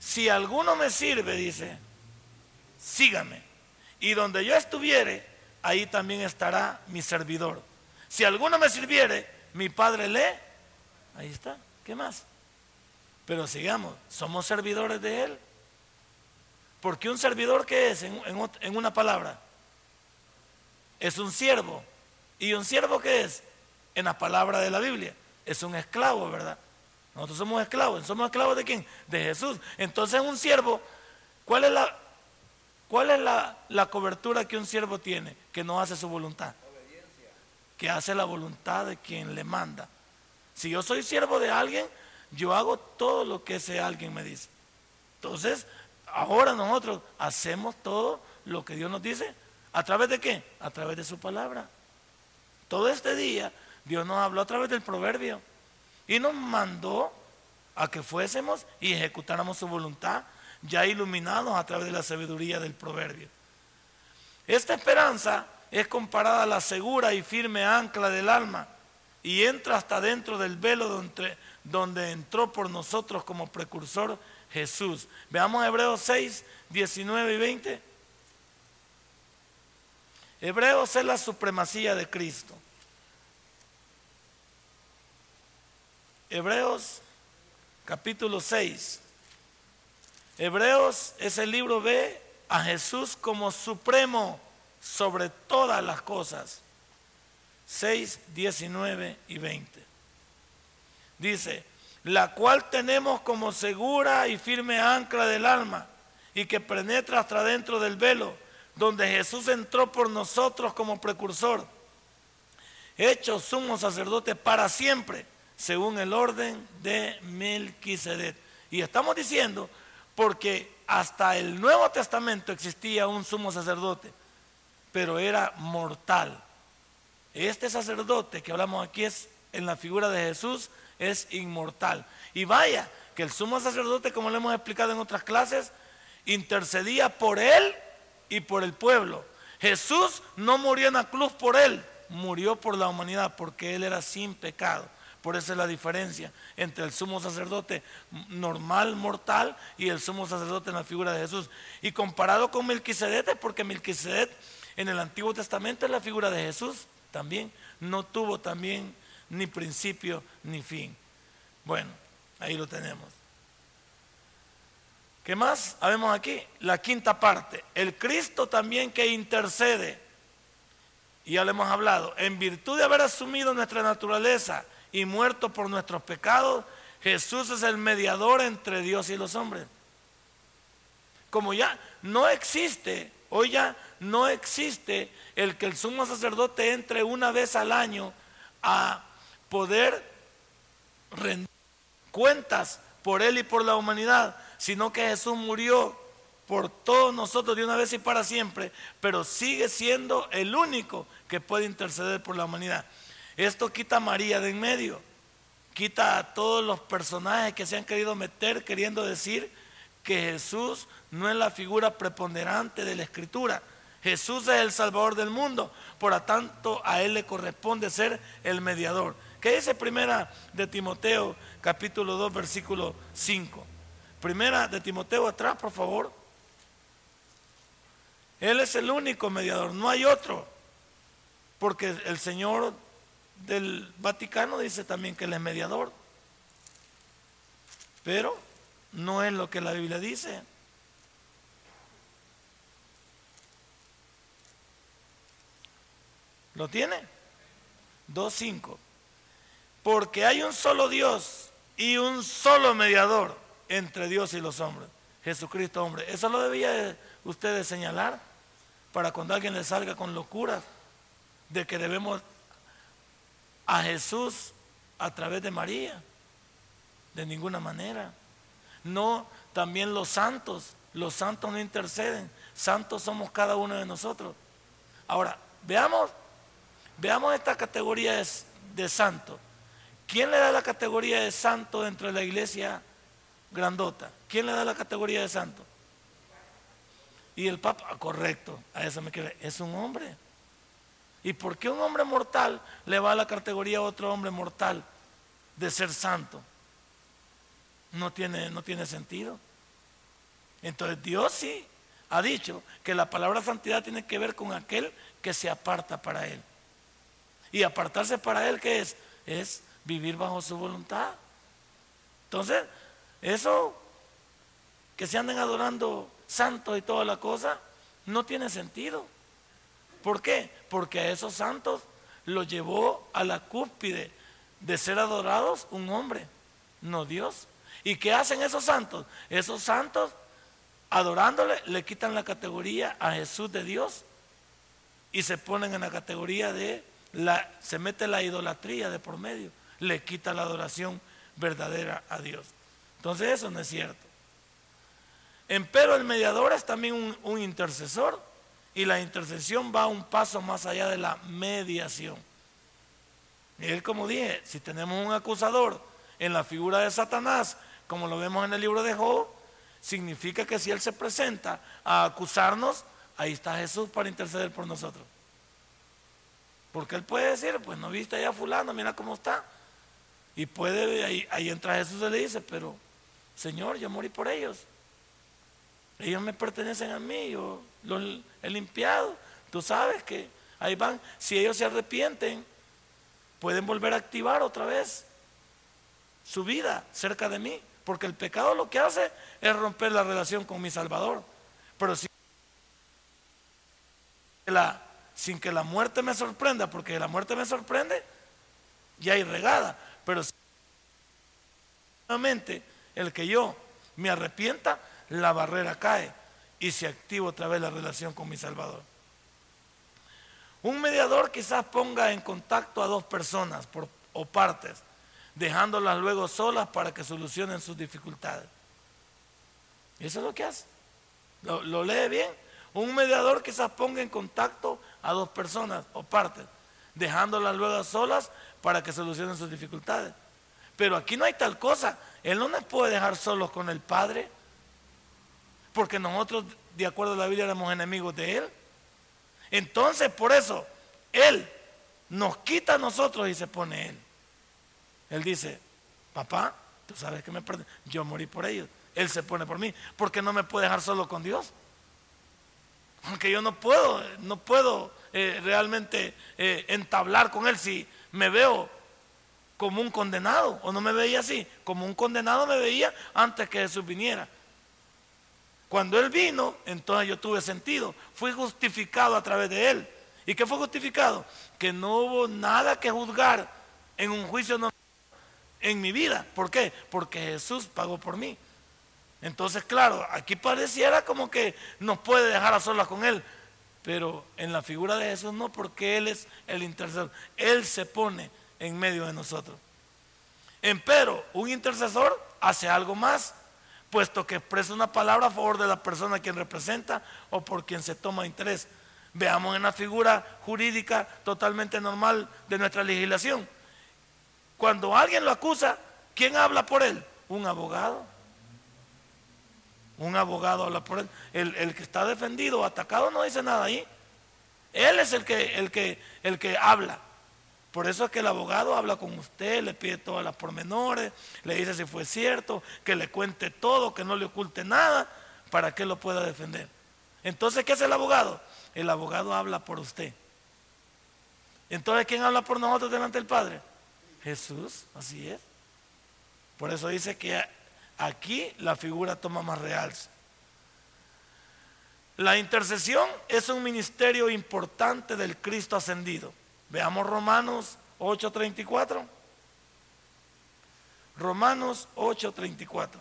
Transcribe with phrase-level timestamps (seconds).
[0.00, 1.76] Si alguno me sirve, dice,
[2.80, 3.42] sígame.
[4.00, 5.26] Y donde yo estuviere,
[5.62, 7.62] ahí también estará mi servidor.
[8.08, 10.38] Si alguno me sirviere, mi Padre lee.
[11.16, 11.56] Ahí está.
[11.84, 12.24] ¿Qué más?
[13.26, 15.38] Pero sigamos, somos servidores de Él.
[16.80, 18.22] Porque un servidor, ¿qué es en,
[18.60, 19.40] en una palabra?
[21.00, 21.82] Es un siervo.
[22.38, 23.42] ¿Y un siervo qué es?
[23.94, 25.12] En la palabra de la Biblia.
[25.44, 26.56] Es un esclavo, ¿verdad?
[27.18, 28.06] Nosotros somos esclavos.
[28.06, 28.86] ¿Somos esclavos de quién?
[29.08, 29.58] De Jesús.
[29.76, 30.80] Entonces un siervo,
[31.44, 31.98] ¿cuál es la,
[32.86, 35.36] cuál es la, cobertura que un siervo tiene?
[35.50, 36.54] Que no hace su voluntad.
[37.76, 39.88] Que hace la voluntad de quien le manda.
[40.54, 41.86] Si yo soy siervo de alguien,
[42.30, 44.48] yo hago todo lo que ese alguien me dice.
[45.16, 45.66] Entonces,
[46.06, 49.34] ahora nosotros hacemos todo lo que Dios nos dice.
[49.72, 50.44] ¿A través de qué?
[50.60, 51.68] A través de su palabra.
[52.68, 53.52] Todo este día
[53.84, 55.40] Dios nos habló a través del proverbio
[56.08, 57.12] y nos mandó
[57.76, 60.24] a que fuésemos y ejecutáramos su voluntad,
[60.62, 63.28] ya iluminados a través de la sabiduría del proverbio.
[64.48, 68.66] Esta esperanza es comparada a la segura y firme ancla del alma
[69.22, 71.02] y entra hasta dentro del velo
[71.64, 74.18] donde, entró por nosotros como precursor
[74.50, 75.06] Jesús.
[75.28, 77.82] Veamos Hebreos 6, 19 y 20.
[80.40, 82.54] Hebreos es la supremacía de Cristo.
[86.30, 87.00] Hebreos
[87.86, 89.00] capítulo 6.
[90.36, 92.20] Hebreos es el libro ve
[92.50, 94.38] a Jesús como supremo
[94.80, 96.60] sobre todas las cosas.
[97.66, 99.84] 6, 19 y 20.
[101.18, 101.64] Dice,
[102.04, 105.86] la cual tenemos como segura y firme ancla del alma
[106.34, 108.34] y que penetra hasta dentro del velo,
[108.76, 111.66] donde Jesús entró por nosotros como precursor,
[112.98, 115.26] hecho sumo sacerdote para siempre
[115.58, 118.36] según el orden de Melquisedec.
[118.70, 119.68] Y estamos diciendo
[120.14, 124.10] porque hasta el Nuevo Testamento existía un sumo sacerdote,
[124.92, 126.42] pero era mortal.
[127.34, 132.06] Este sacerdote que hablamos aquí es en la figura de Jesús es inmortal.
[132.34, 135.72] Y vaya, que el sumo sacerdote, como lo hemos explicado en otras clases,
[136.24, 137.74] intercedía por él
[138.28, 139.24] y por el pueblo.
[139.60, 144.02] Jesús no murió en la cruz por él, murió por la humanidad porque él era
[144.02, 144.88] sin pecado.
[145.28, 147.82] Por eso es la diferencia entre el sumo sacerdote
[148.30, 151.50] normal, mortal, y el sumo sacerdote en la figura de Jesús.
[151.82, 154.30] Y comparado con Melquisedec, porque Melquisedec
[154.74, 157.52] en el Antiguo Testamento es la figura de Jesús también.
[157.78, 158.94] No tuvo también
[159.28, 160.96] ni principio ni fin.
[161.62, 161.90] Bueno,
[162.38, 163.12] ahí lo tenemos.
[165.24, 166.40] ¿Qué más habemos aquí?
[166.60, 167.62] La quinta parte.
[167.74, 170.00] El Cristo también que intercede.
[171.26, 172.14] Y ya le hemos hablado.
[172.16, 174.64] En virtud de haber asumido nuestra naturaleza
[175.00, 176.64] y muerto por nuestros pecados,
[177.02, 179.66] Jesús es el mediador entre Dios y los hombres.
[181.30, 187.32] Como ya no existe, hoy ya no existe el que el sumo sacerdote entre una
[187.32, 188.12] vez al año
[188.62, 189.04] a
[189.48, 190.02] poder
[191.12, 191.48] rendir
[192.10, 195.96] cuentas por él y por la humanidad, sino que Jesús murió
[196.46, 201.40] por todos nosotros de una vez y para siempre, pero sigue siendo el único que
[201.40, 202.86] puede interceder por la humanidad.
[203.38, 205.00] Esto quita a María de en medio,
[205.72, 209.48] quita a todos los personajes que se han querido meter queriendo decir
[210.02, 213.62] que Jesús no es la figura preponderante de la escritura.
[214.02, 218.60] Jesús es el Salvador del mundo, por lo tanto a Él le corresponde ser el
[218.60, 219.14] mediador.
[219.40, 223.64] ¿Qué dice primera de Timoteo capítulo 2 versículo 5?
[224.20, 226.12] Primera de Timoteo atrás, por favor.
[228.40, 230.44] Él es el único mediador, no hay otro.
[231.60, 232.72] Porque el Señor
[233.46, 235.92] del Vaticano dice también que él es mediador.
[238.04, 238.38] Pero
[238.92, 240.42] no es lo que la Biblia dice.
[246.54, 246.96] ¿Lo tiene?
[248.12, 248.76] 2.5.
[249.82, 254.88] Porque hay un solo Dios y un solo mediador entre Dios y los hombres.
[255.24, 256.04] Jesucristo hombre.
[256.12, 258.20] Eso lo debía ustedes señalar
[258.92, 260.62] para cuando alguien le salga con locuras
[261.50, 262.22] de que debemos
[263.68, 264.52] a Jesús
[264.98, 266.02] a través de María.
[267.14, 268.12] De ninguna manera.
[268.82, 270.74] No, también los santos.
[270.92, 272.28] Los santos no interceden.
[272.52, 274.34] Santos somos cada uno de nosotros.
[275.06, 276.10] Ahora, veamos,
[276.96, 278.26] veamos esta categoría de,
[278.74, 279.38] de santo.
[280.08, 282.82] ¿Quién le da la categoría de santo dentro de la iglesia
[283.50, 284.10] grandota.
[284.28, 285.64] ¿Quién le da la categoría de santo?
[287.36, 290.16] Y el Papa, ah, correcto, a eso me quiere, es un hombre.
[291.24, 294.84] ¿Y por qué un hombre mortal le va a la categoría a otro hombre mortal
[295.56, 296.40] de ser santo?
[297.92, 299.38] No tiene, no tiene sentido.
[300.62, 301.66] Entonces Dios sí
[302.10, 304.92] ha dicho que la palabra santidad tiene que ver con aquel
[305.22, 306.42] que se aparta para Él.
[307.52, 308.96] Y apartarse para Él, ¿qué es?
[309.26, 311.12] Es vivir bajo su voluntad.
[312.24, 312.64] Entonces,
[313.22, 313.74] eso
[314.96, 317.58] que se anden adorando santos y toda la cosa,
[318.06, 319.06] no tiene sentido.
[320.02, 320.50] ¿Por qué?
[320.68, 321.82] Porque a esos santos
[322.24, 324.10] los llevó a la cúspide
[324.60, 326.26] de ser adorados un hombre,
[326.80, 327.48] no Dios.
[327.84, 329.06] ¿Y qué hacen esos santos?
[329.30, 330.12] Esos santos,
[330.90, 334.04] adorándole, le quitan la categoría a Jesús de Dios
[335.12, 339.50] y se ponen en la categoría de la, se mete la idolatría de por medio,
[339.78, 341.00] le quita la adoración
[341.36, 342.46] verdadera a Dios.
[342.96, 344.06] Entonces eso no es cierto.
[345.72, 348.27] Pero el mediador es también un, un intercesor
[348.78, 352.16] y la intercesión va un paso más allá de la mediación.
[353.58, 355.84] Y como dije, si tenemos un acusador
[356.20, 357.56] en la figura de Satanás,
[357.88, 359.26] como lo vemos en el libro de Job,
[359.80, 362.84] significa que si él se presenta a acusarnos,
[363.16, 365.04] ahí está Jesús para interceder por nosotros.
[366.70, 369.44] Porque él puede decir, pues no viste allá fulano, mira cómo está.
[370.36, 372.76] Y puede, ahí entra Jesús y le dice, pero
[373.34, 374.58] Señor, yo morí por ellos.
[375.98, 379.16] Ellos me pertenecen a mí, yo los he limpiado.
[379.50, 380.28] Tú sabes que
[380.58, 381.00] ahí van.
[381.18, 382.44] Si ellos se arrepienten,
[383.40, 385.04] pueden volver a activar otra vez
[386.24, 387.60] su vida cerca de mí.
[387.84, 391.22] Porque el pecado lo que hace es romper la relación con mi Salvador.
[391.78, 392.06] Pero si
[395.14, 398.02] sin que la muerte me sorprenda, porque la muerte me sorprende,
[398.98, 399.76] ya hay regada.
[400.04, 400.32] Pero si
[402.94, 403.56] el que yo
[403.96, 404.78] me arrepienta,
[405.08, 406.12] la barrera cae
[406.58, 408.82] y se activa otra vez la relación con mi Salvador.
[410.62, 413.68] Un mediador quizás ponga en contacto a dos personas
[414.12, 414.82] o partes,
[415.34, 418.46] dejándolas luego solas para que solucionen sus dificultades.
[420.00, 420.64] Eso es lo que hace.
[421.42, 422.30] Lo, lo lee bien.
[422.74, 426.44] Un mediador quizás ponga en contacto a dos personas o partes,
[426.94, 428.30] dejándolas luego solas
[428.60, 430.12] para que solucionen sus dificultades.
[430.76, 431.98] Pero aquí no hay tal cosa.
[432.22, 434.28] Él no nos puede dejar solos con el Padre
[435.72, 436.44] porque nosotros,
[436.76, 438.48] de acuerdo a la Biblia, éramos enemigos de Él.
[439.50, 440.66] Entonces, por eso,
[441.12, 441.48] Él
[442.08, 443.98] nos quita a nosotros y se pone Él.
[445.10, 445.58] Él dice,
[446.12, 446.54] papá,
[446.86, 448.68] tú sabes que me perdí, yo morí por ellos.
[448.94, 451.52] Él se pone por mí, porque no me puede dejar solo con Dios.
[453.04, 458.68] Aunque yo no puedo, no puedo eh, realmente eh, entablar con Él si me veo
[459.56, 463.58] como un condenado, o no me veía así, como un condenado me veía antes que
[463.58, 464.28] Jesús viniera.
[465.68, 467.94] Cuando Él vino, entonces yo tuve sentido.
[468.14, 469.88] Fui justificado a través de Él.
[470.24, 471.24] ¿Y qué fue justificado?
[471.58, 473.50] Que no hubo nada que juzgar
[473.96, 474.58] en un juicio
[475.60, 476.26] en mi vida.
[476.34, 476.72] ¿Por qué?
[476.90, 478.36] Porque Jesús pagó por mí.
[479.20, 483.22] Entonces, claro, aquí pareciera como que nos puede dejar a solas con Él.
[483.82, 487.10] Pero en la figura de Jesús no, porque Él es el intercesor.
[487.36, 489.56] Él se pone en medio de nosotros.
[490.62, 493.34] Empero, un intercesor hace algo más
[493.90, 497.64] puesto que expresa una palabra a favor de la persona a quien representa o por
[497.64, 498.68] quien se toma interés.
[499.14, 503.48] Veamos en la figura jurídica totalmente normal de nuestra legislación.
[504.56, 505.78] Cuando alguien lo acusa,
[506.14, 507.02] ¿quién habla por él?
[507.28, 508.04] Un abogado.
[509.98, 511.08] Un abogado habla por él.
[511.32, 513.84] El, que está defendido o atacado no dice nada ahí.
[514.72, 516.98] Él es el que, el que, el que habla.
[517.72, 521.12] Por eso es que el abogado habla con usted, le pide todas las pormenores,
[521.44, 525.08] le dice si fue cierto, que le cuente todo, que no le oculte nada,
[525.50, 526.68] para que lo pueda defender.
[527.22, 528.40] Entonces, ¿qué hace el abogado?
[528.74, 530.14] El abogado habla por usted.
[531.70, 533.60] Entonces, ¿quién habla por nosotros delante del Padre?
[534.22, 535.40] Jesús, así es.
[536.56, 537.42] Por eso dice que
[537.98, 539.92] aquí la figura toma más real.
[542.16, 546.32] La intercesión es un ministerio importante del Cristo ascendido.
[546.70, 549.04] Veamos Romanos 8:34.
[551.16, 553.00] Romanos 8:34.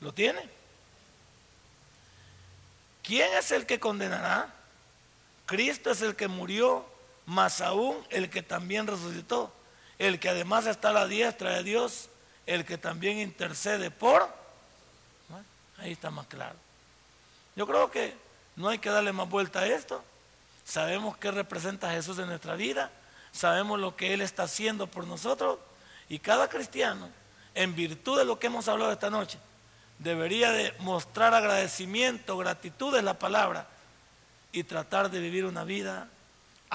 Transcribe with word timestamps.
¿Lo 0.00 0.12
tiene? 0.12 0.46
¿Quién 3.02 3.32
es 3.32 3.50
el 3.52 3.64
que 3.64 3.80
condenará? 3.80 4.52
Cristo 5.46 5.90
es 5.90 6.02
el 6.02 6.14
que 6.14 6.28
murió 6.28 6.93
más 7.26 7.60
aún 7.60 7.96
el 8.10 8.30
que 8.30 8.42
también 8.42 8.86
resucitó, 8.86 9.52
el 9.98 10.18
que 10.18 10.28
además 10.28 10.66
está 10.66 10.90
a 10.90 10.92
la 10.92 11.06
diestra 11.06 11.50
de 11.54 11.62
Dios, 11.62 12.08
el 12.46 12.64
que 12.64 12.78
también 12.78 13.18
intercede 13.18 13.90
por. 13.90 14.28
Ahí 15.78 15.92
está 15.92 16.10
más 16.10 16.26
claro. 16.26 16.56
Yo 17.56 17.66
creo 17.66 17.90
que 17.90 18.16
no 18.56 18.68
hay 18.68 18.78
que 18.78 18.90
darle 18.90 19.12
más 19.12 19.28
vuelta 19.28 19.60
a 19.60 19.66
esto. 19.66 20.02
Sabemos 20.64 21.16
qué 21.16 21.30
representa 21.30 21.90
Jesús 21.90 22.18
en 22.18 22.26
nuestra 22.26 22.54
vida, 22.54 22.90
sabemos 23.32 23.78
lo 23.78 23.96
que 23.96 24.14
Él 24.14 24.22
está 24.22 24.44
haciendo 24.44 24.86
por 24.86 25.06
nosotros 25.06 25.58
y 26.08 26.18
cada 26.18 26.48
cristiano, 26.48 27.10
en 27.54 27.74
virtud 27.74 28.18
de 28.18 28.24
lo 28.24 28.38
que 28.38 28.46
hemos 28.46 28.66
hablado 28.68 28.90
esta 28.90 29.10
noche, 29.10 29.38
debería 29.98 30.52
de 30.52 30.74
mostrar 30.80 31.34
agradecimiento, 31.34 32.36
gratitud 32.38 32.96
es 32.96 33.04
la 33.04 33.18
palabra 33.18 33.66
y 34.52 34.64
tratar 34.64 35.10
de 35.10 35.20
vivir 35.20 35.44
una 35.44 35.64
vida 35.64 36.08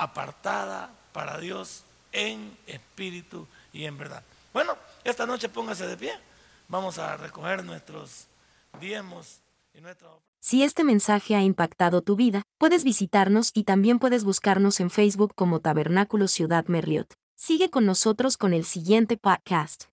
apartada 0.02 0.92
para 1.12 1.38
Dios 1.40 1.84
en 2.12 2.58
espíritu 2.68 3.48
y 3.74 3.86
en 3.86 3.98
verdad. 3.98 4.24
Bueno, 4.54 4.78
esta 5.04 5.26
noche 5.26 5.50
póngase 5.50 5.88
de 5.88 5.98
pie. 5.98 6.14
Vamos 6.68 6.98
a 7.00 7.18
recoger 7.18 7.64
nuestros 7.64 8.28
diezmos 8.80 9.40
y 9.74 9.82
nuestra 9.82 10.10
Si 10.40 10.64
este 10.64 10.84
mensaje 10.84 11.36
ha 11.36 11.42
impactado 11.42 12.02
tu 12.02 12.16
vida, 12.16 12.44
puedes 12.58 12.84
visitarnos 12.84 13.52
y 13.54 13.64
también 13.64 14.00
puedes 14.00 14.24
buscarnos 14.24 14.80
en 14.80 14.90
Facebook 14.90 15.34
como 15.36 15.60
Tabernáculo 15.60 16.28
Ciudad 16.28 16.66
Merliot. 16.68 17.14
Sigue 17.36 17.70
con 17.70 17.86
nosotros 17.86 18.38
con 18.38 18.54
el 18.54 18.66
siguiente 18.66 19.18
podcast. 19.18 19.86